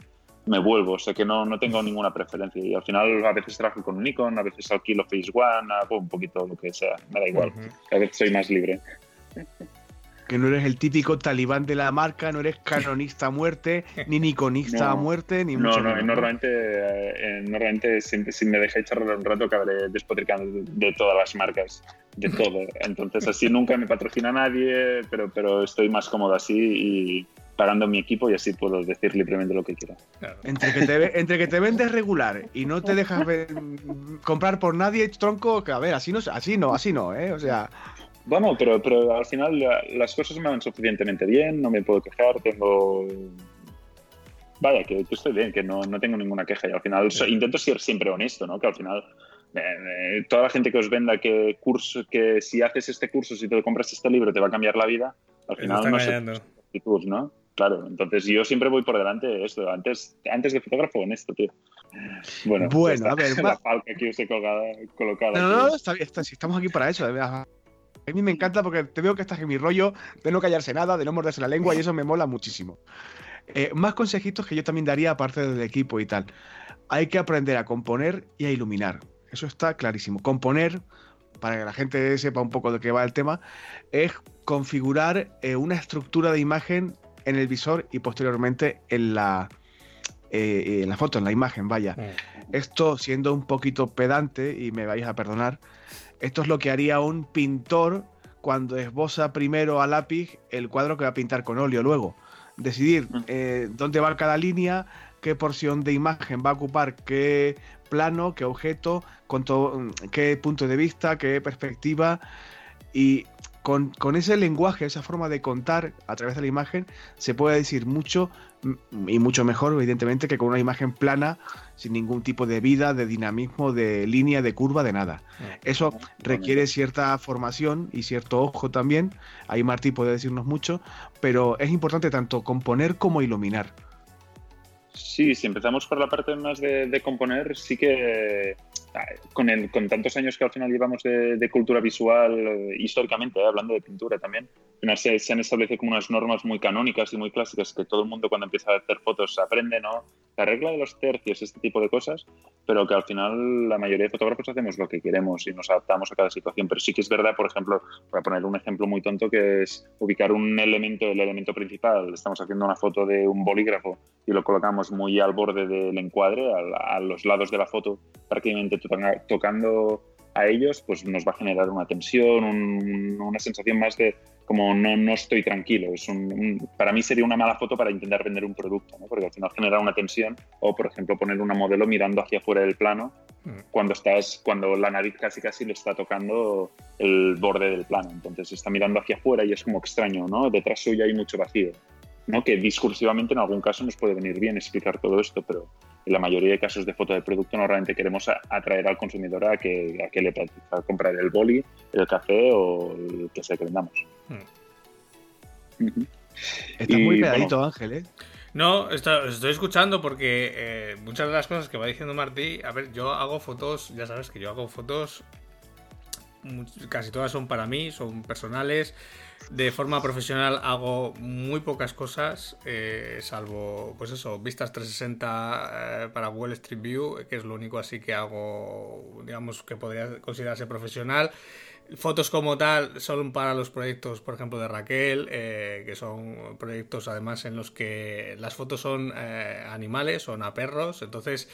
me 0.45 0.60
vuelvo, 0.60 0.93
o 0.93 0.99
sea 0.99 1.13
que 1.13 1.23
no, 1.23 1.45
no 1.45 1.58
tengo 1.60 1.82
ninguna 1.82 2.13
preferencia. 2.13 2.62
Y 2.62 2.73
al 2.73 2.84
final 2.84 3.25
a 3.25 3.34
veces 3.34 3.58
trabajo 3.58 3.82
con 3.82 4.01
Nikon, 4.01 4.38
a 4.38 4.43
veces 4.43 4.71
alquilo 4.71 5.03
Phase 5.03 5.32
One, 5.34 5.73
hago 5.73 5.99
un 5.99 6.10
poquito 6.10 6.45
lo 6.45 6.56
que 6.56 6.73
sea, 6.73 6.95
me 7.13 7.21
da 7.21 7.27
igual. 7.27 7.53
A 7.91 7.97
veces 7.97 8.17
soy 8.17 8.32
más 8.32 8.49
libre. 8.49 8.79
Que 10.27 10.38
no 10.38 10.47
eres 10.47 10.63
el 10.63 10.77
típico 10.77 11.17
talibán 11.17 11.65
de 11.65 11.75
la 11.75 11.91
marca, 11.91 12.32
no 12.32 12.39
eres 12.39 12.58
canonista 12.63 13.27
a 13.27 13.29
muerte, 13.29 13.84
ni 14.08 14.19
nikonista 14.19 14.91
a 14.91 14.95
muerte, 14.95 15.43
ni 15.43 15.58
mucho 15.58 15.82
No, 15.82 15.95
no, 15.95 16.01
normalmente, 16.01 16.47
eh, 16.49 17.41
normalmente 17.43 18.01
si, 18.01 18.23
si, 18.32 18.45
me 18.45 18.58
dejáis 18.58 18.86
charlar 18.86 19.17
un 19.17 19.25
rato 19.25 19.45
acabaré 19.45 19.89
despotricando 19.89 20.62
de, 20.71 20.93
todas 20.93 21.17
las 21.17 21.36
marcas, 21.36 21.84
de 22.15 22.29
todo. 22.29 22.62
Entonces 22.82 23.27
así 23.27 23.49
nunca 23.49 23.75
me 23.75 23.86
patrocina 23.86 24.32
nadie, 24.32 25.01
pero, 25.10 25.29
pero 25.29 25.63
estoy 25.63 25.89
más 25.89 26.08
cómodo 26.08 26.34
así 26.34 26.58
y 26.58 27.27
pagando 27.56 27.88
mi 27.88 28.00
equipo 28.00 28.30
y 28.30 28.34
así 28.34 28.54
puedo 28.54 28.84
decir 28.84 29.16
libremente 29.16 29.54
lo 29.54 29.63
que 29.63 29.76
quiera. 29.76 29.96
Entre, 30.44 30.74
que 30.74 30.86
te, 30.86 31.20
entre 31.20 31.38
que 31.38 31.48
te 31.48 31.60
vendes 31.60 31.92
regular 31.92 32.46
y 32.54 32.66
no 32.66 32.82
te 32.82 32.96
dejas 32.96 33.26
comprar 34.24 34.60
por 34.60 34.76
nadie, 34.76 35.08
tronco, 35.10 35.63
que 35.63 35.72
a 35.72 35.80
ver, 35.80 35.94
así 35.94 36.12
no, 36.12 36.20
así 36.32 36.58
no, 36.58 36.74
así 36.74 36.94
no, 36.94 37.16
¿eh? 37.16 37.32
O 37.34 37.39
sea... 37.39 37.70
Bueno, 38.26 38.56
pero, 38.58 38.82
pero 38.82 39.16
al 39.16 39.26
final 39.26 39.60
las 39.94 40.16
cosas 40.16 40.38
me 40.38 40.50
van 40.50 40.62
suficientemente 40.62 41.26
bien, 41.26 41.62
no 41.62 41.70
me 41.70 41.84
puedo 41.84 42.02
quejar, 42.02 42.39
tengo... 42.42 43.06
Vaya, 44.60 44.84
que, 44.86 45.06
estoy 45.10 45.34
bien, 45.34 45.52
que 45.52 45.62
no, 45.62 45.82
no, 45.82 46.00
tengo 46.00 46.16
ninguna 46.16 46.46
queja 46.46 46.70
y 46.70 46.72
al 46.72 46.82
final 46.82 47.10
intento 47.28 47.58
ser 47.58 47.82
siempre 47.82 48.10
honesto, 48.10 48.48
¿no? 48.48 48.60
Que 48.60 48.68
al 48.68 48.76
final 48.76 49.04
eh, 49.54 49.60
eh, 49.60 50.26
toda 50.30 50.44
la 50.44 50.50
gente 50.50 50.72
que 50.72 50.78
os 50.78 50.89
venda 50.89 51.18
que 51.18 51.58
curso, 51.60 52.06
que 52.10 52.42
si 52.42 52.62
haces 52.62 52.88
este 52.88 53.10
curso, 53.10 53.36
si 53.36 53.50
te 53.50 53.62
compras 53.62 53.92
este 53.92 54.10
libro 54.10 54.32
te 54.32 54.39
va 54.39 54.48
a 54.48 54.52
cambiar 54.52 54.78
la 54.78 54.86
vida, 54.86 55.16
al 55.50 55.58
final 55.58 55.92
no 55.92 56.00
sé, 56.00 56.22
¿no? 56.22 57.32
Claro, 57.56 57.86
entonces 57.86 58.26
yo 58.26 58.44
siempre 58.44 58.70
voy 58.70 58.82
por 58.84 58.98
delante 58.98 59.28
de 59.28 59.46
esto. 59.46 59.70
Antes, 59.70 60.18
antes 60.32 60.54
de 60.54 60.62
fotógrafo 60.62 61.00
honesto, 61.00 61.34
tío. 61.34 61.52
Bueno, 62.46 62.68
bueno 62.70 63.10
a 63.10 63.16
ver, 63.16 63.38
la 63.44 63.58
falca 63.58 63.94
que 63.96 64.10
os 64.10 64.20
he 64.20 64.28
colocado. 64.28 65.34
No, 65.34 65.42
no, 65.42 65.68
no, 65.68 65.76
está, 65.76 65.94
está, 65.94 66.24
si 66.24 66.34
estamos 66.34 66.58
aquí 66.58 66.70
para 66.70 66.89
eso. 66.89 67.06
A 67.06 67.46
mí 68.12 68.22
me 68.22 68.32
encanta 68.32 68.63
porque 68.63 68.84
te 68.84 69.02
veo 69.02 69.16
que 69.16 69.22
estás 69.22 69.39
en 69.39 69.48
mi 69.48 69.58
rollo 69.58 69.94
de 70.24 70.32
no 70.32 70.42
callarse 70.42 70.74
nada, 70.74 70.98
de 70.98 71.06
no 71.06 71.13
morderse 71.13 71.42
la 71.42 71.48
lengua 71.48 71.76
y 71.76 71.80
eso 71.80 71.94
me 71.94 72.04
mola 72.04 72.26
muchísimo. 72.26 72.80
Eh, 73.48 73.72
más 73.74 73.94
consejitos 73.94 74.48
que 74.48 74.56
yo 74.56 74.63
también 74.63 74.86
daría 74.86 75.12
aparte 75.12 75.48
del 75.48 75.62
equipo 75.62 76.00
y 76.00 76.06
tal. 76.06 76.26
Hay 76.89 77.08
que 77.08 77.18
aprender 77.18 77.58
a 77.58 77.66
componer 77.66 78.26
y 78.38 78.46
a 78.46 78.52
iluminar. 78.52 79.00
Eso 79.32 79.46
está 79.46 79.76
clarísimo. 79.76 80.20
Componer, 80.20 80.82
para 81.39 81.58
que 81.58 81.66
la 81.66 81.74
gente 81.74 82.18
sepa 82.18 82.42
un 82.42 82.50
poco 82.50 82.72
de 82.72 82.80
qué 82.80 82.92
va 82.92 83.04
el 83.04 83.13
tema, 83.13 83.42
es 83.92 84.13
configurar 84.46 85.30
eh, 85.42 85.56
una 85.56 85.76
estructura 85.76 86.32
de 86.32 86.39
imagen 86.39 86.96
en 87.26 87.36
el 87.36 87.48
visor 87.48 87.88
y 87.92 88.00
posteriormente 88.00 88.82
en 88.90 89.14
la, 89.14 89.50
eh, 90.32 90.82
en 90.84 90.90
la 90.90 90.98
foto, 90.98 91.20
en 91.20 91.26
la 91.26 91.32
imagen, 91.32 91.68
vaya. 91.68 91.96
Esto, 92.52 92.98
siendo 92.98 93.34
un 93.34 93.46
poquito 93.46 93.88
pedante, 93.88 94.56
y 94.60 94.72
me 94.72 94.86
vais 94.86 95.06
a 95.06 95.16
perdonar, 95.16 95.60
esto 96.20 96.42
es 96.42 96.48
lo 96.48 96.60
que 96.60 96.72
haría 96.72 97.00
un 97.00 97.26
pintor 97.26 98.06
cuando 98.42 98.78
esboza 98.78 99.32
primero 99.32 99.82
a 99.82 99.88
lápiz 99.88 100.38
el 100.50 100.70
cuadro 100.70 100.98
que 100.98 101.06
va 101.06 101.12
a 101.12 101.14
pintar 101.14 101.44
con 101.44 101.58
óleo 101.60 101.82
luego. 101.82 102.16
Decidir 102.58 103.08
eh, 103.28 103.70
dónde 103.72 104.00
va 104.00 104.16
cada 104.18 104.38
línea, 104.38 104.86
qué 105.22 105.36
porción 105.36 105.84
de 105.84 105.94
imagen 105.94 106.42
va 106.46 106.52
a 106.52 106.54
ocupar 106.54 106.96
qué 106.96 107.56
plano, 107.90 108.36
qué 108.36 108.44
objeto, 108.44 109.04
con 109.28 109.94
qué 110.12 110.38
punto 110.38 110.68
de 110.68 110.76
vista, 110.76 111.18
qué 111.18 111.42
perspectiva. 111.42 112.20
Y 112.94 113.26
con, 113.63 113.89
con, 113.97 114.15
ese 114.15 114.38
lenguaje, 114.38 114.86
esa 114.86 115.02
forma 115.02 115.30
de 115.30 115.41
contar 115.41 115.93
a 116.08 116.15
través 116.15 116.36
de 116.36 116.41
la 116.41 116.47
imagen, 116.47 116.86
se 117.17 117.34
puede 117.34 117.58
decir 117.58 117.86
mucho 117.86 118.30
y 119.08 119.19
mucho 119.19 119.43
mejor, 119.43 119.73
evidentemente, 119.73 120.28
que 120.28 120.38
con 120.38 120.49
una 120.49 120.60
imagen 120.60 120.93
plana, 120.93 121.38
sin 121.76 121.93
ningún 121.93 122.21
tipo 122.21 122.45
de 122.45 122.60
vida, 122.60 122.93
de 122.93 123.06
dinamismo, 123.06 123.73
de 123.73 124.08
línea, 124.08 124.41
de 124.41 124.54
curva, 124.54 124.84
de 124.84 124.93
nada. 124.93 125.21
Eso 125.63 125.93
requiere 126.19 126.67
cierta 126.67 127.17
formación 127.17 127.89
y 127.91 128.04
cierto 128.04 128.41
ojo 128.41 128.71
también. 128.71 129.13
Ahí 129.47 129.63
Martí 129.63 129.91
puede 129.91 130.12
decirnos 130.12 130.45
mucho, 130.45 130.82
pero 131.19 131.58
es 131.60 131.69
importante 131.69 132.10
tanto 132.10 132.43
componer 132.43 132.97
como 132.97 133.21
iluminar. 133.21 133.73
Sí, 134.93 135.34
si 135.34 135.47
empezamos 135.47 135.88
por 135.88 135.99
la 135.99 136.08
parte 136.08 136.36
más 136.36 136.60
de, 136.62 137.02
componer, 137.04 137.58
sí 137.58 137.78
que 137.78 138.56
con, 139.34 139.67
con 139.69 139.89
tantos 139.89 140.15
años 140.17 140.38
que 140.38 140.43
al 140.43 140.51
final 140.51 140.71
llevamos 140.71 141.03
de, 141.03 141.49
cultura 141.51 141.79
visual, 141.79 142.38
eh, 142.38 142.75
históricamente, 142.79 143.39
eh, 143.39 143.45
hablando 143.45 143.73
de 143.73 143.82
pintura 143.82 144.17
también, 144.19 144.47
se, 144.95 145.17
se, 145.19 145.34
han 145.34 145.39
establecido 145.39 145.77
como 145.77 145.91
unas 145.91 146.10
normas 146.10 146.43
muy 146.45 146.60
canónicas 146.60 147.13
y 147.13 147.17
muy 147.17 147.32
clásicas 147.32 147.73
que 147.73 147.86
todo 147.86 148.03
el 148.03 148.10
mundo 148.10 148.29
cuando 148.29 148.45
empieza 148.45 148.71
a 148.71 148.77
hacer 148.77 148.99
fotos 148.99 149.39
aprende, 149.39 149.79
¿no? 149.79 150.03
La 150.36 150.46
regla 150.46 150.72
de 150.72 150.78
los 150.78 151.00
tercios, 151.00 151.41
este 151.41 151.60
tipo 151.60 151.80
de 151.80 151.89
cosas, 151.89 152.26
pero 152.65 152.88
que 152.88 152.96
al 152.96 153.04
final 153.04 153.69
la 153.69 153.78
mayoría 153.78 154.06
de 154.06 154.10
fotógrafos 154.10 154.50
hacemos 154.50 154.78
lo 154.80 154.88
que 154.88 155.00
queremos 155.00 155.46
y 155.46 155.54
nos 155.54 155.69
adaptamos 155.69 156.12
a 156.12 156.15
cada 156.15 156.30
situación. 156.30 156.67
Pero 156.67 156.80
sí 156.80 156.93
que 156.93 157.02
es 157.02 157.10
verdad, 157.10 157.36
por 157.36 157.46
ejemplo, 157.46 157.82
para 158.10 158.24
poner 158.24 158.43
un 158.43 158.56
ejemplo 158.56 158.88
muy 158.88 159.02
tonto, 159.02 159.30
que 159.30 159.63
es 159.63 159.88
ubicar 160.00 160.32
un 160.32 160.60
elemento, 160.60 161.06
el 161.06 161.19
elemento 161.19 161.54
principal. 161.54 162.13
Estamos 162.13 162.41
haciendo 162.41 162.65
una 162.65 162.76
foto 162.76 163.06
de 163.06 163.28
un 163.28 163.46
bolígrafo 163.46 163.98
y 164.26 164.32
lo 164.32 164.43
colocamos 164.43 164.91
muy 164.91 165.19
al 165.19 165.34
borde 165.34 165.67
del 165.67 165.98
encuadre, 165.98 166.52
a, 166.54 167.00
los 167.00 167.26
lados 167.26 167.52
de 167.52 167.58
la 167.58 167.67
foto, 167.67 168.00
prácticamente 168.28 168.80
tocando 169.28 170.02
a 170.36 170.48
ellos, 170.48 170.82
pues 170.82 171.06
nos 171.06 171.26
va 171.26 171.32
a 171.32 171.38
generar 171.38 171.69
una 171.69 171.86
tensión, 171.86 172.43
una 173.22 173.39
sensación 173.39 173.80
más 173.80 173.98
de 173.98 174.15
como 174.45 174.73
no, 174.73 174.97
no 174.97 175.13
estoy 175.13 175.43
tranquilo. 175.43 175.93
Es 175.93 176.08
un, 176.10 176.69
para 176.77 176.91
mí 176.91 177.01
sería 177.01 177.23
una 177.23 177.38
mala 177.38 177.56
foto 177.56 177.77
para 177.77 177.91
intentar 177.91 178.23
vender 178.23 178.45
un 178.45 178.53
producto, 178.53 178.97
¿no? 178.99 179.08
porque 179.08 179.25
al 179.25 179.32
final 179.32 179.51
genera 179.56 179.79
una 179.79 179.93
tensión 179.93 180.36
o, 180.60 180.75
por 180.75 180.88
ejemplo, 180.88 181.17
poner 181.17 181.41
una 181.41 181.53
modelo 181.53 181.88
mirando 181.88 182.21
hacia 182.21 182.39
afuera 182.39 182.62
del 182.62 182.75
plano 182.75 183.13
mm. 183.45 183.60
cuando, 183.71 183.93
estás, 183.93 184.41
cuando 184.43 184.75
la 184.75 184.89
nariz 184.89 185.15
casi 185.19 185.41
casi 185.41 185.65
le 185.65 185.73
está 185.73 185.95
tocando 185.95 186.71
el 186.99 187.36
borde 187.36 187.69
del 187.69 187.86
plano. 187.86 188.10
Entonces 188.12 188.51
está 188.51 188.69
mirando 188.69 188.99
hacia 188.99 189.15
afuera 189.15 189.45
y 189.45 189.53
es 189.53 189.63
como 189.63 189.79
extraño, 189.79 190.27
¿no? 190.27 190.49
Detrás 190.49 190.79
suya 190.79 191.06
hay 191.06 191.13
mucho 191.13 191.38
vacío. 191.38 191.71
¿no? 192.27 192.43
Que 192.43 192.58
discursivamente 192.58 193.34
en 193.34 193.39
algún 193.39 193.62
caso 193.62 193.84
nos 193.84 193.95
puede 193.95 194.13
venir 194.13 194.39
bien 194.39 194.56
explicar 194.58 194.99
todo 194.99 195.19
esto, 195.19 195.41
pero 195.41 195.67
en 196.06 196.13
la 196.13 196.19
mayoría 196.19 196.51
de 196.51 196.60
casos 196.60 196.86
de 196.86 196.93
foto 196.93 197.13
de 197.13 197.21
producto 197.21 197.58
normalmente 197.58 197.95
queremos 197.95 198.29
atraer 198.49 198.88
al 198.88 198.97
consumidor 198.97 199.45
a 199.45 199.58
que, 199.58 199.97
a 200.06 200.10
que 200.10 200.21
le 200.21 200.34
a 200.71 200.82
comprar 200.82 201.15
el 201.15 201.29
boli, 201.29 201.63
el 201.93 202.08
café 202.08 202.51
o 202.53 202.93
el 202.93 203.29
que 203.34 203.43
sea 203.43 203.58
que 203.58 203.65
vendamos. 203.65 203.93
Hmm. 204.30 206.04
Estás 206.80 207.00
muy 207.00 207.22
pegadito, 207.22 207.64
Ángel, 207.64 207.94
¿eh? 207.94 208.04
No, 208.54 208.92
estoy 208.92 209.50
escuchando 209.50 210.00
porque 210.00 210.52
eh, 210.56 210.96
muchas 211.04 211.28
de 211.28 211.34
las 211.34 211.48
cosas 211.48 211.70
que 211.70 211.78
va 211.78 211.88
diciendo 211.88 212.14
Martí, 212.14 212.62
a 212.64 212.72
ver, 212.72 212.94
yo 212.94 213.12
hago 213.12 213.40
fotos, 213.40 213.90
ya 213.96 214.06
sabes 214.06 214.30
que 214.30 214.40
yo 214.40 214.50
hago 214.50 214.68
fotos, 214.68 215.24
casi 216.90 217.10
todas 217.10 217.32
son 217.32 217.48
para 217.48 217.66
mí, 217.66 217.92
son 217.92 218.22
personales, 218.22 218.94
de 219.50 219.72
forma 219.72 220.02
profesional 220.02 220.60
hago 220.64 221.14
muy 221.20 221.62
pocas 221.62 221.94
cosas, 221.94 222.58
eh, 222.66 223.20
salvo, 223.22 223.96
pues 223.98 224.12
eso, 224.12 224.38
vistas 224.40 224.72
360 224.72 225.72
eh, 226.06 226.10
para 226.10 226.30
Wall 226.30 226.54
Street 226.54 226.82
View, 226.82 227.26
que 227.28 227.38
es 227.38 227.46
lo 227.46 227.56
único 227.56 227.80
así 227.80 228.00
que 228.00 228.14
hago, 228.14 229.24
digamos, 229.26 229.64
que 229.64 229.76
podría 229.76 230.20
considerarse 230.22 230.68
profesional. 230.68 231.32
Fotos 231.96 232.30
como 232.30 232.58
tal 232.58 233.00
son 233.00 233.32
para 233.32 233.54
los 233.54 233.69
proyectos, 233.69 234.22
por 234.22 234.34
ejemplo, 234.36 234.60
de 234.60 234.67
Raquel, 234.67 235.28
eh, 235.32 235.84
que 235.86 235.96
son 235.96 236.58
proyectos 236.58 237.08
además 237.08 237.46
en 237.46 237.56
los 237.56 237.72
que 237.72 238.36
las 238.39 238.56
fotos 238.56 238.82
son 238.82 239.12
animales, 239.12 240.24
son 240.24 240.43
a 240.43 240.54
perros, 240.54 241.02
entonces 241.02 241.48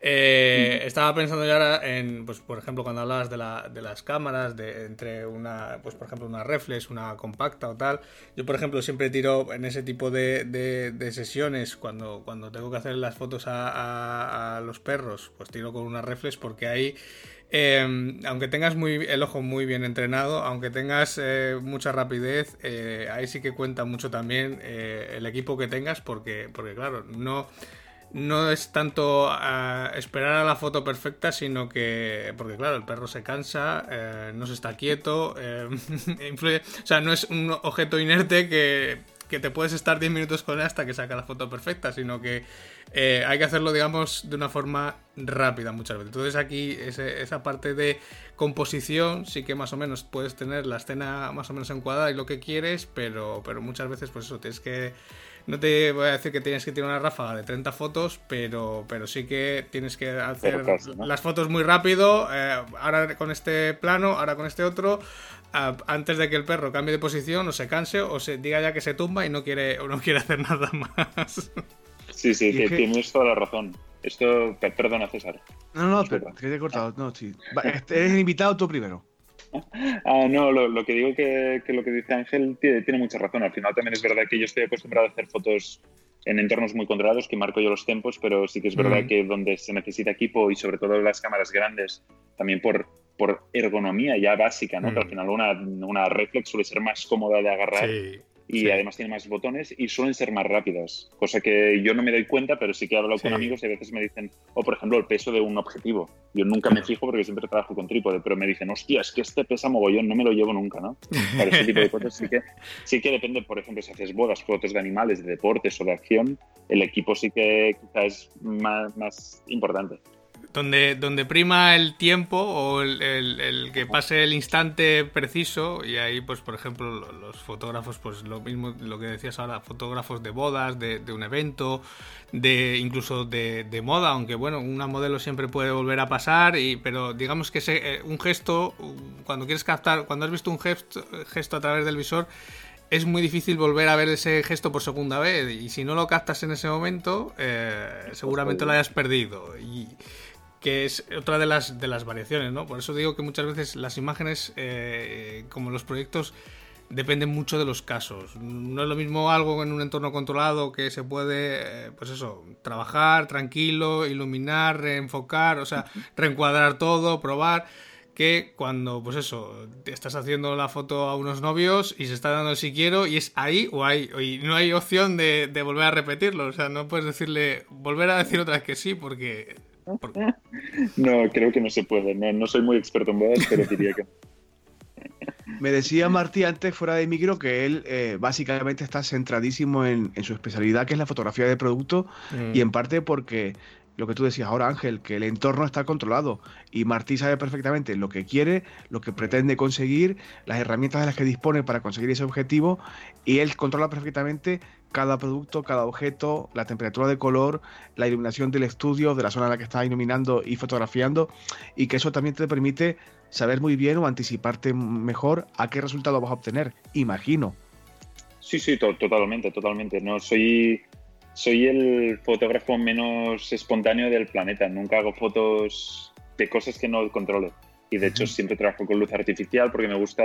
eh, 0.00 0.82
estaba 0.84 1.14
pensando 1.14 1.46
ya 1.46 1.54
ahora 1.54 1.98
en, 1.98 2.26
pues, 2.26 2.40
por 2.40 2.58
ejemplo, 2.58 2.84
cuando 2.84 3.00
hablabas 3.00 3.30
de, 3.30 3.38
la, 3.38 3.68
de 3.72 3.80
las 3.80 4.02
cámaras, 4.02 4.54
de, 4.54 4.84
entre 4.84 5.26
una, 5.26 5.80
pues, 5.82 5.94
por 5.94 6.06
ejemplo, 6.06 6.26
una 6.26 6.44
reflex, 6.44 6.90
una 6.90 7.16
compacta 7.16 7.68
o 7.68 7.76
tal. 7.76 8.00
Yo, 8.36 8.44
por 8.44 8.56
ejemplo, 8.56 8.82
siempre 8.82 9.08
tiro 9.10 9.52
en 9.52 9.64
ese 9.64 9.82
tipo 9.82 10.10
de, 10.10 10.44
de, 10.44 11.12
sesiones, 11.12 11.76
cuando, 11.76 12.22
cuando 12.24 12.52
tengo 12.52 12.70
que 12.70 12.76
hacer 12.76 12.94
las 12.96 13.14
fotos 13.16 13.46
a, 13.46 14.56
a, 14.56 14.60
los 14.60 14.80
perros, 14.80 15.32
pues 15.36 15.48
tiro 15.50 15.72
con 15.72 15.82
una 15.84 16.02
reflex 16.02 16.36
porque 16.36 16.66
ahí... 16.68 16.94
Em, 17.50 18.20
aunque 18.26 18.48
tengas 18.48 18.74
muy, 18.74 19.06
el 19.06 19.22
ojo 19.22 19.40
muy 19.40 19.66
bien 19.66 19.84
entrenado, 19.84 20.42
aunque 20.42 20.70
tengas 20.70 21.18
eh, 21.22 21.56
mucha 21.60 21.92
rapidez, 21.92 22.56
eh, 22.62 23.08
ahí 23.12 23.26
sí 23.26 23.40
que 23.40 23.52
cuenta 23.52 23.84
mucho 23.84 24.10
también 24.10 24.60
el 24.62 25.24
equipo 25.26 25.56
que 25.56 25.68
tengas, 25.68 26.00
porque, 26.00 26.48
porque 26.52 26.74
claro, 26.74 27.04
no, 27.04 27.46
no 28.12 28.50
es 28.50 28.72
tanto 28.72 29.30
esperar 29.94 30.36
a 30.36 30.44
la 30.44 30.56
foto 30.56 30.82
perfecta, 30.84 31.32
sino 31.32 31.68
que, 31.68 32.32
porque 32.36 32.56
claro, 32.56 32.76
el 32.76 32.84
perro 32.84 33.06
se 33.06 33.22
cansa, 33.22 33.86
eh, 33.90 34.32
no 34.34 34.46
se 34.46 34.54
está 34.54 34.76
quieto, 34.76 35.34
eh, 35.38 35.68
influye, 36.30 36.62
o 36.82 36.86
sea, 36.86 37.00
no 37.00 37.12
es 37.12 37.24
un 37.24 37.50
objeto 37.50 37.98
inerte 37.98 38.48
que, 38.48 38.98
que, 39.28 39.38
te 39.40 39.50
puedes 39.50 39.72
estar 39.72 39.98
10 39.98 40.12
minutos 40.12 40.42
con 40.42 40.58
él 40.58 40.66
hasta 40.66 40.86
que 40.86 40.94
saca 40.94 41.16
la 41.16 41.22
foto 41.22 41.48
perfecta, 41.50 41.92
sino 41.92 42.20
que 42.20 42.44
eh, 42.92 43.24
hay 43.26 43.38
que 43.38 43.44
hacerlo, 43.44 43.72
digamos, 43.72 44.28
de 44.28 44.36
una 44.36 44.48
forma 44.48 44.96
rápida 45.16 45.72
muchas 45.72 45.98
veces. 45.98 46.08
Entonces 46.08 46.36
aquí 46.36 46.76
esa 46.80 47.42
parte 47.42 47.74
de 47.74 47.98
composición 48.36 49.26
sí 49.26 49.44
que 49.44 49.54
más 49.54 49.72
o 49.72 49.76
menos 49.76 50.04
puedes 50.04 50.34
tener 50.34 50.66
la 50.66 50.76
escena 50.76 51.32
más 51.32 51.50
o 51.50 51.52
menos 51.52 51.70
encuadrada 51.70 52.10
y 52.10 52.14
lo 52.14 52.26
que 52.26 52.40
quieres, 52.40 52.86
pero, 52.86 53.42
pero 53.44 53.62
muchas 53.62 53.88
veces 53.88 54.10
pues 54.10 54.26
eso, 54.26 54.38
tienes 54.38 54.60
que 54.60 54.92
no 55.46 55.60
te 55.60 55.92
voy 55.92 56.08
a 56.08 56.12
decir 56.12 56.32
que 56.32 56.40
tienes 56.40 56.64
que 56.64 56.72
tirar 56.72 56.90
una 56.90 56.98
ráfaga 56.98 57.36
de 57.36 57.44
30 57.44 57.70
fotos, 57.70 58.18
pero, 58.26 58.84
pero 58.88 59.06
sí 59.06 59.26
que 59.26 59.64
tienes 59.70 59.96
que 59.96 60.10
hacer 60.10 60.64
las 60.98 61.20
fotos 61.20 61.48
muy 61.48 61.62
rápido. 61.62 62.28
Eh, 62.32 62.64
ahora 62.80 63.16
con 63.16 63.30
este 63.30 63.72
plano, 63.74 64.18
ahora 64.18 64.34
con 64.34 64.46
este 64.46 64.64
otro. 64.64 64.98
Antes 65.86 66.18
de 66.18 66.28
que 66.28 66.36
el 66.36 66.44
perro 66.44 66.72
cambie 66.72 66.92
de 66.92 66.98
posición 66.98 67.48
o 67.48 67.52
se 67.52 67.68
canse 67.68 68.00
o 68.00 68.20
se 68.20 68.38
diga 68.38 68.60
ya 68.60 68.72
que 68.72 68.80
se 68.80 68.94
tumba 68.94 69.24
y 69.26 69.30
no 69.30 69.42
quiere, 69.42 69.78
o 69.78 69.88
no 69.88 70.00
quiere 70.00 70.18
hacer 70.18 70.38
nada 70.38 70.70
más. 70.72 71.50
Sí, 72.10 72.34
sí, 72.34 72.52
que 72.56 72.68
tienes 72.68 73.12
toda 73.12 73.26
la 73.26 73.34
razón. 73.34 73.76
Esto, 74.02 74.56
perdona 74.60 75.08
César. 75.08 75.40
No, 75.74 75.88
no, 75.88 76.04
pero, 76.08 76.32
te 76.38 76.54
he 76.54 76.58
cortado. 76.58 76.94
No, 76.96 77.14
sí. 77.14 77.32
eres 77.90 78.18
invitado 78.18 78.56
tú 78.56 78.68
primero. 78.68 79.04
Ah, 80.04 80.26
no, 80.28 80.52
lo, 80.52 80.84
que 80.84 80.92
digo 80.92 81.14
que, 81.14 81.62
que, 81.64 81.72
lo 81.72 81.82
que 81.82 81.90
dice 81.90 82.12
Ángel 82.12 82.58
tiene, 82.60 82.98
mucha 82.98 83.18
razón. 83.18 83.42
Al 83.42 83.52
final 83.52 83.74
también 83.74 83.94
es 83.94 84.02
verdad 84.02 84.24
que 84.28 84.38
yo 84.38 84.44
estoy 84.44 84.64
acostumbrado 84.64 85.06
a 85.06 85.10
hacer 85.10 85.26
fotos 85.28 85.80
en 86.26 86.38
entornos 86.38 86.74
muy 86.74 86.86
controlados, 86.86 87.26
que 87.26 87.36
marco 87.36 87.60
yo 87.60 87.70
los 87.70 87.86
tempos, 87.86 88.18
pero 88.20 88.46
sí 88.48 88.60
que 88.60 88.68
es 88.68 88.76
verdad 88.76 89.06
que 89.06 89.24
donde 89.24 89.56
se 89.56 89.72
necesita 89.72 90.10
equipo 90.10 90.50
y 90.50 90.56
sobre 90.56 90.76
todo 90.76 91.00
las 91.00 91.20
cámaras 91.20 91.52
grandes, 91.52 92.02
también 92.36 92.60
por, 92.60 92.86
por 93.16 93.44
ergonomía 93.52 94.16
ya 94.18 94.36
básica, 94.36 94.80
¿no? 94.80 94.92
Que 94.92 95.00
al 95.00 95.08
final 95.08 95.28
una, 95.30 95.52
una 95.52 96.08
reflex 96.08 96.50
suele 96.50 96.64
ser 96.64 96.80
más 96.80 97.06
cómoda 97.06 97.40
de 97.40 97.48
agarrar. 97.48 97.88
Sí 97.88 98.20
y 98.48 98.70
además 98.70 98.96
tiene 98.96 99.10
más 99.10 99.28
botones 99.28 99.74
y 99.76 99.88
suelen 99.88 100.14
ser 100.14 100.30
más 100.30 100.46
rápidas, 100.46 101.10
cosa 101.18 101.40
que 101.40 101.82
yo 101.82 101.94
no 101.94 102.02
me 102.02 102.12
doy 102.12 102.26
cuenta, 102.26 102.58
pero 102.58 102.72
sí 102.72 102.86
que 102.86 102.94
he 102.94 102.98
hablado 102.98 103.20
con 103.20 103.32
amigos 103.32 103.62
y 103.62 103.66
a 103.66 103.70
veces 103.70 103.92
me 103.92 104.00
dicen, 104.00 104.30
o 104.54 104.62
por 104.62 104.74
ejemplo 104.74 104.98
el 104.98 105.06
peso 105.06 105.32
de 105.32 105.40
un 105.40 105.58
objetivo. 105.58 106.08
Yo 106.32 106.44
nunca 106.44 106.70
me 106.70 106.82
fijo 106.84 107.06
porque 107.06 107.24
siempre 107.24 107.48
trabajo 107.48 107.74
con 107.74 107.88
trípode, 107.88 108.20
pero 108.20 108.36
me 108.36 108.46
dicen, 108.46 108.70
hostia, 108.70 109.00
es 109.00 109.12
que 109.12 109.22
este 109.22 109.44
pesa 109.44 109.68
mogollón, 109.68 110.06
no 110.06 110.14
me 110.14 110.24
lo 110.24 110.30
llevo 110.30 110.52
nunca, 110.52 110.80
¿no? 110.80 110.96
Para 111.36 111.50
ese 111.50 111.64
tipo 111.64 111.80
de 111.80 111.90
cosas 111.90 112.16
sí 112.16 112.28
que, 112.28 112.40
sí 112.84 113.00
que 113.00 113.10
depende, 113.10 113.42
por 113.42 113.58
ejemplo, 113.58 113.82
si 113.82 113.92
haces 113.92 114.14
bodas, 114.14 114.42
fotos 114.42 114.72
de 114.72 114.78
animales, 114.78 115.24
de 115.24 115.30
deportes 115.30 115.80
o 115.80 115.84
de 115.84 115.92
acción, 115.92 116.38
el 116.68 116.82
equipo 116.82 117.14
sí 117.14 117.30
que 117.30 117.76
quizás 117.80 118.04
es 118.06 118.42
más, 118.42 118.96
más 118.96 119.42
importante 119.48 119.98
donde, 120.56 120.94
donde 120.94 121.26
prima 121.26 121.76
el 121.76 121.94
tiempo 121.96 122.38
o 122.38 122.80
el, 122.80 123.70
que 123.74 123.84
pase 123.84 124.24
el 124.24 124.32
instante 124.32 125.04
preciso 125.04 125.84
y 125.84 125.98
ahí 125.98 126.22
pues 126.22 126.40
por 126.40 126.54
ejemplo 126.54 127.12
los 127.12 127.36
fotógrafos 127.36 127.98
pues 127.98 128.22
lo 128.22 128.40
mismo 128.40 128.74
lo 128.80 128.98
que 128.98 129.04
decías 129.04 129.38
ahora 129.38 129.60
fotógrafos 129.60 130.22
de 130.22 130.30
bodas 130.30 130.78
de, 130.78 131.12
un 131.12 131.22
evento 131.22 131.82
de 132.32 132.78
incluso 132.78 133.26
de, 133.26 133.82
moda 133.84 134.12
aunque 134.12 134.34
bueno 134.34 134.58
una 134.58 134.86
modelo 134.86 135.18
siempre 135.18 135.46
puede 135.46 135.72
volver 135.72 136.00
a 136.00 136.08
pasar 136.08 136.56
y 136.56 136.76
pero 136.76 137.12
digamos 137.12 137.50
que 137.50 137.58
ese, 137.58 137.96
eh, 137.96 138.02
un 138.02 138.18
gesto 138.18 138.74
cuando 139.24 139.44
quieres 139.44 139.62
captar 139.62 140.06
cuando 140.06 140.24
has 140.24 140.30
visto 140.30 140.50
un 140.50 140.58
gesto, 140.58 141.04
gesto 141.28 141.58
a 141.58 141.60
través 141.60 141.84
del 141.84 141.98
visor 141.98 142.28
es 142.88 143.04
muy 143.04 143.20
difícil 143.20 143.58
volver 143.58 143.88
a 143.90 143.96
ver 143.96 144.08
ese 144.08 144.44
gesto 144.44 144.70
por 144.70 144.80
segunda 144.80 145.18
vez. 145.18 145.50
Y 145.50 145.70
si 145.70 145.82
no 145.82 145.96
lo 145.96 146.06
captas 146.06 146.44
en 146.44 146.52
ese 146.52 146.68
momento, 146.68 147.34
eh, 147.36 148.10
seguramente 148.12 148.64
lo 148.64 148.70
hayas 148.70 148.90
perdido. 148.90 149.58
Y 149.58 149.88
que 150.60 150.84
es 150.84 151.04
otra 151.16 151.38
de 151.38 151.46
las, 151.46 151.78
de 151.78 151.86
las 151.86 152.04
variaciones, 152.04 152.52
¿no? 152.52 152.66
Por 152.66 152.78
eso 152.78 152.94
digo 152.94 153.14
que 153.16 153.22
muchas 153.22 153.46
veces 153.46 153.76
las 153.76 153.98
imágenes, 153.98 154.52
eh, 154.56 155.44
como 155.48 155.70
los 155.70 155.84
proyectos, 155.84 156.34
dependen 156.88 157.30
mucho 157.30 157.58
de 157.58 157.64
los 157.64 157.82
casos. 157.82 158.36
No 158.36 158.82
es 158.82 158.88
lo 158.88 158.96
mismo 158.96 159.30
algo 159.30 159.62
en 159.62 159.72
un 159.72 159.82
entorno 159.82 160.12
controlado 160.12 160.72
que 160.72 160.90
se 160.90 161.02
puede, 161.02 161.86
eh, 161.86 161.90
pues 161.96 162.10
eso, 162.10 162.44
trabajar 162.62 163.26
tranquilo, 163.26 164.06
iluminar, 164.06 164.80
reenfocar, 164.80 165.58
o 165.58 165.66
sea, 165.66 165.84
reencuadrar 166.16 166.78
todo, 166.78 167.20
probar 167.20 167.66
que 168.16 168.54
cuando, 168.56 169.02
pues 169.02 169.14
eso, 169.14 169.68
te 169.84 169.92
estás 169.92 170.14
haciendo 170.14 170.56
la 170.56 170.70
foto 170.70 171.10
a 171.10 171.16
unos 171.16 171.42
novios 171.42 171.94
y 171.98 172.06
se 172.06 172.14
está 172.14 172.30
dando 172.30 172.50
el 172.50 172.56
si 172.56 172.72
quiero 172.72 173.06
y 173.06 173.18
es 173.18 173.30
ahí 173.34 173.68
o 173.72 173.84
ahí, 173.84 174.10
y 174.18 174.38
no 174.38 174.54
hay 174.54 174.72
opción 174.72 175.18
de, 175.18 175.50
volver 175.62 175.84
a 175.84 175.90
repetirlo, 175.90 176.46
o 176.46 176.52
sea, 176.52 176.70
no 176.70 176.88
puedes 176.88 177.04
decirle, 177.04 177.66
volver 177.68 178.08
a 178.08 178.16
decir 178.16 178.40
otra 178.40 178.54
vez 178.54 178.62
que 178.62 178.74
sí, 178.74 178.94
porque... 178.94 179.56
No, 180.96 181.28
creo 181.32 181.52
que 181.52 181.60
no 181.60 181.70
se 181.70 181.84
puede, 181.84 182.14
no, 182.14 182.46
soy 182.46 182.62
muy 182.62 182.76
experto 182.76 183.12
en 183.12 183.18
bodas, 183.18 183.46
pero 183.48 183.64
diría 183.64 183.92
que... 183.92 184.06
Me 185.60 185.70
decía 185.70 186.08
Martí 186.08 186.44
antes 186.44 186.74
fuera 186.74 186.94
de 186.96 187.06
micro 187.06 187.38
que 187.38 187.64
él 187.64 187.82
eh, 187.86 188.18
básicamente 188.20 188.84
está 188.84 189.02
centradísimo 189.02 189.86
en, 189.86 190.12
su 190.22 190.34
especialidad, 190.34 190.86
que 190.86 190.94
es 190.94 190.98
la 190.98 191.06
fotografía 191.06 191.46
de 191.46 191.56
producto, 191.56 192.06
y 192.32 192.58
mm. 192.58 192.62
en 192.62 192.70
parte 192.72 193.00
porque 193.00 193.54
lo 193.96 194.06
que 194.06 194.14
tú 194.14 194.24
decías 194.24 194.48
ahora, 194.48 194.68
Ángel, 194.68 195.00
que 195.00 195.16
el 195.16 195.22
entorno 195.22 195.64
está 195.64 195.84
controlado 195.84 196.40
y 196.70 196.84
Martí 196.84 197.16
sabe 197.16 197.36
perfectamente 197.36 197.96
lo 197.96 198.08
que 198.08 198.24
quiere, 198.24 198.62
lo 198.90 199.00
que 199.00 199.12
pretende 199.12 199.56
conseguir, 199.56 200.18
las 200.44 200.58
herramientas 200.58 201.00
de 201.00 201.06
las 201.06 201.16
que 201.16 201.24
dispone 201.24 201.62
para 201.62 201.80
conseguir 201.80 202.10
ese 202.10 202.24
objetivo 202.24 202.78
y 203.24 203.38
él 203.38 203.56
controla 203.56 203.88
perfectamente 203.88 204.60
cada 204.96 205.18
producto, 205.18 205.62
cada 205.62 205.84
objeto, 205.84 206.48
la 206.54 206.64
temperatura 206.64 207.06
de 207.06 207.18
color, 207.18 207.60
la 207.96 208.08
iluminación 208.08 208.50
del 208.50 208.62
estudio, 208.62 209.14
de 209.14 209.22
la 209.22 209.30
zona 209.30 209.44
en 209.44 209.50
la 209.50 209.58
que 209.58 209.64
está 209.64 209.84
iluminando 209.84 210.42
y 210.42 210.56
fotografiando 210.56 211.28
y 211.76 211.86
que 211.86 211.96
eso 211.96 212.12
también 212.12 212.34
te 212.34 212.48
permite 212.48 212.96
saber 213.28 213.60
muy 213.60 213.76
bien 213.76 213.98
o 213.98 214.06
anticiparte 214.06 214.72
mejor 214.72 215.48
a 215.58 215.68
qué 215.68 215.82
resultado 215.82 216.18
vas 216.18 216.30
a 216.30 216.34
obtener, 216.34 216.72
imagino. 216.94 217.54
Sí, 218.40 218.58
sí, 218.58 218.78
totalmente, 218.78 219.50
totalmente. 219.50 220.00
No 220.00 220.18
soy 220.18 220.80
soy 221.34 221.66
el 221.66 222.18
fotógrafo 222.24 222.78
menos 222.78 223.52
espontáneo 223.52 224.08
del 224.08 224.26
planeta. 224.28 224.66
Nunca 224.66 225.00
hago 225.00 225.12
fotos 225.12 226.14
de 226.38 226.48
cosas 226.48 226.78
que 226.78 226.88
no 226.88 227.06
controle. 227.12 227.52
Y 227.90 227.98
de 227.98 228.08
hecho 228.08 228.26
siempre 228.26 228.56
trabajo 228.56 228.84
con 228.84 228.98
luz 228.98 229.12
artificial 229.12 229.70
porque 229.70 229.86
me 229.86 229.94
gusta, 229.94 230.24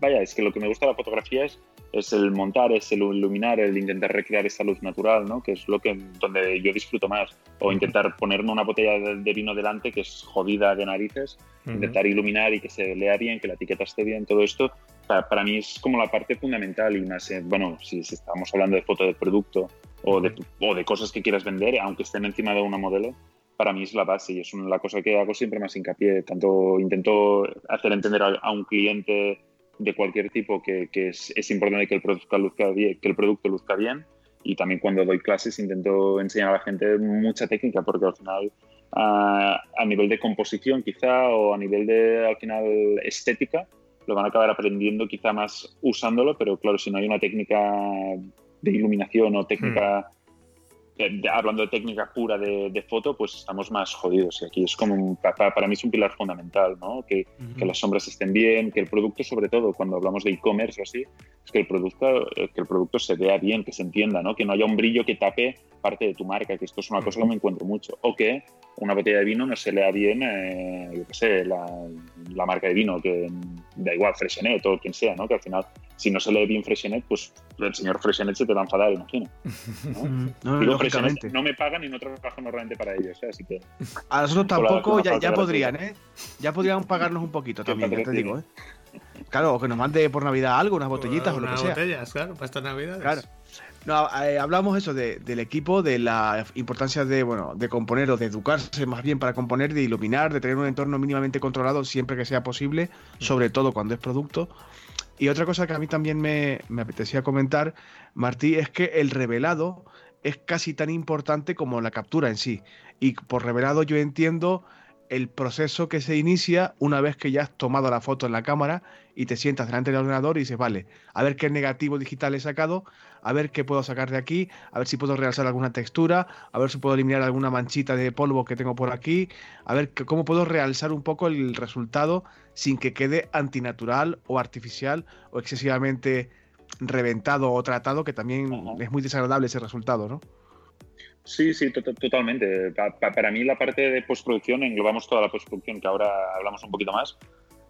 vaya, 0.00 0.22
es 0.22 0.34
que 0.34 0.42
lo 0.42 0.52
que 0.52 0.58
me 0.58 0.66
gusta 0.66 0.86
de 0.86 0.92
la 0.92 0.96
fotografía 0.96 1.44
es, 1.44 1.58
es 1.92 2.12
el 2.12 2.32
montar, 2.32 2.72
es 2.72 2.90
el 2.90 3.02
iluminar, 3.02 3.60
el 3.60 3.78
intentar 3.78 4.12
recrear 4.12 4.44
esa 4.44 4.64
luz 4.64 4.82
natural, 4.82 5.24
¿no? 5.24 5.42
Que 5.42 5.52
es 5.52 5.68
lo 5.68 5.78
que 5.78 5.94
donde 6.18 6.60
yo 6.60 6.72
disfruto 6.72 7.08
más. 7.08 7.30
O 7.60 7.70
intentar 7.70 8.16
ponerme 8.16 8.50
una 8.50 8.64
botella 8.64 8.98
de, 9.14 9.32
vino 9.32 9.54
delante 9.54 9.92
que 9.92 10.00
es 10.00 10.24
jodida 10.26 10.74
de 10.74 10.84
narices, 10.84 11.38
intentar 11.64 12.06
iluminar 12.06 12.52
y 12.54 12.60
que 12.60 12.68
se 12.68 12.94
lea 12.96 13.16
bien, 13.16 13.38
que 13.38 13.48
la 13.48 13.54
etiqueta 13.54 13.84
esté 13.84 14.02
bien, 14.02 14.26
todo 14.26 14.42
esto 14.42 14.72
para, 15.06 15.28
para 15.28 15.44
mí 15.44 15.58
es 15.58 15.78
como 15.80 15.98
la 15.98 16.10
parte 16.10 16.36
fundamental 16.36 16.96
y 16.96 17.02
más, 17.02 17.30
eh, 17.30 17.40
bueno, 17.44 17.78
si, 17.82 18.02
si 18.02 18.14
estamos 18.14 18.52
hablando 18.52 18.76
de 18.76 18.82
foto 18.82 19.04
de 19.04 19.14
producto 19.14 19.68
o 20.02 20.20
de, 20.20 20.34
o 20.60 20.74
de 20.74 20.84
cosas 20.84 21.12
que 21.12 21.22
quieras 21.22 21.44
vender, 21.44 21.78
aunque 21.80 22.02
estén 22.02 22.24
encima 22.24 22.54
de 22.54 22.62
una 22.62 22.78
modelo, 22.78 23.14
para 23.56 23.72
mí 23.72 23.82
es 23.82 23.94
la 23.94 24.04
base 24.04 24.34
y 24.34 24.40
es 24.40 24.52
la 24.54 24.78
cosa 24.78 25.02
que 25.02 25.18
hago 25.18 25.34
siempre 25.34 25.58
más 25.58 25.76
hincapié. 25.76 26.22
Tanto 26.22 26.78
intento 26.78 27.44
hacer 27.68 27.92
entender 27.92 28.22
a, 28.22 28.52
un 28.52 28.64
cliente 28.64 29.40
de 29.78 29.94
cualquier 29.94 30.30
tipo 30.30 30.62
que, 30.62 30.88
que 30.90 31.08
es, 31.08 31.32
es, 31.36 31.50
importante 31.50 31.86
que 31.86 31.96
el, 31.96 32.02
producto 32.02 32.38
luzca 32.38 32.70
bien, 32.70 32.98
que 33.00 33.08
el 33.08 33.16
producto 33.16 33.48
luzca 33.48 33.76
bien 33.76 34.04
y 34.42 34.54
también 34.54 34.80
cuando 34.80 35.04
doy 35.04 35.18
clases 35.18 35.58
intento 35.58 36.20
enseñar 36.20 36.50
a 36.50 36.52
la 36.52 36.60
gente 36.60 36.96
mucha 36.98 37.46
técnica 37.46 37.82
porque 37.82 38.06
al 38.06 38.16
final 38.16 38.52
a, 38.92 39.60
a 39.76 39.84
nivel 39.84 40.08
de 40.08 40.18
composición 40.18 40.82
quizá 40.82 41.28
o 41.28 41.52
a 41.52 41.58
nivel 41.58 41.86
de 41.86 42.26
al 42.26 42.36
final 42.36 42.64
estética 43.02 43.66
lo 44.06 44.14
van 44.14 44.24
a 44.24 44.28
acabar 44.28 44.50
aprendiendo 44.50 45.06
quizá 45.08 45.32
más 45.32 45.76
usándolo, 45.82 46.36
pero 46.38 46.56
claro, 46.56 46.78
si 46.78 46.90
no 46.90 46.98
hay 46.98 47.06
una 47.06 47.18
técnica 47.18 47.58
de 48.62 48.70
iluminación 48.70 49.36
o 49.36 49.46
técnica, 49.46 50.10
hmm. 50.98 51.28
hablando 51.32 51.62
de 51.62 51.68
técnica 51.68 52.10
pura 52.14 52.38
de, 52.38 52.84
foto, 52.88 53.16
pues 53.16 53.34
estamos 53.34 53.70
más 53.70 53.94
jodidos. 53.94 54.42
Y 54.42 54.46
aquí 54.46 54.64
es 54.64 54.76
como, 54.76 55.18
para, 55.20 55.66
mí 55.66 55.74
es 55.74 55.84
un 55.84 55.90
pilar 55.90 56.12
fundamental, 56.12 56.76
¿no? 56.80 57.04
Que, 57.06 57.26
que, 57.58 57.64
las 57.64 57.78
sombras 57.78 58.06
estén 58.08 58.32
bien, 58.32 58.70
que 58.70 58.80
el 58.80 58.86
producto, 58.86 59.22
sobre 59.24 59.48
todo, 59.48 59.72
cuando 59.72 59.96
hablamos 59.96 60.24
de 60.24 60.30
e-commerce 60.30 60.80
o 60.80 60.84
así, 60.84 61.04
es 61.44 61.52
que 61.52 61.60
el, 61.60 61.66
producto, 61.66 62.30
eh, 62.36 62.48
que 62.54 62.60
el 62.60 62.66
producto 62.66 62.98
se 62.98 63.14
vea 63.14 63.38
bien, 63.38 63.64
que 63.64 63.72
se 63.72 63.82
entienda, 63.82 64.22
¿no? 64.22 64.34
Que 64.34 64.44
no 64.44 64.52
haya 64.52 64.64
un 64.64 64.76
brillo 64.76 65.04
que 65.04 65.16
tape 65.16 65.56
parte 65.80 66.06
de 66.06 66.14
tu 66.14 66.24
marca, 66.24 66.56
que 66.56 66.64
esto 66.64 66.80
es 66.80 66.90
una 66.90 67.02
cosa 67.02 67.20
que 67.20 67.26
me 67.26 67.34
encuentro 67.34 67.66
mucho. 67.66 67.98
O 68.02 68.14
que 68.14 68.42
una 68.76 68.94
botella 68.94 69.18
de 69.18 69.24
vino 69.24 69.46
no 69.46 69.56
se 69.56 69.72
lea 69.72 69.90
bien, 69.90 70.22
eh, 70.22 70.90
yo 70.94 71.06
qué 71.06 71.14
sé, 71.14 71.44
la, 71.44 71.66
la, 72.34 72.46
marca 72.46 72.68
de 72.68 72.74
vino, 72.74 73.00
que 73.00 73.28
da 73.76 73.94
igual, 73.94 74.14
Freshenet 74.14 74.64
o 74.66 74.78
quien 74.78 74.92
sea, 74.92 75.14
¿no? 75.14 75.28
Que 75.28 75.34
al 75.34 75.40
final 75.40 75.64
si 75.96 76.10
no 76.10 76.20
se 76.20 76.30
lee 76.32 76.46
bien 76.46 76.62
Freshenet, 76.62 77.04
pues 77.08 77.32
el 77.58 77.74
señor 77.74 78.00
Freshenet 78.00 78.36
se 78.36 78.46
te 78.46 78.54
va 78.54 78.60
a 78.60 78.64
enfadar, 78.64 78.92
imagino. 78.92 79.28
¿no? 79.84 80.02
no, 80.62 80.78
no 81.32 81.42
me 81.42 81.54
pagan 81.54 81.84
y 81.84 81.88
no 81.88 81.98
trabajo 81.98 82.40
normalmente 82.40 82.76
para 82.76 82.94
ellos, 82.94 83.18
¿eh? 83.22 83.28
así 83.30 83.44
que... 83.44 83.60
A 84.10 84.22
nosotros 84.22 84.46
tampoco, 84.46 85.00
ya, 85.00 85.18
ya 85.18 85.32
podrían, 85.32 85.76
¿eh? 85.76 85.94
Ya 86.38 86.52
podrían 86.52 86.84
pagarnos 86.84 87.22
un 87.22 87.30
poquito 87.30 87.64
también, 87.64 87.90
ya 87.90 88.02
te 88.02 88.10
digo, 88.10 88.38
¿eh? 88.38 88.42
Claro, 89.28 89.54
o 89.54 89.60
que 89.60 89.68
nos 89.68 89.76
mande 89.76 90.08
por 90.08 90.24
Navidad 90.24 90.58
algo, 90.58 90.76
unas 90.76 90.88
botellitas 90.88 91.34
o, 91.34 91.40
lo 91.40 91.50
que 91.50 91.58
sea. 91.58 91.68
botellas, 91.70 92.12
claro, 92.12 92.34
para 92.34 92.46
esta 92.46 92.60
Navidad. 92.60 93.00
Claro. 93.00 93.22
No, 93.84 94.08
eh, 94.22 94.38
hablamos 94.38 94.76
eso 94.76 94.94
del 94.94 95.38
equipo, 95.38 95.82
de 95.82 96.00
la 96.00 96.44
importancia 96.54 97.04
de, 97.04 97.22
bueno, 97.22 97.52
de 97.54 97.68
componer 97.68 98.10
o 98.10 98.16
de 98.16 98.26
educarse 98.26 98.84
más 98.84 99.02
bien 99.02 99.20
para 99.20 99.32
componer, 99.32 99.74
de 99.74 99.82
iluminar, 99.82 100.32
de 100.32 100.40
tener 100.40 100.56
un 100.56 100.66
entorno 100.66 100.98
mínimamente 100.98 101.38
controlado 101.38 101.84
siempre 101.84 102.16
que 102.16 102.24
sea 102.24 102.42
posible, 102.42 102.90
mm. 103.20 103.22
sobre 103.22 103.48
todo 103.48 103.72
cuando 103.72 103.94
es 103.94 104.00
producto. 104.00 104.48
Y 105.18 105.28
otra 105.28 105.46
cosa 105.46 105.66
que 105.66 105.72
a 105.72 105.78
mí 105.78 105.86
también 105.86 106.20
me, 106.20 106.60
apetecía 106.78 107.22
comentar, 107.22 107.74
Martí, 108.14 108.56
es 108.56 108.68
que 108.68 108.84
el 108.84 109.10
revelado 109.10 109.84
es 110.22 110.36
casi 110.36 110.74
tan 110.74 110.90
importante 110.90 111.54
como 111.54 111.80
la 111.80 111.90
captura 111.90 112.28
en 112.28 112.36
sí. 112.36 112.62
Y 113.00 113.12
por 113.12 113.44
revelado 113.44 113.82
yo 113.82 113.96
entiendo 113.96 114.64
el 115.10 115.28
proceso 115.28 115.88
que 115.88 116.00
se 116.00 116.16
inicia 116.16 116.74
una 116.78 117.00
vez 117.00 117.16
que 117.16 117.30
ya 117.30 117.42
has 117.42 117.50
tomado 117.50 117.90
la 117.90 118.00
foto 118.00 118.26
en 118.26 118.32
la 118.32 118.42
cámara 118.42 118.82
y 119.14 119.26
te 119.26 119.36
sientas 119.36 119.66
delante 119.66 119.90
del 119.90 120.00
ordenador 120.00 120.36
y 120.36 120.40
dices, 120.40 120.56
vale, 120.56 120.86
a 121.14 121.22
ver 121.22 121.36
qué 121.36 121.48
negativo 121.50 121.98
digital 121.98 122.34
he 122.34 122.40
sacado, 122.40 122.84
a 123.22 123.32
ver 123.32 123.50
qué 123.50 123.64
puedo 123.64 123.82
sacar 123.82 124.10
de 124.10 124.16
aquí, 124.16 124.48
a 124.72 124.78
ver 124.78 124.86
si 124.86 124.96
puedo 124.96 125.16
realzar 125.16 125.46
alguna 125.46 125.72
textura, 125.72 126.26
a 126.52 126.58
ver 126.58 126.70
si 126.70 126.78
puedo 126.78 126.94
eliminar 126.94 127.22
alguna 127.22 127.50
manchita 127.50 127.96
de 127.96 128.12
polvo 128.12 128.44
que 128.44 128.56
tengo 128.56 128.74
por 128.74 128.92
aquí, 128.92 129.28
a 129.64 129.74
ver 129.74 129.92
cómo 130.04 130.24
puedo 130.24 130.44
realzar 130.44 130.92
un 130.92 131.02
poco 131.02 131.26
el 131.28 131.54
resultado 131.54 132.24
sin 132.54 132.76
que 132.78 132.92
quede 132.92 133.28
antinatural 133.32 134.18
o 134.26 134.38
artificial 134.38 135.06
o 135.30 135.38
excesivamente 135.38 136.30
reventado 136.80 137.52
o 137.52 137.62
tratado, 137.62 138.04
que 138.04 138.12
también 138.12 138.76
es 138.80 138.90
muy 138.90 139.02
desagradable 139.02 139.46
ese 139.46 139.58
resultado, 139.58 140.08
¿no? 140.08 140.20
Sí, 141.26 141.52
sí, 141.52 141.70
totalmente. 141.72 142.72
para 143.00 143.30
mí 143.30 143.44
la 143.44 143.58
parte 143.58 143.90
de 143.90 144.02
postproducción, 144.02 144.62
englobamos 144.62 145.08
toda 145.08 145.22
la 145.22 145.28
postproducción, 145.28 145.80
que 145.80 145.88
ahora 145.88 146.08
hablamos 146.36 146.62
un 146.62 146.70
poquito 146.70 146.92
más, 146.92 147.18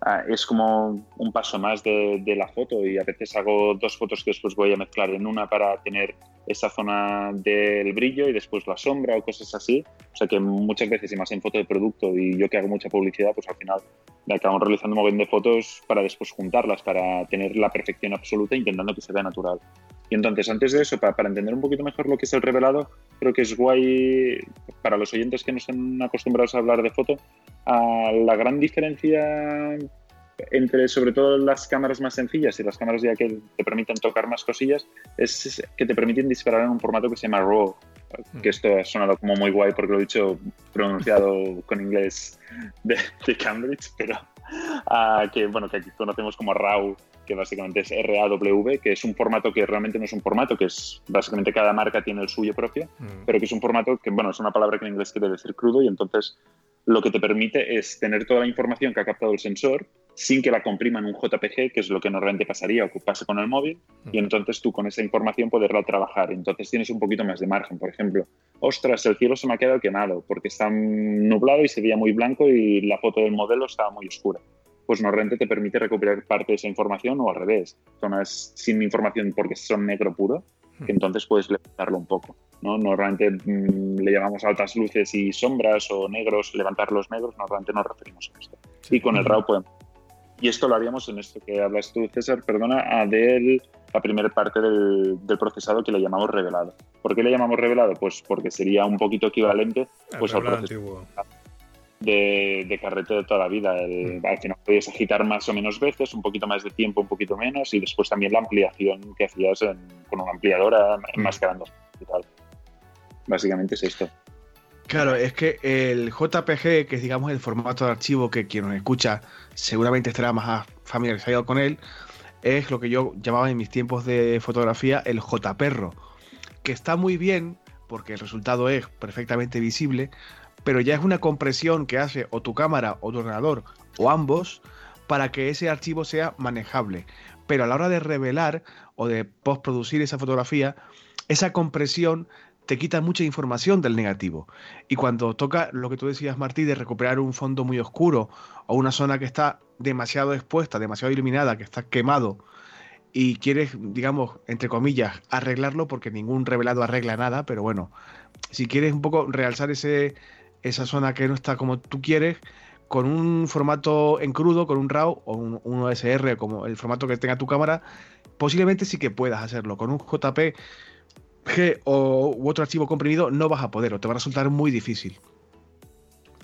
Ah, 0.03 0.23
es 0.29 0.45
como 0.45 1.07
un 1.17 1.33
paso 1.33 1.59
más 1.59 1.83
de, 1.83 2.23
la 2.37 2.49
foto 2.49 2.85
y 2.85 2.99
a 2.99 3.05
veces 3.05 3.35
hago 3.35 3.75
dos 3.75 3.97
fotos 3.97 4.23
que 4.23 4.31
después 4.31 4.55
voy 4.55 4.73
a 4.73 4.77
mezclar 4.77 5.11
en 5.11 5.27
una 5.27 5.49
para 5.49 5.83
tener 5.83 6.15
esa 6.47 6.69
zona 6.69 7.31
del 7.33 7.93
brillo 7.95 8.29
y 8.29 8.33
después 8.33 8.67
la 8.67 8.77
sombra 8.77 9.17
o 9.17 9.23
cosas 9.23 9.55
así. 9.55 9.85
O 10.13 10.17
sea 10.17 10.27
que 10.27 10.39
muchas 10.39 10.91
veces, 10.91 11.13
y 11.13 11.17
más 11.17 11.33
en 11.33 11.41
foto 11.41 11.59
de 11.59 11.65
producto 11.65 12.17
y 12.17 12.39
yo 12.39 12.49
que 12.49 12.59
hago 12.59 12.69
mucha 12.69 12.91
publicidad, 12.91 13.33
pues 13.35 13.49
al 13.49 13.57
final 13.57 13.81
me 14.27 14.35
acabo 14.35 14.59
realizando 14.59 14.97
un 14.97 15.03
montón 15.03 15.19
de 15.19 15.27
fotos 15.27 15.83
para 15.87 16.03
después 16.03 16.31
juntarlas, 16.31 16.83
para 16.83 17.27
tener 17.27 17.57
la 17.57 17.71
perfección 17.71 18.13
absoluta 18.13 18.55
intentando 18.55 18.95
que 18.95 19.01
se 19.01 19.13
vea 19.13 19.23
natural. 19.23 19.59
Y 20.09 20.15
entonces, 20.15 20.49
antes 20.49 20.73
de 20.73 20.83
eso, 20.83 20.99
para, 20.99 21.17
para, 21.17 21.29
entender 21.29 21.55
un 21.55 21.61
poquito 21.61 21.83
mejor 21.83 22.09
lo 22.09 22.17
que 22.17 22.27
es 22.27 22.33
el 22.33 22.43
revelado, 22.43 22.91
creo 23.19 23.33
que 23.33 23.43
es 23.43 23.57
guay 23.57 24.39
para 24.83 24.97
los 24.97 25.13
oyentes 25.13 25.43
que 25.43 25.53
no 25.53 25.59
están 25.59 26.01
acostumbrados 26.03 26.55
a 26.55 26.59
hablar 26.59 26.83
de 26.83 26.91
foto, 26.91 27.17
la 27.67 28.37
gran 28.37 28.61
diferencia 28.61 29.77
entre 30.51 30.87
sobre 30.89 31.13
todo 31.13 31.39
las 31.39 31.67
cámaras 31.67 32.01
más 32.01 32.15
sencillas 32.15 32.61
y 32.61 32.63
las 32.63 32.77
cámaras 32.77 33.03
ya 33.03 33.15
que 33.15 33.41
te 33.57 33.65
permiten 33.65 33.97
tocar 33.97 34.27
más 34.29 34.45
cosillas 34.45 34.87
es 35.17 35.63
que 35.77 35.87
te 35.87 35.95
permiten 35.95 36.29
disparar 36.29 36.63
en 36.63 36.71
un 36.71 36.81
formato 36.81 37.09
que 37.09 37.17
se 37.17 37.23
llama 37.23 37.41
RAW 37.41 37.75
mm. 38.35 38.41
que 38.41 38.51
esto 38.51 38.77
ha 38.77 38.85
sonado 38.85 39.17
como 39.17 39.35
muy 39.37 39.51
guay 39.51 39.73
porque 39.73 39.93
lo 39.93 39.99
he 39.99 40.03
dicho 40.03 40.39
pronunciado 40.73 41.63
con 41.65 41.81
inglés 41.81 42.39
de, 42.85 42.97
Cambridge 43.39 43.91
pero 43.97 44.21
uh, 44.91 45.31
que 45.33 45.47
bueno 45.47 45.71
que 45.71 45.79
aquí 45.79 45.91
conocemos 45.97 46.37
como 46.37 46.53
RAW 46.53 46.97
que 47.27 47.35
básicamente 47.35 47.81
es 47.81 47.91
RAW, 47.91 48.81
que 48.81 48.93
es 48.93 49.05
un 49.05 49.15
formato 49.15 49.53
que 49.53 49.67
realmente 49.67 49.99
no 49.99 50.05
es 50.05 50.13
un 50.13 50.23
formato, 50.23 50.57
que 50.57 50.67
es 50.67 51.03
básicamente 51.09 51.53
cada 51.53 51.73
marca 51.73 52.03
tiene 52.03 52.23
el 52.23 52.29
suyo 52.29 52.55
propio, 52.55 52.89
mm. 52.99 53.25
pero 53.27 53.39
que 53.39 53.45
es 53.45 53.53
un 53.53 53.61
formato 53.61 53.99
que, 53.99 54.11
bueno, 54.11 54.31
es 54.31 54.41
una 54.41 54.53
palabra 54.53 54.79
que 54.79 54.87
en 54.87 54.93
inglés 54.93 55.13
quiere 55.13 55.29
decir 55.29 55.55
crudo 55.55 55.83
y 55.83 55.89
entonces 55.89 56.39
lo 56.87 57.03
que 57.03 57.11
te 57.11 57.19
permite 57.19 57.77
es 57.77 57.99
tener 57.99 58.27
toda 58.27 58.41
la 58.41 58.47
información 58.47 58.95
que 58.95 59.01
ha 59.01 59.05
captado 59.05 59.33
el 59.33 59.41
sensor 59.41 59.87
sin 60.15 60.41
que 60.41 60.51
la 60.51 60.63
comprima 60.63 60.99
en 60.99 61.07
un 61.07 61.15
JPG, 61.15 61.73
que 61.73 61.81
es 61.81 61.91
lo 61.91 62.01
que 62.01 62.09
normalmente 62.09 62.47
pasaría 62.47 62.85
o 62.85 62.91
que 62.91 63.01
pase 63.01 63.27
con 63.27 63.39
el 63.39 63.49
móvil, 63.49 63.79
y 64.11 64.19
entonces 64.19 64.63
tú 64.63 64.73
con 64.73 64.87
esa 64.87 65.03
información 65.03 65.51
poderla 65.51 65.83
trabajar. 65.83 66.33
Entonces 66.33 66.71
tienes 66.71 66.89
un 66.89 66.99
poquito 66.99 67.23
más 67.23 67.39
de 67.39 67.47
margen. 67.47 67.79
Por 67.79 67.91
ejemplo, 67.91 68.27
ostras, 68.61 69.05
el 69.05 69.17
cielo 69.19 69.37
se 69.37 69.47
me 69.47 69.55
ha 69.55 69.59
quedado 69.59 69.79
quemado 69.79 70.25
porque 70.27 70.49
está 70.49 70.71
nublado 70.71 71.63
y 71.63 71.69
se 71.69 71.83
veía 71.83 71.99
muy 71.99 72.13
blanco 72.13 72.49
y 72.49 72.81
la 72.83 72.99
foto 72.99 73.21
del 73.21 73.33
modelo 73.33 73.67
estaba 73.67 73.91
muy 73.91 74.07
oscura. 74.07 74.41
Pues 74.87 75.03
normalmente 75.03 75.37
te 75.37 75.47
permite 75.47 75.79
recuperar 75.79 76.25
parte 76.25 76.53
de 76.53 76.57
esa 76.57 76.69
información 76.69 77.21
o 77.21 77.29
al 77.29 77.37
revés, 77.37 77.77
zonas 78.01 78.53
sin 78.55 78.83
información 78.83 79.33
porque 79.35 79.57
son 79.57 79.87
negro 79.87 80.15
puro, 80.15 80.45
que 80.85 80.93
entonces 80.93 81.27
puedes 81.27 81.51
levantarlo 81.51 81.99
un 81.99 82.07
poco. 82.07 82.37
¿no? 82.63 82.79
Normalmente 82.79 83.31
mm, 83.31 83.99
le 83.99 84.13
llamamos 84.13 84.45
altas 84.45 84.77
luces 84.77 85.15
y 85.15 85.33
sombras 85.33 85.91
o 85.91 86.09
negros, 86.09 86.55
levantar 86.55 86.93
los 86.93 87.11
negros, 87.11 87.35
normalmente 87.39 87.73
nos 87.73 87.87
referimos 87.87 88.31
a 88.35 88.39
esto. 88.39 88.59
Y 88.91 89.01
con 89.01 89.17
el 89.17 89.25
RAW 89.25 89.45
podemos 89.45 89.71
y 90.41 90.49
esto 90.49 90.69
lo 90.69 90.75
haríamos 90.75 91.09
en 91.09 91.19
esto 91.19 91.41
que 91.41 91.63
hablas 91.63 91.93
tú, 91.93 92.07
César, 92.13 92.43
perdona, 92.45 93.07
de 93.07 93.61
la 93.93 94.01
primera 94.01 94.29
parte 94.29 94.61
del, 94.61 95.19
procesado 95.39 95.83
que 95.83 95.93
le 95.93 96.01
llamamos 96.01 96.29
revelado. 96.31 96.75
¿Por 97.01 97.15
qué 97.15 97.23
le 97.23 97.31
llamamos 97.31 97.59
revelado? 97.59 97.95
Pues 97.95 98.23
porque 98.27 98.51
sería 98.51 98.85
un 98.85 98.99
poquito 98.99 99.29
equivalente 99.29 99.89
pues, 100.19 100.35
al 100.35 100.43
proceso 100.43 101.07
de, 102.01 102.65
de 102.69 102.79
carrete 102.79 103.15
de 103.15 103.25
toda 103.25 103.41
la 103.41 103.49
vida. 103.49 103.75
Mm. 103.75 104.25
Al 104.25 104.39
final 104.39 104.59
podías 104.65 104.89
agitar 104.89 105.25
más 105.25 105.49
o 105.49 105.55
menos 105.55 105.81
veces, 105.81 106.15
un 106.15 106.23
poquito 106.23 106.47
más 106.47 106.65
de 106.65 106.71
tiempo, 106.71 107.01
un 107.01 107.09
poquito 107.09 107.37
menos, 107.37 107.73
y 107.75 107.81
después 107.81 108.09
también 108.09 108.33
la 108.33 108.41
ampliación 108.41 109.15
que 109.17 109.25
hacías 109.25 109.61
con 110.09 110.21
una 110.21 110.31
ampliadora, 110.31 110.97
mm. 110.99 111.19
enmascarando 111.19 111.65
y 112.01 112.05
tal. 112.05 112.23
Básicamente 113.27 113.75
es 113.75 113.83
esto. 113.83 114.09
Claro, 114.87 115.17
es 115.17 115.33
que 115.33 115.59
el 115.63 116.11
JPG, 116.11 116.87
que 116.87 116.97
es 116.97 117.03
digamos 117.03 117.33
el 117.33 117.41
formato 117.41 117.85
de 117.87 117.91
archivo 117.91 118.31
que 118.31 118.47
quien 118.47 118.67
nos 118.67 118.77
escucha 118.77 119.21
seguramente 119.55 120.11
estará 120.11 120.33
más 120.33 120.67
familiarizado 120.85 121.45
con 121.45 121.59
él, 121.59 121.79
es 122.43 122.71
lo 122.71 122.79
que 122.79 122.89
yo 122.89 123.13
llamaba 123.21 123.51
en 123.51 123.57
mis 123.57 123.69
tiempos 123.69 124.05
de 124.05 124.39
fotografía 124.41 125.03
el 125.05 125.21
JPerro, 125.21 125.93
que 126.63 126.71
está 126.71 126.95
muy 126.95 127.17
bien 127.17 127.59
porque 127.89 128.13
el 128.13 128.21
resultado 128.21 128.69
es 128.69 128.87
perfectamente 128.87 129.59
visible, 129.59 130.11
pero 130.67 130.81
ya 130.81 130.97
es 130.97 131.05
una 131.05 131.19
compresión 131.19 131.87
que 131.87 131.97
hace 131.97 132.27
o 132.31 132.43
tu 132.43 132.53
cámara 132.53 132.99
o 133.01 133.13
tu 133.13 133.21
ordenador 133.21 133.63
o 133.99 134.11
ambos 134.11 134.63
para 135.07 135.31
que 135.31 135.49
ese 135.49 135.71
archivo 135.71 136.05
sea 136.05 136.35
manejable. 136.39 137.07
Pero 137.47 137.63
a 137.63 137.67
la 137.69 137.77
hora 137.77 137.89
de 137.89 138.01
revelar 138.01 138.65
o 138.97 139.07
de 139.07 139.25
postproducir 139.25 140.03
esa 140.03 140.19
fotografía, 140.19 140.75
esa 141.29 141.53
compresión 141.53 142.27
te 142.67 142.79
quita 142.79 143.01
mucha 143.01 143.23
información 143.23 143.81
del 143.81 143.95
negativo. 143.95 144.49
Y 144.89 144.97
cuando 144.97 145.37
toca 145.37 145.71
lo 145.73 145.89
que 145.89 145.97
tú 145.97 146.09
decías, 146.09 146.37
Martí, 146.37 146.65
de 146.65 146.75
recuperar 146.75 147.21
un 147.21 147.33
fondo 147.33 147.63
muy 147.65 147.79
oscuro 147.79 148.29
o 148.67 148.75
una 148.75 148.91
zona 148.91 149.21
que 149.21 149.25
está 149.25 149.61
demasiado 149.79 150.35
expuesta, 150.35 150.81
demasiado 150.81 151.13
iluminada, 151.13 151.57
que 151.57 151.63
está 151.63 151.85
quemado, 151.85 152.39
y 153.13 153.37
quieres, 153.37 153.71
digamos, 153.79 154.41
entre 154.49 154.69
comillas, 154.69 155.23
arreglarlo, 155.31 155.87
porque 155.87 156.11
ningún 156.11 156.45
revelado 156.45 156.83
arregla 156.83 157.17
nada, 157.17 157.47
pero 157.47 157.63
bueno, 157.63 157.93
si 158.51 158.67
quieres 158.67 158.93
un 158.93 159.01
poco 159.01 159.27
realzar 159.31 159.71
ese, 159.71 160.17
esa 160.69 160.87
zona 160.87 161.15
que 161.15 161.29
no 161.29 161.35
está 161.35 161.57
como 161.57 161.79
tú 161.79 162.01
quieres, 162.01 162.39
con 162.89 163.07
un 163.07 163.49
formato 163.49 164.21
en 164.21 164.33
crudo, 164.33 164.67
con 164.67 164.79
un 164.79 164.89
RAW 164.89 165.23
o 165.25 165.37
un, 165.37 165.61
un 165.65 165.83
OSR, 165.83 166.37
como 166.37 166.67
el 166.67 166.77
formato 166.77 167.09
que 167.09 167.17
tenga 167.17 167.37
tu 167.37 167.47
cámara, 167.47 167.83
posiblemente 168.39 168.85
sí 168.85 168.99
que 168.99 169.11
puedas 169.11 169.43
hacerlo. 169.43 169.77
Con 169.77 169.91
un 169.91 169.99
JP 169.99 170.57
G 171.47 171.81
o 171.85 172.35
u 172.37 172.49
otro 172.49 172.63
archivo 172.63 172.87
comprimido 172.87 173.31
no 173.31 173.49
vas 173.49 173.63
a 173.63 173.71
poder 173.71 173.95
o 173.95 174.01
te 174.01 174.09
va 174.09 174.13
a 174.13 174.17
resultar 174.17 174.51
muy 174.51 174.71
difícil. 174.71 175.19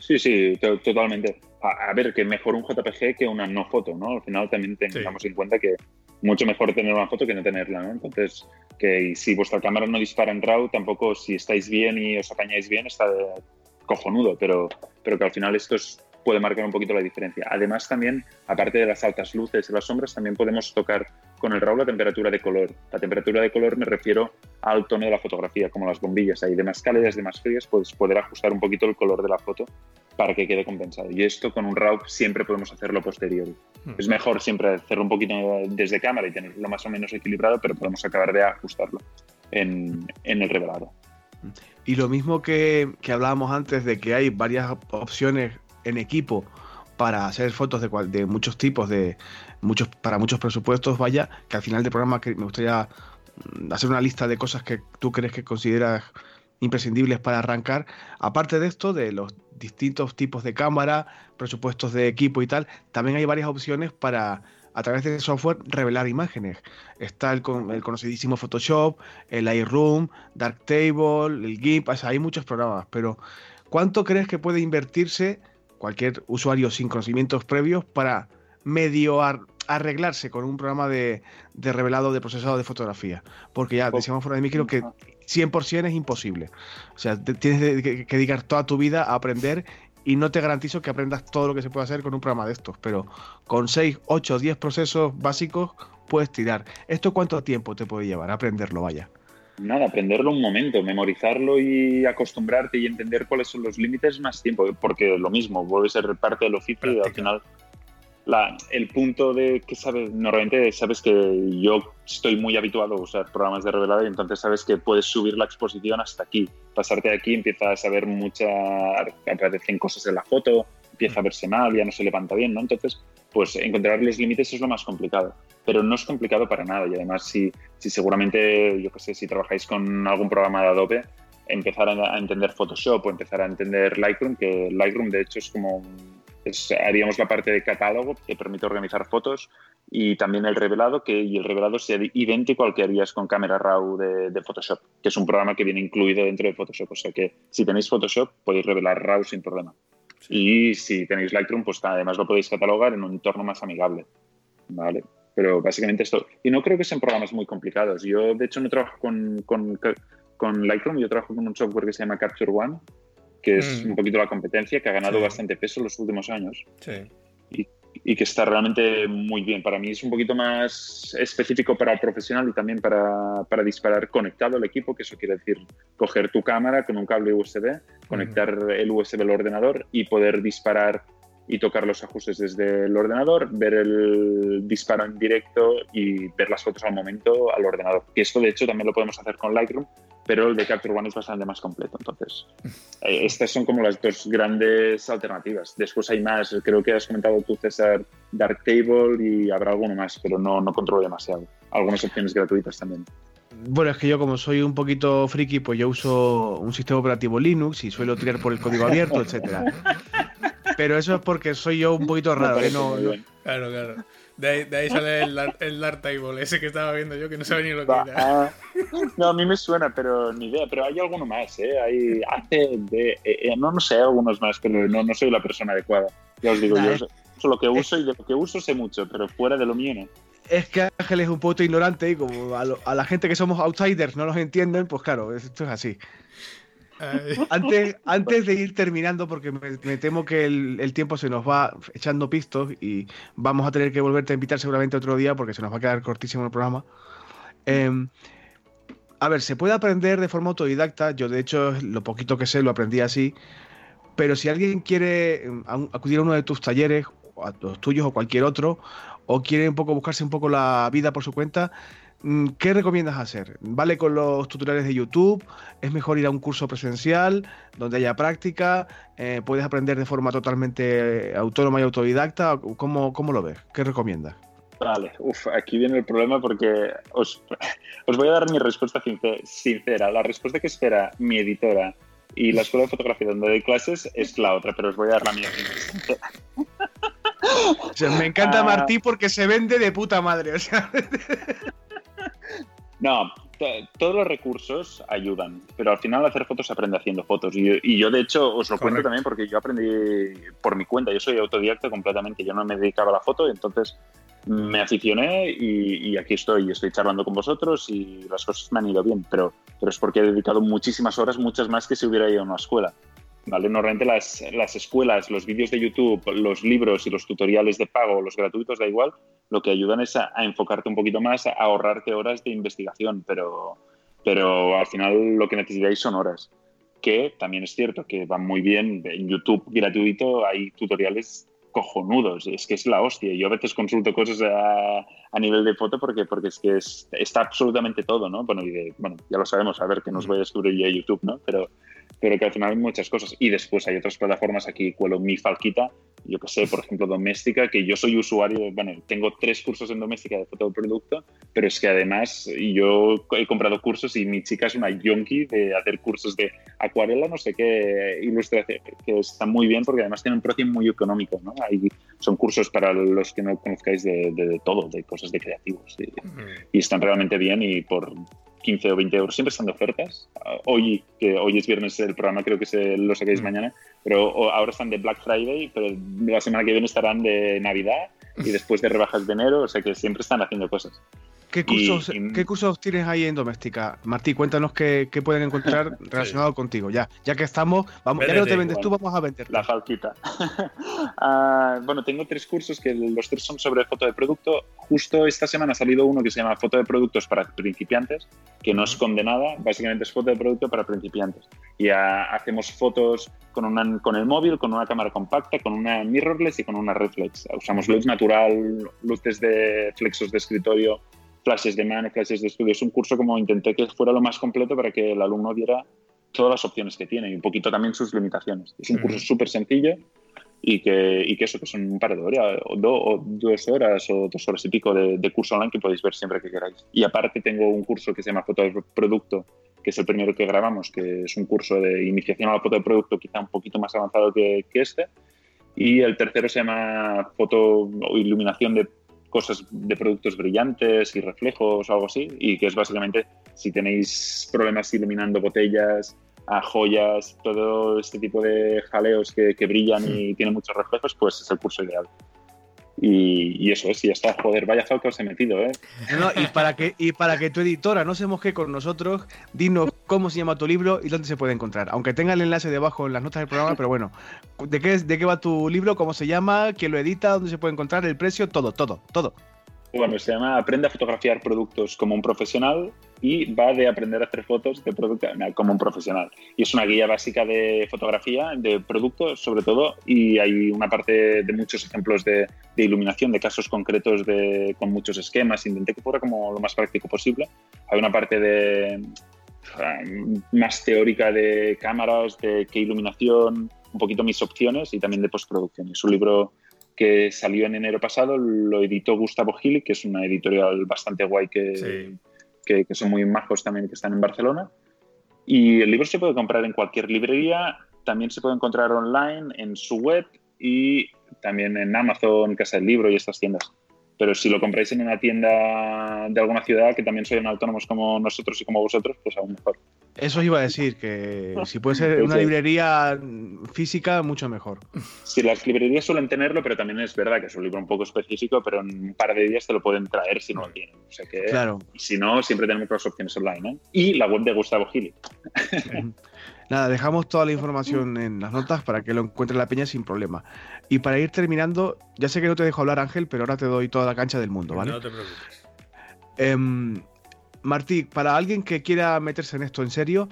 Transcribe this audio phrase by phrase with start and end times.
[0.01, 1.41] Sí, sí, totalmente.
[1.63, 4.17] A, ver, que mejor un JPG que una no foto, ¿no?
[4.17, 5.77] Al final también tengamos en cuenta que
[6.23, 7.93] mucho mejor tener una foto que no tenerla, ¿no?
[7.93, 8.45] Entonces,
[8.79, 12.69] que si vuestra cámara no dispara en RAW, tampoco si estáis bien y os apañáis
[12.69, 13.07] bien está
[13.95, 14.69] cojonudo, pero,
[15.03, 15.77] pero que al final esto
[16.25, 17.47] puede marcar un poquito la diferencia.
[17.51, 21.07] Además, también, aparte de las altas luces y las sombras, también podemos tocar
[21.39, 22.71] con el RAW la temperatura de color.
[22.93, 26.43] La temperatura de color me refiero al tono de la fotografía, como las bombillas.
[26.45, 29.29] Hay de más cálidas, de más frías, puedes poder ajustar un poquito el color de
[29.29, 29.67] la foto
[30.17, 31.11] para que quede compensado.
[31.11, 33.49] Y esto con un RAW siempre podemos hacerlo posterior.
[33.85, 33.95] Hmm.
[33.99, 35.35] Es mejor siempre hacerlo un poquito
[35.69, 39.01] desde cámara y tenerlo más o menos equilibrado, pero podemos acabar de ajustarlo
[39.51, 40.93] en, el revelado.
[41.85, 46.45] Y lo mismo que, que hablábamos antes de que hay varias opciones en equipo
[46.97, 49.17] para hacer fotos de, de muchos tipos, de
[49.61, 52.89] muchos para muchos presupuestos, vaya, que al final del programa me gustaría
[53.59, 56.05] mm, hacer una lista de cosas que tú crees que consideras
[56.61, 57.87] imprescindibles para arrancar.
[58.21, 63.17] Aparte de esto, de los distintos tipos de cámara, presupuestos de equipo y tal, también
[63.17, 64.43] hay varias opciones para
[64.75, 66.59] a través de software revelar imágenes.
[66.99, 68.99] Está el, el conocidísimo Photoshop,
[69.29, 73.19] el Lightroom, Darktable, el GIMP, hay muchos programas, pero
[73.71, 75.41] ¿cuánto crees que puede invertirse
[75.79, 78.29] cualquier usuario sin conocimientos previos para
[78.63, 79.21] medio
[79.67, 81.23] arreglarse con un programa de,
[81.55, 83.23] revelado de procesado de fotografía.
[83.53, 86.51] Porque ya decíamos fuera de micro que 100% es imposible.
[86.95, 89.65] O sea, tienes que, dedicar toda tu vida a aprender
[90.05, 92.47] y no te garantizo que aprendas todo lo que se puede hacer con un programa
[92.47, 93.07] de estos, pero
[93.47, 95.71] con 6, 8, 10 procesos básicos
[96.09, 96.65] puedes tirar.
[96.89, 98.31] ¿Esto cuánto tiempo te puede llevar?
[98.31, 99.09] Aprenderlo, vaya.
[99.59, 104.67] Nada, aprenderlo un momento, memorizarlo y acostumbrarte y entender cuáles son los límites más tiempo,
[104.81, 107.43] porque lo mismo, vuelve a ser parte del oficio y al final
[108.25, 111.11] la, el punto de que sabes, normalmente sabes que
[111.61, 115.37] yo estoy muy habituado a usar programas de revelado y entonces sabes que puedes subir
[115.37, 116.49] la exposición hasta aquí.
[116.75, 118.47] Pasarte de aquí empiezas a ver mucha,
[119.31, 122.61] aparecen cosas en la foto, empieza a verse mal, ya no se levanta bien, ¿no?
[122.61, 123.03] Entonces,
[123.33, 126.95] pues encontrar los límites es lo más complicado, pero no es complicado para nada y
[126.95, 131.05] además si, si seguramente, yo qué sé, si trabajáis con algún programa de Adobe,
[131.49, 135.83] empezar a, entender Photoshop o empezar a entender Lightroom, que Lightroom de hecho es como
[136.85, 139.49] haríamos la parte de catálogo que permite organizar fotos
[139.91, 143.59] y también el revelado, que y el revelado sea idéntico al que harías con Camera
[143.59, 146.93] Raw de, Photoshop, que es un programa que viene incluido dentro de Photoshop.
[146.93, 149.75] O sea que si tenéis Photoshop podéis revelar Raw sin problema.
[150.29, 154.07] Y si tenéis Lightroom, pues además lo podéis catalogar en un entorno más amigable.
[154.69, 155.05] ¿Vale?
[155.35, 156.27] Pero básicamente esto.
[156.43, 158.03] Y no creo que sean programas muy complicados.
[158.03, 159.79] Yo, de hecho, no trabajo con, con,
[160.37, 162.79] con Lightroom, yo trabajo con un software que se llama Capture One,
[163.43, 163.91] que es mm.
[163.91, 166.65] un poquito la competencia, que ha ganado bastante peso en los últimos años.
[167.51, 167.67] Y,
[168.05, 169.63] y, que está realmente muy bien.
[169.63, 174.09] Para mí es un poquito más específico para el profesional y también para, para disparar
[174.09, 175.59] conectado al equipo, que eso quiere decir
[175.97, 181.03] coger tu cámara con un cable USB, conectar el USB al ordenador y poder disparar
[181.49, 186.63] y tocar los ajustes desde el ordenador, ver el disparo en directo y ver las
[186.63, 188.05] fotos al momento al ordenador.
[188.15, 189.87] Y esto de hecho también lo podemos hacer con Lightroom,
[190.27, 191.97] pero el de Capture One es bastante más completo.
[191.99, 192.47] Entonces,
[193.01, 195.75] eh, estas son como las dos grandes alternativas.
[195.77, 200.39] Después hay más, creo que has comentado tú, César, Darktable y habrá alguno más, pero
[200.39, 201.47] no, no controlo demasiado.
[201.71, 203.05] Algunas opciones gratuitas también.
[203.69, 207.39] Bueno, es que yo como soy un poquito friki, pues yo uso un sistema operativo
[207.39, 209.65] Linux y suelo tirar por el código abierto, etcétera.
[210.77, 212.61] Pero eso es porque soy yo un poquito raro.
[212.61, 212.71] ¿eh?
[212.73, 213.13] No, no,
[213.43, 214.05] Claro, claro.
[214.37, 217.37] De ahí, de ahí sale el, el Dark Table, ese que estaba viendo yo, que
[217.39, 218.15] no sabía ni lo que era.
[218.45, 218.51] ah,
[219.17, 220.67] no, a mí me suena, pero ni idea.
[220.69, 221.79] Pero hay alguno más, ¿eh?
[221.81, 225.73] Hay ACD, eh, eh, no, no sé, algunos más, pero no, no soy la persona
[225.75, 226.07] adecuada.
[226.43, 227.05] Ya os digo, Nah, yo es-
[227.39, 229.75] eso lo que uso y de lo que uso sé mucho, pero fuera de lo
[229.75, 230.09] mío no.
[230.49, 233.37] Es que Ángel es un poquito ignorante y como a, lo- a la gente que
[233.37, 235.99] somos outsiders no nos entienden, pues claro, esto es así.
[237.51, 242.31] Antes, antes de ir terminando, porque me, temo que el, tiempo se nos va echando
[242.31, 245.73] pistos y vamos a tener que volverte a invitar seguramente otro día porque se nos
[245.73, 246.85] va a quedar cortísimo el programa.
[247.67, 248.09] Em,
[249.19, 251.11] a ver, se puede aprender de forma autodidacta.
[251.13, 253.35] Yo, de hecho, lo poquito que sé lo aprendí así.
[254.17, 257.07] Pero si alguien quiere em, acudir a uno de tus talleres,
[257.43, 258.79] a los tuyos o cualquier otro,
[259.27, 261.73] o quiere un poco buscarse un poco la vida por su cuenta,
[262.59, 263.59] ¿qué recomiendas hacer?
[263.61, 265.45] ¿Vale con los tutoriales de YouTube?
[265.81, 267.47] ¿Es mejor ir a un curso presencial
[267.77, 268.87] donde haya práctica?
[269.17, 272.59] Eh, ¿Puedes aprender de forma totalmente eh, autónoma y autodidacta?
[272.77, 273.59] ¿Cómo, cómo lo ves?
[273.75, 274.35] ¿Qué recomiendas?
[274.81, 277.41] Vale, uf, aquí viene el problema porque os,
[278.07, 280.11] os voy a dar mi respuesta since- sincera.
[280.11, 281.95] La respuesta que espera mi editora
[282.35, 285.13] y la escuela de fotografía donde doy clases es la otra, pero os voy a
[285.13, 285.49] dar la mía
[285.91, 286.31] sincera.
[287.81, 288.65] O sea, me encanta Ah.
[288.65, 290.55] Martí porque se vende de puta madre.
[290.55, 290.91] O sea,
[293.01, 293.33] No,
[293.99, 297.55] todos los recursos ayudan, pero al final hacer fotos se aprende haciendo fotos.
[297.57, 299.03] Y, y yo, de hecho, os lo cuento Correcto.
[299.03, 301.13] también porque yo aprendí por mi cuenta.
[301.13, 302.45] Yo soy autodidacta completamente.
[302.45, 303.97] Yo no me dedicaba a la foto, entonces
[304.47, 306.71] me aficioné y, y aquí estoy.
[306.71, 310.21] Estoy charlando con vosotros y las cosas me han ido bien, pero, pero es porque
[310.21, 312.93] he dedicado muchísimas horas, muchas más que si hubiera ido a una escuela.
[313.47, 313.69] ¿Vale?
[313.69, 318.21] Normalmente las, las escuelas, los vídeos de YouTube, los libros y los tutoriales de pago,
[318.21, 319.13] los gratuitos, da igual,
[319.51, 323.25] lo que ayudan es a, a enfocarte un poquito más, a ahorrarte horas de investigación,
[323.27, 323.77] pero,
[324.25, 326.51] pero al final lo que necesitáis son horas.
[327.01, 329.03] Que también es cierto que van muy bien.
[329.05, 333.35] En YouTube gratuito hay tutoriales cojonudos, es que es la hostia.
[333.35, 334.99] Yo a veces consulto cosas a,
[335.33, 338.45] a nivel de foto porque, porque es que es- está absolutamente todo, ¿no?
[338.45, 340.87] Bueno, y de- bueno, ya lo sabemos, a ver, que nos voy a descubrir yo
[340.87, 341.41] a YouTube, ¿no?
[341.45, 341.69] Pero,
[342.21, 343.35] pero que al final hay muchas cosas.
[343.39, 345.91] Y después hay otras plataformas, aquí cuelo mi falquita,
[346.25, 349.99] yo que sé, por ejemplo, doméstica, que yo soy usuario, bueno, tengo tres cursos en
[349.99, 354.75] doméstica de fotoproducto, pero es que además yo he comprado cursos y mi chica es
[354.77, 359.83] una yonki de hacer cursos de acuarela, no sé qué, ilustración, que está muy bien
[359.85, 361.55] porque además tiene un precio muy económico, ¿no?
[361.69, 361.89] Hay,
[362.21, 365.97] son cursos para los que no conozcáis de, de- de todo, de cosas de creativos.
[365.99, 366.13] Y,
[366.73, 368.13] y están realmente bien y por
[368.63, 370.29] 15 o 20 euros siempre están de ofertas.
[370.45, 373.45] Ah, Hoy, que hoy es viernes el programa, creo que se lo saquéis Mm.
[373.45, 375.89] mañana, pero ahora están de Black Friday, pero
[376.27, 378.09] la semana que viene estarán de Navidad
[378.39, 380.93] y después de rebajas de enero, o sea que siempre están haciendo cosas.
[381.53, 383.99] ¿Qué cursos, y- ¿Qué cursos tienes ahí en doméstica?
[384.05, 386.91] Martí, cuéntanos qué, qué pueden encontrar relacionado contigo.
[386.91, 389.01] Ya, ya que estamos, vamos, ya no te vendes tú, igual.
[389.03, 389.53] vamos a venderte.
[389.53, 390.15] La falquita.
[391.25, 394.65] Ah, bueno, tengo tres cursos que los tres son sobre foto de producto.
[394.77, 398.27] Justo esta semana ha salido uno que se llama Foto de productos para principiantes,
[398.63, 401.45] que no es condenada, básicamente es foto de producto para principiantes.
[401.79, 406.59] Y hacemos fotos con, una, con el móvil, con una cámara compacta, con una mirrorless
[406.61, 407.47] y con una reflex.
[407.57, 411.01] Usamos luz natural, luces de flexos de escritorio,
[411.45, 412.73] flashes de mano, flashes de estudio.
[412.73, 415.85] Es un curso como intenté que fuera lo más completo para que el alumno viera
[416.33, 418.75] todas las opciones que tiene y un poquito también sus limitaciones.
[418.79, 419.97] Es un curso súper sencillo
[420.63, 423.69] y que, y que eso, que son un par de horas, o, do- o dos
[423.69, 426.51] horas o dos horas y pico de, de curso online que podéis ver siempre que
[426.51, 426.87] queráis.
[426.93, 429.45] Y aparte tengo un curso que se llama Foto de Producto,
[429.83, 432.77] que es el primero que grabamos, que es un curso de iniciación a la foto
[432.77, 435.07] de producto quizá un poquito más avanzado que, que este.
[435.75, 438.87] Y el tercero se llama Foto o Iluminación de
[439.33, 444.49] cosas de productos brillantes y reflejos o algo así, y que es básicamente si tenéis
[444.53, 446.15] problemas iluminando botellas,
[446.47, 451.41] a joyas, todo este tipo de jaleos que, que brillan y tienen muchos reflejos, pues
[451.41, 452.07] es el curso ideal.
[453.05, 454.37] Y, y eso es, y ya está.
[454.41, 455.73] Joder, vaya falta os he metido, ¿eh?
[456.21, 459.91] No, y, para que, y para que tu editora no se mosque con nosotros, dinos
[460.07, 461.89] cómo se llama tu libro y dónde se puede encontrar.
[461.91, 464.13] Aunque tenga el enlace debajo en las notas del programa, pero bueno,
[464.65, 465.97] ¿de qué, ¿de qué va tu libro?
[465.97, 466.73] ¿Cómo se llama?
[466.75, 467.33] ¿Quién lo edita?
[467.33, 468.05] ¿Dónde se puede encontrar?
[468.05, 468.49] ¿El precio?
[468.49, 469.35] Todo, todo, todo.
[469.93, 472.93] Bueno, se llama Aprende a fotografiar productos como un profesional
[473.23, 476.29] y va de aprender a hacer fotos de producto como un profesional.
[476.57, 481.45] Y es una guía básica de fotografía, de productos sobre todo, y hay una parte
[481.45, 485.65] de muchos ejemplos de, iluminación, de casos concretos de, con muchos esquemas.
[485.67, 487.49] Intenté que fuera como lo más práctico posible.
[487.93, 489.01] Hay una parte de
[490.51, 495.89] más teórica de cámaras, de qué iluminación, un poquito mis opciones y también de postproducción.
[495.93, 496.55] Es un libro
[496.97, 501.47] que salió en enero pasado, lo editó Gustavo Gili, que es una editorial bastante guay
[501.47, 502.17] que,
[502.65, 504.71] que, son muy majos también, que están en Barcelona.
[505.47, 509.77] Y el libro se puede comprar en cualquier librería, también se puede encontrar online en
[509.77, 510.27] su web
[510.59, 511.07] y
[511.41, 513.73] también en Amazon, Casa del Libro y estas tiendas.
[514.19, 518.19] Pero si lo compráis en una tienda de alguna ciudad, que también son autónomos como
[518.21, 519.79] nosotros y como vosotros, pues aún mejor.
[520.17, 523.19] Eso iba a decir, que si puede ser una librería
[523.73, 524.81] física, mucho mejor.
[525.25, 528.03] Sí, las librerías suelen tenerlo, pero también es verdad que es un libro un poco
[528.03, 530.95] específico, pero en un par de días te lo pueden traer si no lo tienen.
[530.97, 531.79] O sea que, claro.
[531.97, 533.79] si no, siempre tenemos las opciones online.
[533.93, 535.15] Y la web de Gustavo Gili.
[536.71, 540.05] Nada, dejamos toda la información en las notas para que lo encuentre la peña sin
[540.05, 540.43] problema.
[540.89, 543.67] Y para ir terminando, ya sé que no te dejo hablar, Ángel, pero ahora te
[543.67, 544.93] doy toda la cancha del mundo, ¿vale?
[544.93, 545.63] No te preocupes.
[546.39, 547.03] Em,
[547.63, 550.29] Martí, para alguien que quiera meterse en esto en serio,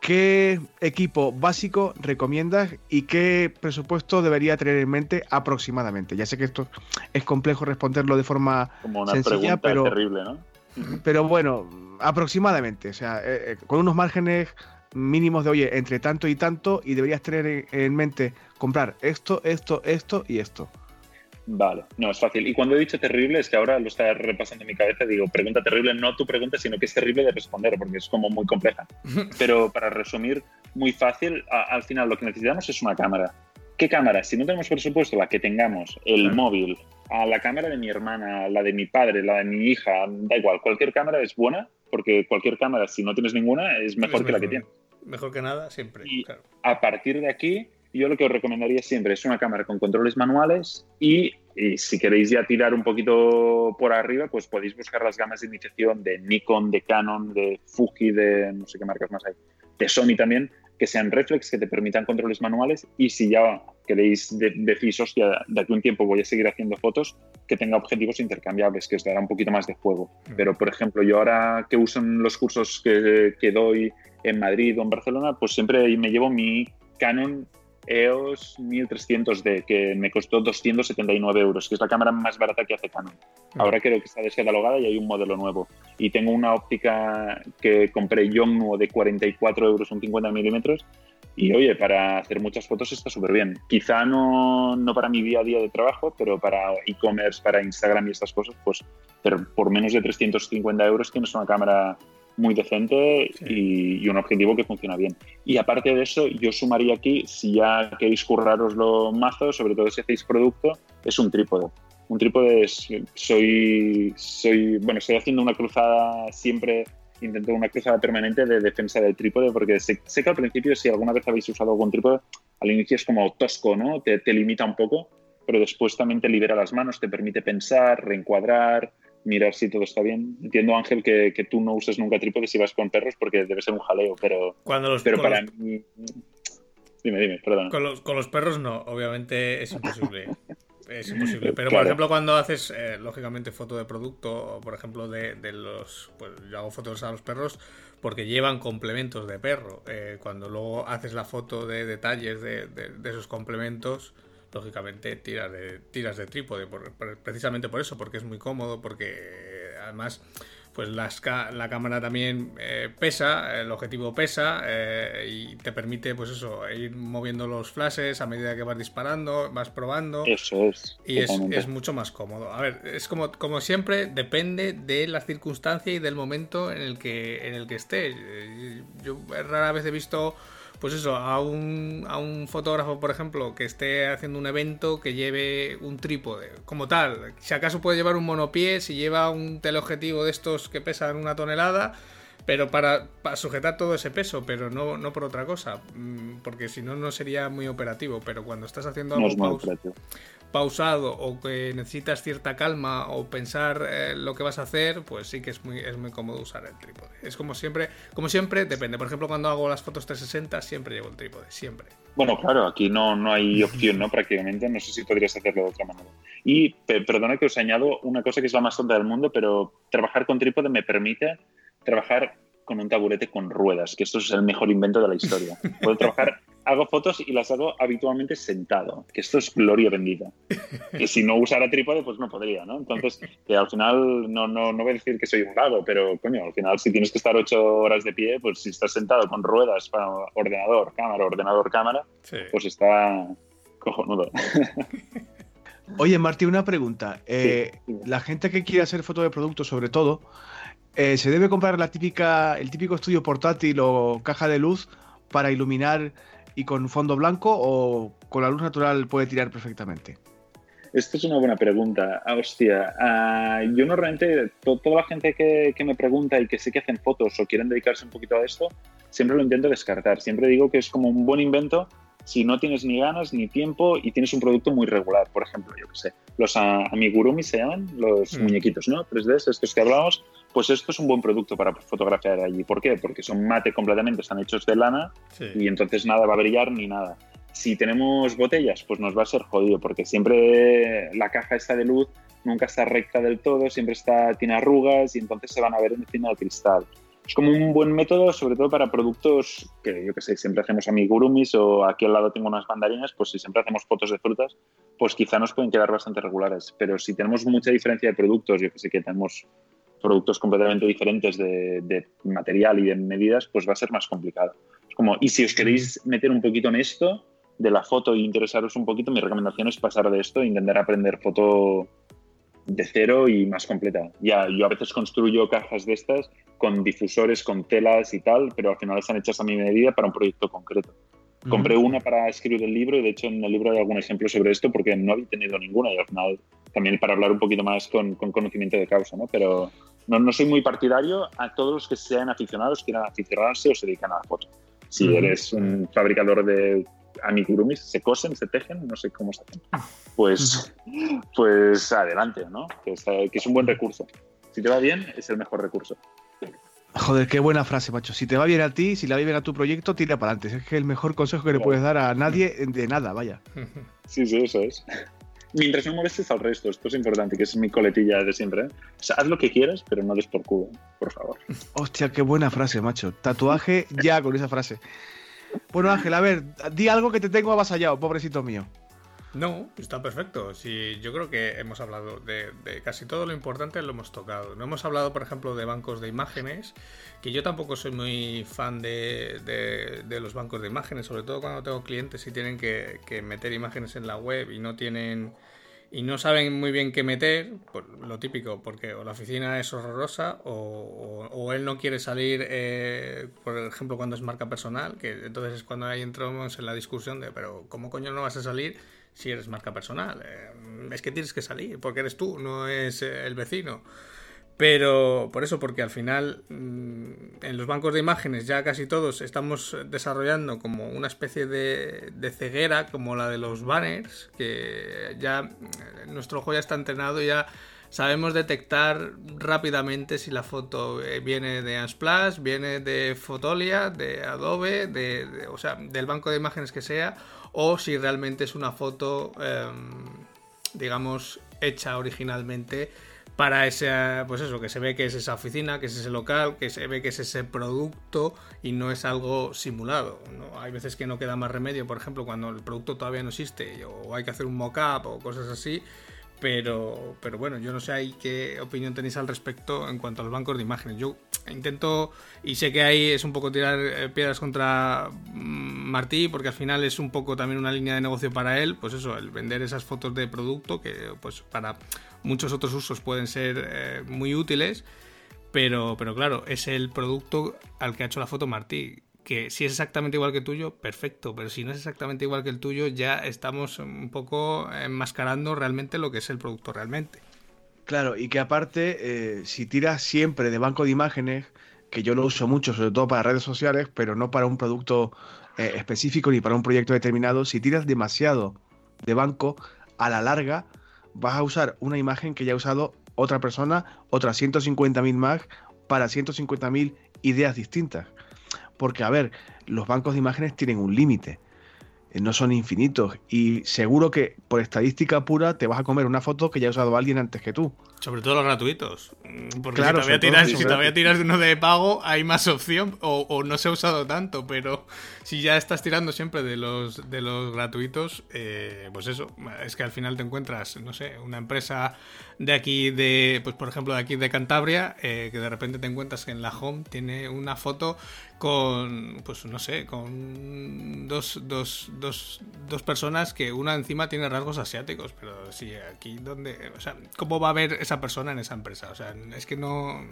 [0.00, 6.16] ¿qué equipo básico recomiendas y qué presupuesto debería tener en mente aproximadamente?
[6.16, 6.68] Ya sé que esto
[7.12, 10.38] es complejo responderlo de forma Como una sencilla, pero terrible, ¿no?
[11.02, 11.68] Pero bueno,
[12.00, 14.48] aproximadamente, o sea, eh, eh, con unos márgenes
[14.94, 19.82] mínimos de, oye, entre tanto y tanto, y deberías tener en mente comprar esto, esto,
[19.84, 20.68] esto y esto.
[21.46, 22.46] Vale, no, es fácil.
[22.46, 25.26] Y cuando he dicho terrible, es que ahora lo está repasando en mi cabeza, digo,
[25.28, 28.46] pregunta terrible, no tu pregunta, sino que es terrible de responder, porque es como muy
[28.46, 28.86] compleja.
[29.38, 30.42] Pero para resumir,
[30.74, 33.32] muy fácil, al final lo que necesitamos es una cámara.
[33.76, 34.24] ¿Qué cámara?
[34.24, 36.78] Si no tenemos presupuesto, la que tengamos, el móvil,
[37.10, 40.36] a la cámara de mi hermana, la de mi padre, la de mi hija, da
[40.36, 44.32] igual, cualquier cámara es buena, porque cualquier cámara, si no tienes ninguna, es mejor que
[44.32, 44.68] la que tienes
[45.06, 46.04] mejor que nada, siempre.
[46.06, 46.24] Y
[46.62, 50.16] a partir de aquí, yo lo que os recomendaría siempre es una cámara con controles
[50.16, 51.32] manuales y,
[51.76, 56.02] si queréis ya tirar un poquito por arriba, pues podéis buscar las gamas de iniciación
[56.02, 59.32] de Nikon, de Canon, de Fuji, de no sé qué marcas más hay,
[59.78, 64.36] de Sony también, que sean reflex, que te permitan controles manuales y si ya queréis
[64.38, 67.16] de, decís, hostia, de aquí un tiempo voy a seguir haciendo fotos,
[67.46, 70.10] que tenga objetivos intercambiables, que os dará un poquito más de juego.
[70.28, 70.32] Mm.
[70.36, 73.92] Pero, por ejemplo, yo ahora que uso en los cursos que, que doy
[74.24, 76.66] en Madrid o en Barcelona, pues siempre me llevo mi
[76.98, 77.46] Canon
[77.86, 82.88] EOS 1300D, que me costó 279 euros, que es la cámara más barata que hace
[82.88, 83.14] Canon.
[83.56, 85.68] Ahora creo que está descatalogada y hay un modelo nuevo.
[85.98, 90.84] Y tengo una óptica que compré Yongnuo de 44 euros, un 50 milímetros.
[91.38, 93.58] Y oye, para hacer muchas fotos está súper bien.
[93.68, 98.08] Quizá no, no para mi día a día de trabajo, pero para e-commerce, para Instagram
[98.08, 98.82] y estas cosas, pues
[99.22, 101.98] pero por menos de 350 euros tienes una cámara
[102.36, 105.16] muy decente y, un objetivo que funciona bien.
[105.44, 109.90] Y aparte de eso, yo sumaría aquí, si ya queréis curraros los mazos, sobre todo
[109.90, 111.66] si hacéis producto, es un trípode.
[112.08, 116.84] Un trípode es, soy, soy, bueno, estoy haciendo una cruzada siempre,
[117.20, 121.12] intento una cruzada permanente de defensa del trípode, porque sé, que al principio, si alguna
[121.12, 122.20] vez habéis usado algún trípode,
[122.60, 124.00] al inicio es como tosco, ¿no?
[124.02, 125.08] Te, te limita un poco,
[125.46, 128.92] pero después también te libera las manos, te permite pensar, reencuadrar,
[129.26, 130.38] mirar si todo está bien.
[130.42, 133.60] Entiendo, Ángel, que, que tú no uses nunca trípode si vas con perros porque debe
[133.60, 135.82] ser un jaleo, pero, Cuando los, pero para mí...
[137.02, 137.70] Dime, dime, perdón.
[137.70, 140.26] Con los, con los perros no, obviamente es imposible.
[140.88, 141.52] Es imposible.
[141.52, 145.52] Pero, por ejemplo, cuando haces, eh, lógicamente, foto de producto, o por ejemplo, de, de,
[145.52, 146.12] los.
[146.16, 147.58] Pues yo hago fotos a los perros
[148.00, 149.82] porque llevan complementos de perro.
[149.88, 154.14] Eh, cuando luego haces la foto de detalles de, de esos complementos,
[154.56, 156.66] lógicamente tiras de, tiras de trípode,
[157.22, 160.20] precisamente por eso, porque es muy cómodo, porque además
[160.76, 166.68] pues la cámara también eh, pesa, el objetivo pesa eh, y te permite pues eso,
[166.68, 170.24] ir moviendo los flashes a medida que vas disparando, vas probando.
[170.26, 170.98] Eso es.
[171.06, 172.52] Y es, mucho más cómodo.
[172.52, 176.98] A ver, es como, como siempre, depende de la circunstancia y del momento en el
[176.98, 178.14] que, en el que estés.
[179.02, 180.36] Yo rara vez he visto
[180.80, 185.14] pues eso, a un, a un fotógrafo, por ejemplo, que esté haciendo un evento que
[185.14, 187.34] lleve un trípode, como tal.
[187.40, 191.34] Si acaso puede llevar un monopié, si lleva un teleobjetivo de estos que pesan una
[191.36, 191.94] tonelada,
[192.46, 196.80] pero para, sujetar todo ese peso, pero no, no por otra cosa, mm, porque si
[196.80, 198.20] no, no sería muy operativo.
[198.24, 199.58] Pero cuando estás haciendo algo
[200.52, 205.26] pausado o que necesitas cierta calma o pensar eh, lo que vas a hacer, pues
[205.26, 207.10] sí que es muy, es muy cómodo usar el trípode.
[207.22, 208.98] Es como siempre, como siempre, depende.
[208.98, 211.88] Por ejemplo, cuando hago las fotos 360, siempre llevo el trípode, siempre.
[212.14, 214.08] Bueno, claro, aquí no, no hay opción, ¿no?
[214.08, 216.08] Prácticamente, no sé si podrías hacerlo de otra manera.
[216.44, 219.72] Y perdona que os añado una cosa que es la más tonta del mundo, pero
[219.90, 221.38] trabajar con trípode me permite
[221.84, 225.58] trabajar con un taburete con ruedas, que esto es el mejor invento de la historia.
[225.82, 230.32] Puedo trabajar, hago fotos y las hago habitualmente sentado, que esto es gloria bendita.
[230.96, 232.78] Que si no usara trípode, pues no podría, ¿no?
[232.78, 236.18] Entonces, que al final, no, no, no voy a decir que soy un vago, pero
[236.18, 239.28] coño, al final si tienes que estar ocho horas de pie, pues si estás sentado
[239.28, 242.02] con ruedas para ordenador, cámara, ordenador, cámara,
[242.50, 243.28] pues está
[243.78, 244.30] cojonudo.
[245.98, 247.20] Oye, Martín, una pregunta.
[247.26, 250.20] Eh, la gente que quiere hacer fotos de productos, sobre todo,
[250.96, 254.88] eh, ¿se debe comprar la típica, el típico estudio portátil o caja de luz
[255.30, 256.12] para iluminar
[256.56, 260.18] y con fondo blanco o con la luz natural puede tirar perfectamente?
[260.92, 262.22] Esta es una buena pregunta.
[262.24, 266.72] Ah, hostia, ah, yo normalmente, toda la gente que, que, me pregunta y que sé
[266.72, 268.68] que hacen fotos o quieren dedicarse un poquito a esto,
[269.10, 270.22] siempre lo intento descartar.
[270.22, 271.86] Siempre digo que es como un buen invento
[272.26, 275.28] si no tienes ni ganas ni tiempo y tienes un producto muy regular.
[275.32, 278.42] Por ejemplo, yo que sé, los amigurumi se llaman, los mm.
[278.42, 279.04] muñequitos, ¿no?
[279.04, 282.64] 3D, estos que hablamos, pues esto es un buen producto para fotografiar allí.
[282.64, 282.96] ¿Por qué?
[282.96, 285.12] Porque son mate completamente, están hechos de lana
[285.54, 287.16] y entonces nada va a brillar ni nada.
[287.52, 291.84] Si tenemos botellas, pues nos va a ser jodido porque siempre la caja está de
[291.84, 292.08] luz
[292.42, 295.92] nunca está recta del todo, siempre está, tiene arrugas y entonces se van a ver
[295.92, 296.86] encima del cristal
[297.26, 300.86] es como un buen método, sobre todo para productos que yo que sé, siempre hacemos
[300.86, 304.56] amigurumis o aquí al lado tengo unas mandarinas, pues si siempre hacemos fotos de frutas,
[304.96, 306.72] pues quizá nos pueden quedar bastante regulares.
[306.78, 309.44] Pero si tenemos mucha diferencia de productos, yo que sé que tenemos
[310.00, 314.52] productos completamente diferentes de, material y de medidas, pues va a ser más complicado.
[314.88, 317.24] Es como, y si os queréis meter un poquito en esto
[317.58, 320.78] de la foto e interesaros un poquito, mi recomendación es pasar de esto e intentar
[320.78, 321.88] aprender foto
[322.66, 324.12] de cero y más completa.
[324.20, 328.70] Ya, yo a veces construyo cajas de estas con difusores, con telas y tal, pero
[328.70, 330.94] al final están hechas a mi medida para un proyecto concreto.
[331.48, 334.28] Compré una para escribir el libro y de hecho en el libro hay algún ejemplo
[334.28, 336.40] sobre esto porque no había tenido ninguna y al final
[336.74, 339.26] también para hablar un poquito más con, con conocimiento de causa, ¿no?
[339.30, 339.70] Pero
[340.08, 343.86] no, no, soy muy partidario a todos los que sean aficionados, quieran aficionarse o se
[343.86, 344.48] dedican a la foto.
[344.88, 346.84] Si eres un fabricador de
[347.22, 349.62] amigurumis, se cosen, se tejen, no sé cómo se hacen.
[350.14, 350.74] Pues,
[351.34, 352.66] pues adelante, ¿no?
[352.84, 354.06] Que es, un buen recurso.
[354.52, 355.96] Si te va bien, es el mejor recurso.
[356.94, 358.14] Joder, qué buena frase, macho.
[358.14, 360.32] Si te va bien a ti, si le va bien a tu proyecto, tira para
[360.32, 360.58] adelante.
[360.58, 363.42] Es que el mejor consejo que le puedes dar a nadie de nada, vaya.
[364.06, 364.84] Sí, sí, eso es.
[365.52, 368.62] Mientras no molestes al resto, esto es importante, que es mi coletilla de siempre.
[368.62, 368.68] ¿eh?
[368.98, 370.68] O sea, haz lo que quieras, pero no des por culo,
[370.98, 371.38] por favor.
[371.74, 373.12] Hostia, qué buena frase, macho.
[373.12, 374.78] Tatuaje ya con esa frase.
[375.72, 378.66] Bueno, Ángel, a ver, di algo que te tengo avasallado, pobrecito mío.
[379.36, 380.54] No, está perfecto.
[380.54, 384.56] Sí, yo creo que hemos hablado de, casi todo lo importante, lo hemos tocado.
[384.56, 386.74] No hemos hablado, por ejemplo, de bancos de imágenes,
[387.22, 391.82] que yo tampoco soy muy fan de, los bancos de imágenes, sobre todo cuando tengo
[391.84, 395.34] clientes y tienen que meter imágenes en la web y no tienen
[395.90, 399.72] y no saben muy bien qué meter, por lo típico, porque o la oficina es
[399.72, 405.54] horrorosa o, él no quiere salir, eh, por ejemplo, cuando es marca personal, que entonces
[405.54, 408.76] es cuando ahí entramos en la discusión de, pero ¿cómo coño no vas a salir
[409.16, 410.22] si eres marca personal?
[410.24, 410.50] Eh,
[410.92, 413.82] es que tienes que salir, porque eres tú, no es el vecino.
[414.58, 417.12] Pero por eso, porque al final mm,
[417.42, 422.86] en los bancos de imágenes ya casi todos estamos desarrollando como una especie de, ceguera
[422.86, 427.46] como la de los banners, que ya mm, nuestro ojo ya está entrenado ya
[427.90, 434.86] sabemos detectar rápidamente si la foto eh, viene de Unsplash, viene de Fotolia, de Adobe,
[434.86, 437.16] de, o sea, del banco de imágenes que sea,
[437.52, 440.04] o si realmente es una foto, em,
[440.74, 442.90] digamos, hecha originalmente
[443.36, 443.90] para ese,
[444.26, 446.86] pues eso, que se ve que es esa oficina, que es ese local, que se
[446.86, 450.18] ve que es ese producto y no es algo simulado.
[450.58, 453.84] Hay veces que no queda más remedio, por ejemplo, cuando el producto todavía no existe
[453.84, 455.82] o hay que hacer un mock-up o cosas así.
[456.38, 460.24] Pero, pero bueno, yo no sé ahí qué opinión tenéis al respecto en cuanto a
[460.24, 460.98] los bancos de imágenes.
[460.98, 461.16] Yo
[461.48, 462.10] intento,
[462.42, 466.54] y sé que ahí es un poco tirar eh, piedras contra mm, Martí, porque al
[466.54, 469.62] final es un poco también una línea de negocio para él, pues eso, el vender
[469.62, 471.76] esas fotos de producto que pues para
[472.22, 474.84] muchos otros usos pueden ser eh, muy útiles,
[475.52, 479.02] pero, pero claro, es el producto al que ha hecho la foto Martí.
[479.26, 482.44] Que si es exactamente igual que el tuyo, perfecto, pero si no es exactamente igual
[482.44, 487.18] que el tuyo, ya estamos un poco enmascarando realmente lo que es el producto realmente.
[487.86, 488.98] Claro, y que aparte,
[489.40, 491.44] eh, si tiras siempre de banco de imágenes,
[491.90, 495.10] que yo lo uso mucho, sobre todo para redes sociales, pero no para un producto
[495.58, 498.54] eh, específico ni para un proyecto determinado, si tiras demasiado
[499.06, 499.56] de banco,
[499.98, 500.66] a la larga
[501.14, 505.48] vas a usar una imagen que ya ha usado otra persona, otras 150.000 más,
[505.88, 508.06] para 150.000 ideas distintas.
[508.76, 509.32] Porque, a ver,
[509.66, 511.38] los bancos de imágenes tienen un límite.
[512.14, 513.18] no son infinitos.
[513.28, 516.70] Y seguro que por estadística pura te vas a comer una foto que ya ha
[516.70, 517.72] usado alguien antes que tú.
[518.06, 519.16] Sobre todo los gratuitos.
[519.24, 522.96] Mm, porque si, todavía tiras, si todavía tiras de uno de pago, hay más opción
[523.00, 524.46] o, no se ha usado tanto.
[524.46, 524.86] Pero
[525.24, 529.26] si ya estás tirando siempre de los, de los gratuitos, eh, pues eso.
[529.64, 531.94] Es que al final te encuentras, no sé, una empresa
[532.38, 535.88] de aquí, de pues por ejemplo, de aquí de Cantabria, eh, que de repente te
[535.88, 537.96] encuentras que en la home tiene una foto
[538.38, 544.58] con, pues no sé, con dos, dos, dos, dos personas que una encima tiene rasgos
[544.58, 545.12] asiáticos.
[545.18, 548.90] Pero sí, aquí donde, o sea, ¿cómo va a haber esa persona en esa empresa.
[548.90, 550.04] O sea, es que no.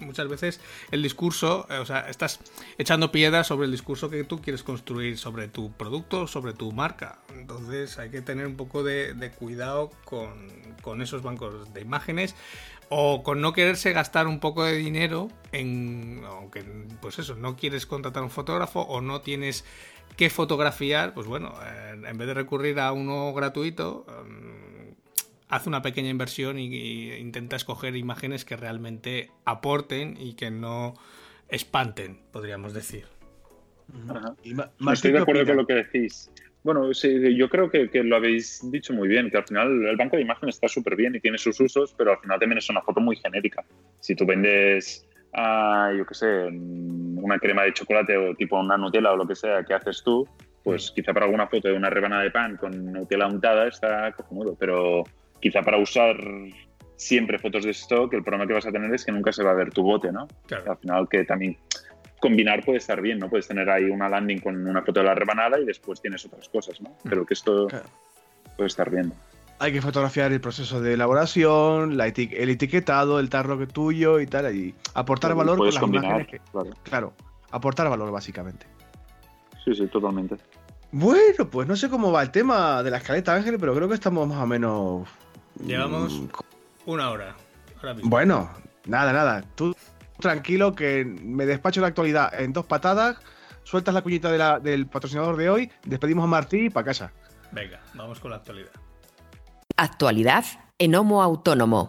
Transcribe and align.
Muchas 0.00 0.28
veces 0.28 0.60
el 0.90 1.02
discurso, 1.02 1.66
eh, 1.70 1.78
o 1.78 1.86
sea, 1.86 2.08
estás 2.08 2.40
echando 2.78 3.12
piedras 3.12 3.46
sobre 3.46 3.66
el 3.66 3.72
discurso 3.72 4.10
que 4.10 4.24
tú 4.24 4.40
quieres 4.40 4.62
construir 4.62 5.18
sobre 5.18 5.48
tu 5.48 5.72
producto, 5.72 6.26
sobre 6.26 6.52
tu 6.52 6.72
marca. 6.72 7.18
Entonces 7.34 7.98
hay 7.98 8.10
que 8.10 8.22
tener 8.22 8.46
un 8.46 8.56
poco 8.56 8.82
de, 8.82 9.32
cuidado 9.38 9.90
con, 10.04 11.02
esos 11.02 11.22
bancos 11.22 11.72
de 11.72 11.80
imágenes 11.80 12.34
o 12.88 13.22
con 13.22 13.40
no 13.40 13.52
quererse 13.52 13.92
gastar 13.92 14.26
un 14.26 14.40
poco 14.40 14.64
de 14.64 14.76
dinero 14.76 15.28
en. 15.52 16.22
Aunque, 16.26 16.64
pues 17.00 17.18
eso, 17.18 17.34
no 17.34 17.56
quieres 17.56 17.86
contratar 17.86 18.22
un 18.22 18.30
fotógrafo 18.30 18.80
o 18.80 19.00
no 19.00 19.20
tienes 19.20 19.64
que 20.16 20.28
fotografiar, 20.30 21.14
pues 21.14 21.26
bueno, 21.26 21.54
eh, 21.64 22.02
en 22.06 22.18
vez 22.18 22.28
de 22.28 22.34
recurrir 22.34 22.80
a 22.80 22.92
uno 22.92 23.32
gratuito. 23.32 24.06
Haz 25.52 25.66
una 25.66 25.82
pequeña 25.82 26.08
inversión 26.08 26.58
y, 26.58 27.12
intenta 27.12 27.56
escoger 27.56 27.94
imágenes 27.94 28.46
que 28.46 28.56
realmente 28.56 29.28
aporten 29.44 30.16
y 30.18 30.32
que 30.32 30.50
no 30.50 30.94
espanten, 31.50 32.22
podríamos 32.32 32.72
decir. 32.72 33.04
Estoy 34.90 35.12
de 35.12 35.18
acuerdo 35.18 35.44
con 35.44 35.58
lo 35.58 35.66
que 35.66 35.74
decís. 35.74 36.32
Bueno, 36.64 36.94
sí, 36.94 37.36
yo 37.36 37.50
creo 37.50 37.70
que, 37.70 37.90
lo 38.02 38.16
habéis 38.16 38.62
dicho 38.70 38.94
muy 38.94 39.08
bien, 39.08 39.30
que 39.30 39.36
al 39.36 39.44
final 39.44 39.84
el 39.84 39.96
banco 39.98 40.16
de 40.16 40.22
imágenes 40.22 40.54
está 40.54 40.68
súper 40.68 40.96
bien 40.96 41.16
y 41.16 41.20
tiene 41.20 41.36
sus 41.36 41.60
usos, 41.60 41.94
pero 41.98 42.12
al 42.12 42.18
final 42.20 42.40
también 42.40 42.56
es 42.56 42.70
una 42.70 42.80
foto 42.80 43.02
muy 43.02 43.16
genérica. 43.16 43.62
Si 44.00 44.14
tú 44.14 44.24
vendes, 44.24 45.06
ah, 45.34 45.92
yo 45.94 46.06
qué 46.06 46.14
sé, 46.14 46.46
una 46.46 47.38
crema 47.38 47.64
de 47.64 47.74
chocolate 47.74 48.16
o 48.16 48.34
tipo 48.36 48.58
una 48.58 48.78
Nutella 48.78 49.12
o 49.12 49.18
lo 49.18 49.28
que 49.28 49.34
sea 49.34 49.62
que 49.64 49.74
haces 49.74 50.02
tú, 50.02 50.26
pues 50.64 50.90
mm. 50.90 50.94
quizá 50.94 51.12
para 51.12 51.26
alguna 51.26 51.46
foto 51.46 51.68
de 51.68 51.74
una 51.74 51.90
rebanada 51.90 52.22
de 52.22 52.30
pan 52.30 52.56
con 52.56 52.90
Nutella 52.90 53.26
untada 53.26 53.68
está 53.68 54.12
cojonudo, 54.12 54.56
pero 54.58 55.04
quizá 55.42 55.60
para 55.60 55.76
usar 55.76 56.16
siempre 56.96 57.38
fotos 57.38 57.64
de 57.64 57.72
stock, 57.72 58.14
el 58.14 58.22
problema 58.22 58.46
que 58.46 58.54
vas 58.54 58.66
a 58.66 58.72
tener 58.72 58.94
es 58.94 59.04
que 59.04 59.12
nunca 59.12 59.32
se 59.32 59.42
va 59.42 59.50
a 59.50 59.54
ver 59.54 59.70
tu 59.70 59.82
bote, 59.82 60.12
¿no? 60.12 60.28
Al 60.66 60.76
final 60.78 61.08
que 61.10 61.24
también 61.24 61.58
combinar 62.20 62.64
puede 62.64 62.78
estar 62.78 63.00
bien, 63.02 63.18
¿no? 63.18 63.28
Puedes 63.28 63.48
tener 63.48 63.68
ahí 63.68 63.84
una 63.84 64.08
landing 64.08 64.38
con 64.38 64.66
una 64.66 64.82
foto 64.82 65.00
de 65.00 65.06
la 65.06 65.14
rebanada 65.14 65.58
y 65.58 65.64
después 65.64 66.00
tienes 66.00 66.24
otras 66.24 66.48
cosas, 66.48 66.80
¿no? 66.80 66.90
Mm. 66.90 67.08
Pero 67.08 67.26
que 67.26 67.34
esto 67.34 67.66
puede 68.56 68.68
estar 68.68 68.88
bien. 68.88 69.12
Hay 69.58 69.72
que 69.72 69.82
fotografiar 69.82 70.32
el 70.32 70.40
proceso 70.40 70.80
de 70.80 70.94
elaboración, 70.94 71.96
la 71.96 72.06
el 72.06 72.50
etiquetado, 72.50 73.18
el 73.18 73.28
tarro 73.28 73.58
que 73.58 73.66
tuyo 73.66 74.20
y 74.20 74.26
tal, 74.26 74.54
y 74.54 74.74
aportar 74.94 75.34
valor 75.34 75.58
con 75.58 75.66
las 75.66 75.78
combinar, 75.78 76.26
claro. 76.52 76.70
claro, 76.82 77.12
aportar 77.50 77.88
valor 77.88 78.10
básicamente. 78.10 78.66
Sí, 79.64 79.74
sí, 79.74 79.86
totalmente. 79.88 80.36
Bueno, 80.90 81.48
pues 81.50 81.66
no 81.66 81.74
sé 81.74 81.88
cómo 81.88 82.12
va 82.12 82.22
el 82.22 82.30
tema 82.30 82.82
de 82.82 82.90
la 82.90 82.98
escaleta, 82.98 83.34
Ángel, 83.34 83.56
pero 83.58 83.74
creo 83.74 83.88
que 83.88 83.94
estamos 83.94 84.28
más 84.28 84.38
o 84.38 84.46
menos 84.46 85.08
Llevamos 85.64 86.20
mm, 86.20 86.28
una 86.86 87.10
hora. 87.10 87.36
Bueno, 88.02 88.50
nada, 88.86 89.12
nada. 89.12 89.44
Tú 89.54 89.74
tranquilo 90.18 90.74
que 90.74 91.04
me 91.04 91.46
despacho 91.46 91.80
la 91.80 91.88
actualidad 91.88 92.40
en 92.40 92.52
dos 92.52 92.66
patadas, 92.66 93.16
sueltas 93.64 93.94
la 93.94 94.02
cuñita 94.02 94.60
del 94.60 94.86
patrocinador 94.86 95.36
de 95.36 95.50
hoy, 95.50 95.70
despedimos 95.84 96.24
a 96.24 96.28
Martí 96.28 96.66
y 96.66 96.70
para 96.70 96.86
casa. 96.86 97.12
Venga, 97.50 97.80
vamos 97.94 98.20
con 98.20 98.30
la 98.30 98.38
actualidad. 98.38 98.70
Actualidad 99.76 100.44
en 100.78 100.94
Homo 100.94 101.22
Autónomo. 101.22 101.88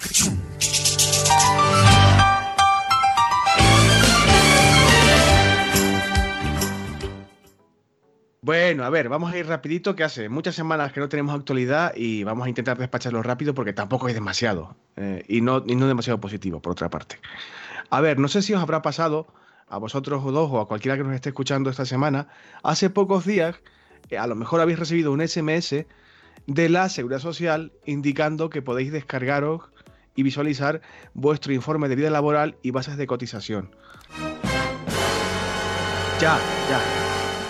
Bueno, 8.44 8.84
a 8.84 8.90
ver, 8.90 9.08
vamos 9.08 9.32
a 9.32 9.38
ir 9.38 9.48
rapidito, 9.48 9.96
que 9.96 10.04
hace 10.04 10.28
muchas 10.28 10.54
semanas 10.54 10.92
que 10.92 11.00
no 11.00 11.08
tenemos 11.08 11.34
actualidad 11.34 11.94
y 11.96 12.26
vamos 12.26 12.46
a 12.46 12.50
intentar 12.50 12.78
despacharlo 12.78 13.24
rápido 13.24 13.54
porque 13.54 13.72
tampoco 13.72 14.08
hay 14.08 14.14
demasiado 14.14 14.76
eh, 14.98 15.24
y, 15.30 15.40
no, 15.40 15.62
no 15.62 15.88
demasiado 15.88 16.20
positivo, 16.20 16.62
por 16.62 16.74
otra 16.74 16.90
parte. 16.90 17.20
A 17.90 18.02
ver, 18.02 18.20
no 18.20 18.28
sé 18.28 18.42
si 18.42 18.54
os 18.54 18.62
habrá 18.62 18.82
pasado 18.82 19.28
a 19.70 19.78
vosotros 19.78 20.22
dos 20.26 20.52
o 20.52 20.60
a 20.60 20.68
cualquiera 20.68 20.98
que 20.98 21.06
nos 21.06 21.16
esté 21.16 21.30
escuchando 21.30 21.70
esta 21.70 21.86
semana, 21.86 22.28
hace 22.64 22.90
pocos 22.90 23.26
días 23.26 23.56
eh, 24.10 24.18
a 24.18 24.28
lo 24.28 24.36
mejor 24.36 24.60
habéis 24.60 24.78
recibido 24.78 25.14
un 25.14 25.26
SMS 25.26 25.86
de 26.46 26.70
la 26.70 26.90
Seguridad 26.90 27.22
Social 27.22 27.72
indicando 27.86 28.50
que 28.50 28.62
podéis 28.62 28.92
descargaros 28.92 29.70
y 30.16 30.24
visualizar 30.24 30.82
vuestro 31.14 31.54
informe 31.54 31.88
de 31.88 31.96
vida 31.96 32.10
laboral 32.10 32.58
y 32.62 32.72
bases 32.72 32.98
de 32.98 33.08
cotización. 33.08 33.74
Ya, 36.20 36.38
ya, 36.70 36.82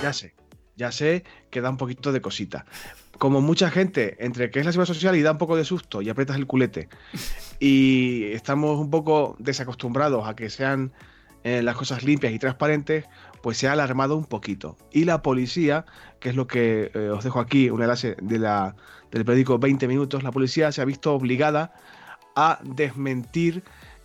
ya 0.03 0.13
sé 0.13 0.42
ya 0.75 0.91
sé 0.91 1.23
que 1.49 1.61
da 1.61 1.69
un 1.69 1.77
poquito 1.77 2.11
de 2.11 2.21
cosita. 2.21 2.65
Como 3.17 3.41
mucha 3.41 3.69
gente, 3.69 4.17
entre 4.19 4.49
que 4.49 4.59
es 4.59 4.65
la 4.65 4.71
seguridad 4.71 4.93
social 4.93 5.15
y 5.15 5.21
da 5.21 5.31
un 5.31 5.37
poco 5.37 5.55
de 5.55 5.65
susto 5.65 6.01
y 6.01 6.09
aprietas 6.09 6.37
el 6.37 6.47
culete, 6.47 6.89
y 7.59 8.25
estamos 8.33 8.79
un 8.79 8.89
poco 8.89 9.35
desacostumbrados 9.39 10.27
a 10.27 10.35
que 10.35 10.49
sean 10.49 10.91
eh, 11.43 11.61
las 11.61 11.75
cosas 11.75 12.03
limpias 12.03 12.33
y 12.33 12.39
transparentes, 12.39 13.05
pues 13.41 13.57
se 13.57 13.67
ha 13.67 13.73
alarmado 13.73 14.15
un 14.15 14.25
poquito. 14.25 14.77
Y 14.91 15.03
la 15.03 15.21
policía, 15.21 15.85
que 16.19 16.29
es 16.29 16.35
lo 16.35 16.47
que 16.47 16.89
eh, 16.93 17.09
os 17.09 17.23
dejo 17.23 17.39
aquí, 17.39 17.69
un 17.69 17.81
enlace 17.81 18.15
de 18.21 18.39
la, 18.39 18.75
del 19.11 19.25
periódico 19.25 19.59
20 19.59 19.87
minutos, 19.87 20.23
la 20.23 20.31
policía 20.31 20.71
se 20.71 20.81
ha 20.81 20.85
visto 20.85 21.13
obligada 21.13 21.73
a 22.35 22.59
desmentir 22.63 23.63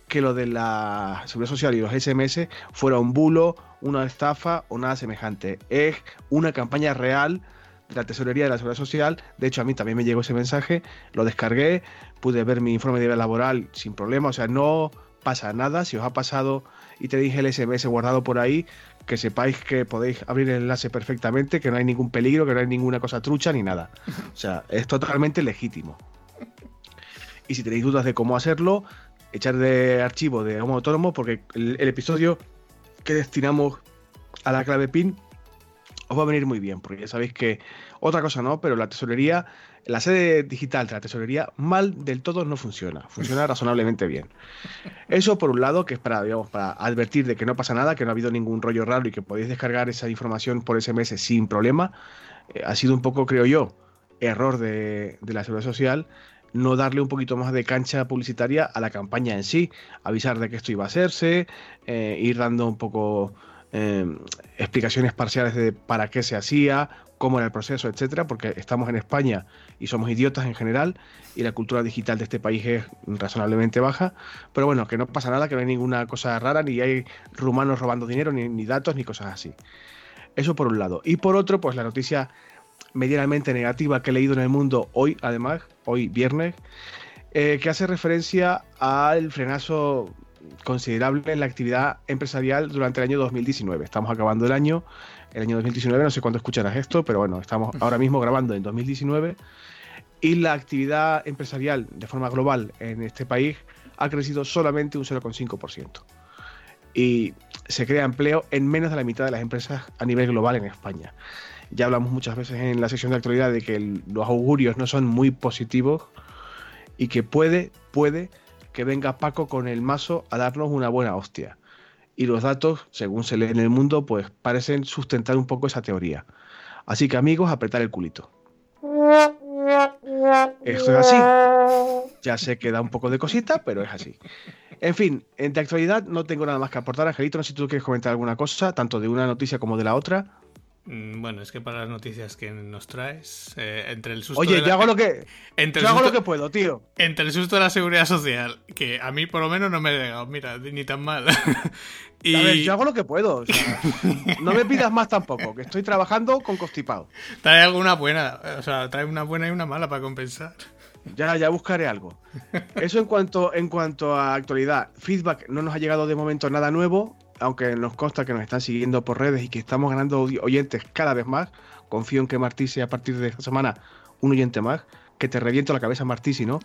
que 0.09 0.21
lo 0.21 0.33
de 0.33 0.47
la 0.47 1.23
seguridad 1.25 1.49
social 1.49 1.75
y 1.75 1.79
los 1.79 1.93
SMS 1.93 2.49
fuera 2.73 2.99
un 2.99 3.13
bulo, 3.13 3.55
una 3.79 4.03
estafa 4.03 4.65
o 4.67 4.77
nada 4.77 4.97
semejante. 4.97 5.59
Es 5.69 5.95
una 6.29 6.51
campaña 6.51 6.93
real 6.93 7.41
de 7.87 7.95
la 7.95 8.03
tesorería 8.03 8.43
de 8.43 8.49
la 8.49 8.57
seguridad 8.57 8.77
social. 8.77 9.23
De 9.37 9.47
hecho, 9.47 9.61
a 9.61 9.63
mí 9.63 9.73
también 9.73 9.97
me 9.97 10.03
llegó 10.03 10.21
ese 10.21 10.33
mensaje, 10.33 10.83
lo 11.13 11.23
descargué, 11.23 11.83
pude 12.19 12.43
ver 12.43 12.59
mi 12.59 12.73
informe 12.73 12.99
de 12.99 13.05
vida 13.05 13.15
laboral 13.15 13.69
sin 13.71 13.93
problema. 13.93 14.29
O 14.29 14.33
sea, 14.33 14.47
no 14.47 14.91
pasa 15.23 15.53
nada. 15.53 15.85
Si 15.85 15.95
os 15.95 16.03
ha 16.03 16.11
pasado 16.11 16.63
y 16.99 17.07
te 17.07 17.17
dije 17.17 17.39
el 17.39 17.53
SMS 17.53 17.85
guardado 17.85 18.23
por 18.23 18.39
ahí, 18.39 18.65
que 19.05 19.17
sepáis 19.17 19.57
que 19.57 19.85
podéis 19.85 20.23
abrir 20.27 20.49
el 20.49 20.63
enlace 20.63 20.89
perfectamente, 20.89 21.59
que 21.59 21.71
no 21.71 21.77
hay 21.77 21.85
ningún 21.85 22.09
peligro, 22.09 22.45
que 22.45 22.53
no 22.53 22.59
hay 22.59 22.67
ninguna 22.67 22.99
cosa 22.99 23.21
trucha 23.21 23.53
ni 23.53 23.63
nada. 23.63 23.91
O 24.33 24.37
sea, 24.37 24.65
es 24.69 24.87
totalmente 24.87 25.41
legítimo. 25.41 25.97
Y 27.47 27.55
si 27.55 27.63
tenéis 27.63 27.83
dudas 27.83 28.05
de 28.05 28.13
cómo 28.13 28.35
hacerlo, 28.35 28.83
echar 29.33 29.55
de 29.55 30.01
archivo 30.01 30.43
de 30.43 30.61
Homo 30.61 30.75
Autónomo, 30.75 31.13
porque 31.13 31.41
el, 31.53 31.79
episodio 31.81 32.37
que 33.03 33.13
destinamos 33.13 33.79
a 34.43 34.51
la 34.51 34.63
clave 34.63 34.87
PIN 34.87 35.15
os 36.07 36.17
va 36.17 36.23
a 36.23 36.25
venir 36.25 36.45
muy 36.45 36.59
bien, 36.59 36.81
porque 36.81 37.01
ya 37.01 37.07
sabéis 37.07 37.33
que 37.33 37.59
otra 37.99 38.21
cosa 38.21 38.41
no, 38.41 38.59
pero 38.61 38.75
la 38.75 38.89
tesorería, 38.89 39.45
la 39.85 39.99
sede 39.99 40.41
digital 40.41 40.87
de 40.87 40.93
la 40.93 41.01
tesorería 41.01 41.49
mal 41.55 42.03
del 42.03 42.23
todo 42.23 42.45
no 42.45 42.57
funciona, 42.57 43.01
funciona 43.09 43.45
razonablemente 43.47 44.07
bien. 44.07 44.27
Eso 45.07 45.37
por 45.37 45.51
un 45.51 45.61
lado, 45.61 45.85
que 45.85 45.93
es 45.93 45.99
para, 45.99 46.23
digamos, 46.23 46.49
para 46.49 46.71
advertir 46.71 47.27
de 47.27 47.35
que 47.35 47.45
no 47.45 47.55
pasa 47.55 47.75
nada, 47.75 47.93
que 47.93 48.05
no 48.05 48.11
ha 48.11 48.13
habido 48.13 48.31
ningún 48.31 48.61
rollo 48.61 48.85
raro 48.85 49.07
y 49.07 49.11
que 49.11 49.21
podéis 49.21 49.49
descargar 49.49 49.87
esa 49.87 50.09
información 50.09 50.63
por 50.63 50.81
SMS 50.81 51.09
sin 51.21 51.47
problema. 51.47 51.91
Eh, 52.55 52.63
ha 52.65 52.75
sido 52.75 52.95
un 52.95 53.03
poco, 53.03 53.27
creo 53.27 53.45
yo, 53.45 53.75
error 54.19 54.57
de, 54.57 55.19
de 55.21 55.33
la 55.33 55.43
seguridad 55.43 55.65
social 55.65 56.07
no 56.53 56.75
darle 56.75 57.01
un 57.01 57.07
poquito 57.07 57.37
más 57.37 57.51
de 57.53 57.63
cancha 57.63 58.07
publicitaria 58.07 58.65
a 58.65 58.79
la 58.79 58.89
campaña 58.89 59.35
en 59.35 59.43
sí, 59.43 59.71
avisar 60.03 60.39
de 60.39 60.49
que 60.49 60.55
esto 60.55 60.71
iba 60.71 60.83
a 60.83 60.87
hacerse, 60.87 61.47
eh, 61.85 62.17
ir 62.21 62.37
dando 62.37 62.67
un 62.67 62.77
poco 62.77 63.33
eh, 63.71 64.05
explicaciones 64.57 65.13
parciales 65.13 65.55
de 65.55 65.71
para 65.73 66.09
qué 66.09 66.23
se 66.23 66.35
hacía, 66.35 66.89
cómo 67.19 67.37
era 67.37 67.45
el 67.45 67.51
proceso, 67.51 67.87
etcétera, 67.87 68.25
porque 68.25 68.53
estamos 68.55 68.89
en 68.89 68.95
España 68.95 69.45
y 69.79 69.87
somos 69.87 70.09
idiotas 70.09 70.45
en 70.45 70.55
general 70.55 70.97
y 71.35 71.43
la 71.43 71.51
cultura 71.51 71.83
digital 71.83 72.17
de 72.17 72.23
este 72.23 72.39
país 72.39 72.65
es 72.65 72.85
razonablemente 73.05 73.79
baja, 73.79 74.13
pero 74.53 74.65
bueno, 74.65 74.87
que 74.87 74.97
no 74.97 75.05
pasa 75.05 75.29
nada, 75.29 75.47
que 75.47 75.55
no 75.55 75.61
hay 75.61 75.67
ninguna 75.67 76.07
cosa 76.07 76.39
rara, 76.39 76.63
ni 76.63 76.79
hay 76.79 77.05
rumanos 77.33 77.79
robando 77.79 78.07
dinero, 78.07 78.31
ni, 78.31 78.49
ni 78.49 78.65
datos, 78.65 78.95
ni 78.95 79.03
cosas 79.03 79.27
así. 79.27 79.53
Eso 80.35 80.55
por 80.55 80.67
un 80.67 80.79
lado. 80.79 81.01
Y 81.03 81.17
por 81.17 81.35
otro, 81.35 81.59
pues 81.59 81.75
la 81.75 81.83
noticia 81.83 82.29
medianamente 82.93 83.53
negativa 83.53 84.01
que 84.01 84.11
he 84.11 84.13
leído 84.13 84.33
en 84.33 84.39
el 84.39 84.49
mundo 84.49 84.89
hoy, 84.93 85.17
además, 85.21 85.61
hoy 85.85 86.07
viernes, 86.07 86.55
eh, 87.31 87.59
que 87.61 87.69
hace 87.69 87.87
referencia 87.87 88.63
al 88.79 89.31
frenazo 89.31 90.13
considerable 90.63 91.31
en 91.31 91.39
la 91.39 91.45
actividad 91.45 91.97
empresarial 92.07 92.69
durante 92.69 93.01
el 93.01 93.09
año 93.09 93.19
2019. 93.19 93.83
Estamos 93.85 94.11
acabando 94.11 94.45
el 94.45 94.51
año, 94.51 94.83
el 95.33 95.43
año 95.43 95.55
2019, 95.57 96.03
no 96.03 96.09
sé 96.09 96.21
cuándo 96.21 96.37
escucharás 96.37 96.75
esto, 96.75 97.03
pero 97.03 97.19
bueno, 97.19 97.39
estamos 97.39 97.75
ahora 97.79 97.97
mismo 97.97 98.19
grabando 98.19 98.55
en 98.55 98.63
2019 98.63 99.35
y 100.21 100.35
la 100.35 100.53
actividad 100.53 101.25
empresarial 101.27 101.87
de 101.91 102.07
forma 102.07 102.29
global 102.29 102.73
en 102.79 103.03
este 103.03 103.25
país 103.25 103.57
ha 103.97 104.09
crecido 104.09 104.45
solamente 104.45 104.97
un 104.97 105.05
0,5%. 105.05 106.03
Y 106.93 107.33
se 107.67 107.85
crea 107.85 108.03
empleo 108.03 108.45
en 108.51 108.67
menos 108.67 108.89
de 108.89 108.95
la 108.95 109.03
mitad 109.03 109.25
de 109.25 109.31
las 109.31 109.41
empresas 109.41 109.83
a 109.99 110.05
nivel 110.05 110.27
global 110.27 110.55
en 110.55 110.65
España. 110.65 111.13
Ya 111.71 111.85
hablamos 111.85 112.11
muchas 112.11 112.35
veces 112.35 112.59
en 112.59 112.81
la 112.81 112.89
sesión 112.89 113.11
de 113.11 113.17
actualidad 113.17 113.51
de 113.51 113.61
que 113.61 113.79
los 114.11 114.27
augurios 114.27 114.77
no 114.77 114.87
son 114.87 115.05
muy 115.05 115.31
positivos 115.31 116.03
y 116.97 117.07
que 117.07 117.23
puede, 117.23 117.71
puede 117.91 118.29
que 118.73 118.83
venga 118.83 119.17
Paco 119.17 119.47
con 119.47 119.67
el 119.67 119.81
mazo 119.81 120.25
a 120.29 120.37
darnos 120.37 120.69
una 120.69 120.89
buena 120.89 121.15
hostia. 121.15 121.57
Y 122.15 122.25
los 122.25 122.43
datos, 122.43 122.87
según 122.91 123.23
se 123.23 123.37
lee 123.37 123.45
en 123.45 123.59
el 123.59 123.69
mundo, 123.69 124.05
pues 124.05 124.29
parecen 124.41 124.83
sustentar 124.83 125.37
un 125.37 125.45
poco 125.45 125.67
esa 125.67 125.81
teoría. 125.81 126.25
Así 126.85 127.07
que 127.07 127.17
amigos, 127.17 127.49
apretar 127.51 127.81
el 127.81 127.91
culito. 127.91 128.29
Esto 130.65 130.91
es 130.91 131.07
así. 131.07 131.15
Ya 132.21 132.37
sé 132.37 132.57
que 132.57 132.71
da 132.71 132.81
un 132.81 132.89
poco 132.89 133.09
de 133.09 133.19
cosita, 133.19 133.63
pero 133.63 133.83
es 133.83 133.89
así. 133.91 134.17
En 134.81 134.95
fin, 134.95 135.23
en 135.37 135.53
de 135.53 135.61
actualidad 135.61 136.03
no 136.03 136.23
tengo 136.25 136.45
nada 136.45 136.59
más 136.59 136.69
que 136.69 136.77
aportar. 136.77 137.07
Angelito, 137.07 137.37
no 137.37 137.43
sé 137.43 137.49
si 137.49 137.53
tú 137.53 137.67
quieres 137.67 137.83
comentar 137.83 138.11
alguna 138.11 138.35
cosa, 138.35 138.73
tanto 138.73 138.99
de 138.99 139.07
una 139.07 139.25
noticia 139.25 139.59
como 139.59 139.77
de 139.77 139.83
la 139.83 139.95
otra. 139.95 140.25
Mm, 140.85 141.21
bueno, 141.21 141.41
es 141.41 141.51
que 141.51 141.61
para 141.61 141.79
las 141.79 141.89
noticias 141.89 142.35
que 142.35 142.51
nos 142.51 142.87
traes, 142.87 143.53
eh, 143.57 143.85
entre 143.89 144.13
el 144.13 144.23
susto. 144.23 144.41
Oye, 144.41 144.61
de 144.61 144.67
yo 144.67 144.73
hago 144.73 144.85
lo 144.85 144.95
que. 144.95 145.25
Entre 145.55 145.81
yo 145.81 145.89
hago 145.89 146.01
lo 146.01 146.11
que 146.11 146.21
puedo, 146.21 146.49
tío. 146.49 146.81
Entre 146.97 147.25
el 147.25 147.31
susto 147.31 147.57
de 147.57 147.61
la 147.61 147.69
seguridad 147.69 148.05
social, 148.05 148.59
que 148.75 148.99
a 149.01 149.11
mí 149.11 149.25
por 149.25 149.41
lo 149.41 149.49
menos 149.49 149.69
no 149.69 149.81
me 149.81 149.89
ha 149.89 149.93
llegado, 149.93 150.25
mira, 150.25 150.57
ni 150.57 150.83
tan 150.85 151.01
mal. 151.01 151.25
y 152.23 152.35
A 152.35 152.41
ver, 152.41 152.57
yo 152.57 152.73
hago 152.73 152.85
lo 152.85 152.93
que 152.93 153.03
puedo. 153.03 153.37
o 153.37 153.45
sea, 153.45 153.81
no 154.41 154.53
me 154.53 154.65
pidas 154.65 154.91
más 154.91 155.07
tampoco, 155.07 155.53
que 155.53 155.61
estoy 155.63 155.83
trabajando 155.83 156.39
con 156.39 156.57
constipado. 156.57 157.07
trae 157.41 157.61
alguna 157.61 157.93
buena, 157.93 158.39
o 158.57 158.61
sea, 158.61 158.89
trae 158.89 159.05
una 159.05 159.23
buena 159.23 159.47
y 159.47 159.51
una 159.51 159.65
mala 159.65 159.89
para 159.89 160.01
compensar. 160.01 160.55
Ya, 161.15 161.35
ya 161.37 161.49
buscaré 161.49 161.87
algo. 161.87 162.17
Eso 162.75 162.99
en 162.99 163.05
cuanto, 163.05 163.53
en 163.53 163.69
cuanto 163.69 164.15
a 164.15 164.35
actualidad. 164.35 164.89
Feedback, 164.97 165.47
no 165.49 165.61
nos 165.61 165.73
ha 165.73 165.77
llegado 165.77 166.07
de 166.07 166.15
momento 166.15 166.49
nada 166.49 166.71
nuevo, 166.71 167.17
aunque 167.39 167.75
nos 167.75 167.95
consta 167.95 168.25
que 168.25 168.33
nos 168.33 168.41
están 168.41 168.61
siguiendo 168.61 169.03
por 169.03 169.19
redes 169.19 169.43
y 169.43 169.49
que 169.49 169.59
estamos 169.59 169.89
ganando 169.89 170.21
oyentes 170.41 170.83
cada 170.93 171.13
vez 171.13 171.25
más. 171.25 171.49
Confío 171.89 172.21
en 172.21 172.27
que 172.27 172.37
Martí 172.37 172.67
sea 172.67 172.85
a 172.85 172.87
partir 172.87 173.17
de 173.17 173.29
esta 173.29 173.41
semana 173.41 173.75
un 174.21 174.31
oyente 174.31 174.61
más. 174.61 174.81
Que 175.17 175.27
te 175.27 175.39
reviento 175.39 175.73
la 175.73 175.79
cabeza, 175.79 176.05
Martí, 176.05 176.33
si 176.33 176.45
no. 176.45 176.59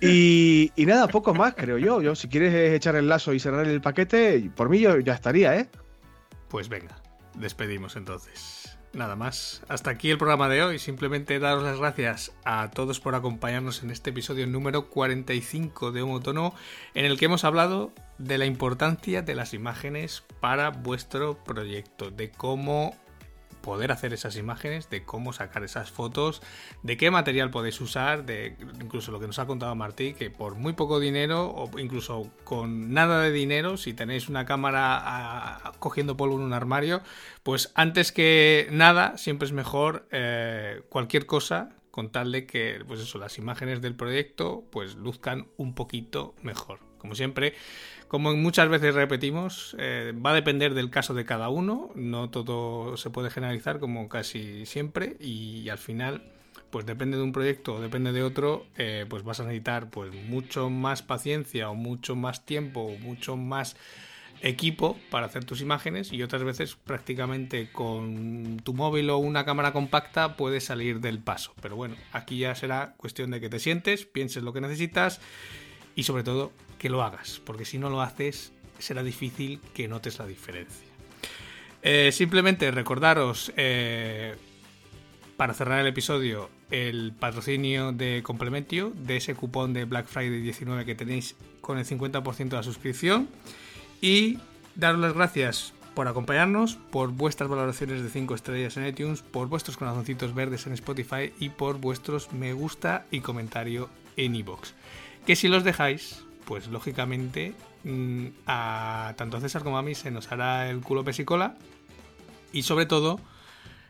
Y, 0.00 0.72
y 0.76 0.86
nada, 0.86 1.08
poco 1.08 1.34
más, 1.34 1.54
creo 1.54 1.78
yo. 1.78 2.02
Yo, 2.02 2.14
si 2.14 2.28
quieres 2.28 2.54
echar 2.74 2.96
el 2.96 3.08
lazo 3.08 3.32
y 3.32 3.40
cerrar 3.40 3.66
el 3.66 3.80
paquete, 3.80 4.50
por 4.54 4.68
mí 4.68 4.78
yo 4.78 4.98
ya 5.00 5.14
estaría, 5.14 5.56
¿eh? 5.56 5.68
Pues 6.48 6.68
venga, 6.68 6.96
despedimos 7.34 7.96
entonces. 7.96 8.55
Nada 8.96 9.14
más. 9.14 9.62
Hasta 9.68 9.90
aquí 9.90 10.10
el 10.10 10.16
programa 10.16 10.48
de 10.48 10.62
hoy. 10.62 10.78
Simplemente 10.78 11.38
daros 11.38 11.62
las 11.62 11.78
gracias 11.78 12.32
a 12.46 12.70
todos 12.70 12.98
por 12.98 13.14
acompañarnos 13.14 13.82
en 13.82 13.90
este 13.90 14.08
episodio 14.08 14.46
número 14.46 14.88
45 14.88 15.92
de 15.92 16.00
Homo 16.00 16.20
Tono, 16.20 16.54
en 16.94 17.04
el 17.04 17.18
que 17.18 17.26
hemos 17.26 17.44
hablado 17.44 17.92
de 18.16 18.38
la 18.38 18.46
importancia 18.46 19.20
de 19.20 19.34
las 19.34 19.52
imágenes 19.52 20.24
para 20.40 20.70
vuestro 20.70 21.44
proyecto, 21.44 22.10
de 22.10 22.30
cómo 22.30 22.96
poder 23.66 23.90
hacer 23.90 24.12
esas 24.12 24.36
imágenes, 24.36 24.88
de 24.90 25.02
cómo 25.02 25.32
sacar 25.32 25.64
esas 25.64 25.90
fotos, 25.90 26.40
de 26.84 26.96
qué 26.96 27.10
material 27.10 27.50
podéis 27.50 27.80
usar, 27.80 28.24
de 28.24 28.56
incluso 28.80 29.10
lo 29.10 29.18
que 29.18 29.26
nos 29.26 29.40
ha 29.40 29.46
contado 29.46 29.74
Martí, 29.74 30.14
que 30.14 30.30
por 30.30 30.54
muy 30.54 30.74
poco 30.74 31.00
dinero 31.00 31.50
o 31.50 31.76
incluso 31.80 32.30
con 32.44 32.94
nada 32.94 33.22
de 33.22 33.32
dinero, 33.32 33.76
si 33.76 33.92
tenéis 33.92 34.28
una 34.28 34.46
cámara 34.46 35.00
ah, 35.02 35.72
cogiendo 35.80 36.16
polvo 36.16 36.36
en 36.36 36.42
un 36.42 36.52
armario, 36.52 37.02
pues 37.42 37.72
antes 37.74 38.12
que 38.12 38.68
nada 38.70 39.18
siempre 39.18 39.46
es 39.46 39.52
mejor 39.52 40.06
eh, 40.12 40.82
cualquier 40.88 41.26
cosa 41.26 41.70
con 41.90 42.12
tal 42.12 42.30
de 42.30 42.46
que 42.46 42.84
pues 42.86 43.00
eso, 43.00 43.18
las 43.18 43.36
imágenes 43.36 43.82
del 43.82 43.96
proyecto 43.96 44.62
pues 44.70 44.94
luzcan 44.94 45.48
un 45.56 45.74
poquito 45.74 46.36
mejor. 46.40 46.78
Como 46.98 47.16
siempre, 47.16 47.54
como 48.08 48.34
muchas 48.36 48.68
veces 48.68 48.94
repetimos, 48.94 49.74
eh, 49.78 50.12
va 50.24 50.30
a 50.30 50.34
depender 50.34 50.74
del 50.74 50.90
caso 50.90 51.12
de 51.14 51.24
cada 51.24 51.48
uno, 51.48 51.90
no 51.94 52.30
todo 52.30 52.96
se 52.96 53.10
puede 53.10 53.30
generalizar 53.30 53.80
como 53.80 54.08
casi 54.08 54.64
siempre. 54.66 55.16
Y, 55.20 55.68
al 55.68 55.78
final 55.78 56.22
pues 56.70 56.84
depende 56.84 57.16
de 57.16 57.22
un 57.22 57.32
proyecto 57.32 57.74
o 57.74 57.80
depende 57.80 58.12
de 58.12 58.22
otro, 58.22 58.66
eh, 58.76 59.06
pues 59.08 59.22
vas 59.22 59.40
a 59.40 59.44
necesitar 59.44 59.88
pues 59.88 60.12
mucho 60.12 60.68
más 60.68 61.02
paciencia 61.02 61.70
o 61.70 61.74
mucho 61.74 62.16
más 62.16 62.44
tiempo 62.44 62.80
o 62.80 62.98
mucho 62.98 63.36
más 63.36 63.76
equipo 64.42 64.98
para 65.10 65.26
hacer 65.26 65.44
tus 65.44 65.60
imágenes. 65.60 66.12
Y 66.12 66.22
otras 66.22 66.44
veces 66.44 66.76
prácticamente 66.76 67.70
con 67.72 68.58
tu 68.62 68.74
móvil 68.74 69.10
o 69.10 69.18
una 69.18 69.44
cámara 69.44 69.72
compacta 69.72 70.36
puedes 70.36 70.64
salir 70.64 71.00
del 71.00 71.18
paso. 71.18 71.54
Pero 71.60 71.76
bueno, 71.76 71.96
aquí 72.12 72.38
ya 72.38 72.54
será 72.54 72.94
cuestión 72.96 73.30
de 73.30 73.40
que 73.40 73.48
te 73.48 73.58
sientes, 73.58 74.04
pienses 74.06 74.42
lo 74.42 74.52
que 74.52 74.60
necesitas 74.60 75.20
y 75.94 76.02
sobre 76.02 76.24
todo 76.24 76.52
que 76.78 76.88
lo 76.88 77.02
hagas, 77.02 77.40
porque 77.44 77.64
si 77.64 77.78
no 77.78 77.90
lo 77.90 78.00
haces 78.00 78.52
será 78.78 79.02
difícil 79.02 79.60
que 79.74 79.88
notes 79.88 80.18
la 80.18 80.26
diferencia. 80.26 80.86
Eh, 81.82 82.10
simplemente 82.12 82.70
recordaros, 82.70 83.52
eh, 83.56 84.36
para 85.36 85.54
cerrar 85.54 85.80
el 85.80 85.86
episodio, 85.86 86.50
el 86.70 87.12
patrocinio 87.18 87.92
de 87.92 88.22
Complementio, 88.22 88.92
de 88.94 89.18
ese 89.18 89.34
cupón 89.34 89.72
de 89.72 89.84
Black 89.84 90.06
Friday 90.06 90.40
19 90.40 90.84
que 90.84 90.94
tenéis 90.94 91.36
con 91.60 91.78
el 91.78 91.84
50% 91.84 92.48
de 92.48 92.56
la 92.56 92.62
suscripción. 92.62 93.28
Y 94.00 94.38
daros 94.74 95.00
las 95.00 95.14
gracias 95.14 95.74
por 95.94 96.08
acompañarnos, 96.08 96.76
por 96.90 97.10
vuestras 97.10 97.48
valoraciones 97.48 98.02
de 98.02 98.10
5 98.10 98.34
estrellas 98.34 98.76
en 98.76 98.86
iTunes, 98.86 99.22
por 99.22 99.48
vuestros 99.48 99.76
corazoncitos 99.76 100.34
verdes 100.34 100.66
en 100.66 100.74
Spotify 100.74 101.32
y 101.38 101.50
por 101.50 101.78
vuestros 101.78 102.32
me 102.32 102.52
gusta 102.52 103.06
y 103.10 103.20
comentario 103.20 103.88
en 104.16 104.34
iVoox. 104.34 104.72
Que 105.26 105.36
si 105.36 105.48
los 105.48 105.64
dejáis, 105.64 106.25
pues 106.46 106.68
lógicamente 106.68 107.52
mm, 107.84 108.28
a 108.46 109.12
tanto 109.16 109.36
a 109.36 109.40
César 109.40 109.62
como 109.62 109.76
a 109.76 109.82
mí 109.82 109.94
se 109.94 110.10
nos 110.10 110.32
hará 110.32 110.70
el 110.70 110.80
culo 110.80 111.04
pesicola 111.04 111.56
y 112.52 112.62
sobre 112.62 112.86
todo 112.86 113.20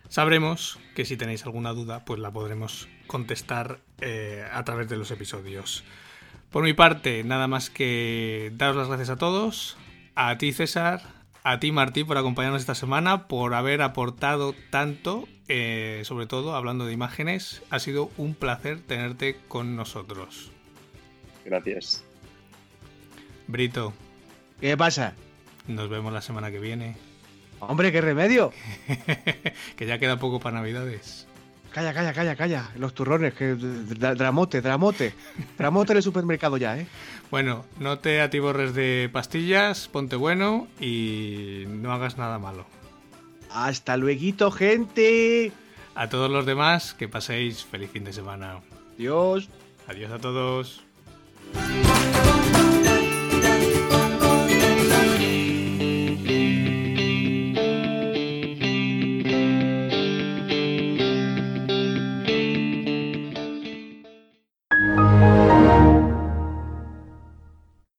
sabremos 0.08 0.78
que 0.96 1.04
si 1.04 1.16
tenéis 1.16 1.44
alguna 1.44 1.72
duda 1.72 2.04
pues 2.04 2.18
la 2.18 2.32
podremos 2.32 2.88
contestar 3.06 3.78
eh, 4.00 4.44
a 4.50 4.64
través 4.64 4.88
de 4.88 4.96
los 4.96 5.10
episodios. 5.10 5.84
Por 6.50 6.64
mi 6.64 6.72
parte, 6.72 7.22
nada 7.22 7.48
más 7.48 7.70
que 7.70 8.50
daros 8.54 8.76
las 8.76 8.88
gracias 8.88 9.10
a 9.10 9.16
todos, 9.16 9.76
a 10.14 10.38
ti 10.38 10.52
César, 10.52 11.02
a 11.42 11.60
ti 11.60 11.70
Martí 11.72 12.02
por 12.02 12.16
acompañarnos 12.16 12.62
esta 12.62 12.74
semana, 12.74 13.28
por 13.28 13.54
haber 13.54 13.82
aportado 13.82 14.54
tanto, 14.70 15.28
eh, 15.48 16.02
sobre 16.04 16.26
todo 16.26 16.56
hablando 16.56 16.86
de 16.86 16.92
imágenes. 16.92 17.62
Ha 17.70 17.78
sido 17.78 18.10
un 18.16 18.34
placer 18.34 18.80
tenerte 18.80 19.36
con 19.48 19.76
nosotros. 19.76 20.50
Gracias. 21.44 22.05
Brito, 23.48 23.92
¿Qué 24.60 24.76
pasa? 24.76 25.14
nos 25.68 25.88
vemos 25.88 26.12
la 26.12 26.22
semana 26.22 26.50
que 26.50 26.60
viene. 26.60 26.96
Hombre, 27.60 27.90
qué 27.90 28.00
remedio. 28.00 28.52
que 29.76 29.86
ya 29.86 29.98
queda 29.98 30.18
poco 30.18 30.38
para 30.40 30.58
Navidades. 30.58 31.26
Calla, 31.72 31.92
calla, 31.92 32.12
calla, 32.12 32.36
calla. 32.36 32.70
Los 32.78 32.94
turrones, 32.94 33.34
que 33.34 33.54
dra- 33.54 34.14
dramote, 34.14 34.60
dramote. 34.62 35.12
Dramote 35.58 35.92
en 35.92 35.96
el 35.98 36.02
supermercado 36.02 36.56
ya, 36.56 36.78
¿eh? 36.78 36.86
Bueno, 37.30 37.64
no 37.80 37.98
te 37.98 38.20
atiborres 38.20 38.74
de 38.74 39.10
pastillas, 39.12 39.88
ponte 39.88 40.16
bueno 40.16 40.68
y 40.80 41.64
no 41.66 41.92
hagas 41.92 42.16
nada 42.16 42.38
malo. 42.38 42.64
Hasta 43.52 43.96
luego, 43.96 44.50
gente. 44.50 45.52
A 45.94 46.08
todos 46.08 46.30
los 46.30 46.46
demás, 46.46 46.94
que 46.94 47.08
paséis 47.08 47.64
feliz 47.64 47.90
fin 47.90 48.04
de 48.04 48.12
semana. 48.12 48.60
Dios. 48.96 49.48
Adiós 49.88 50.12
a 50.12 50.18
todos. 50.18 50.82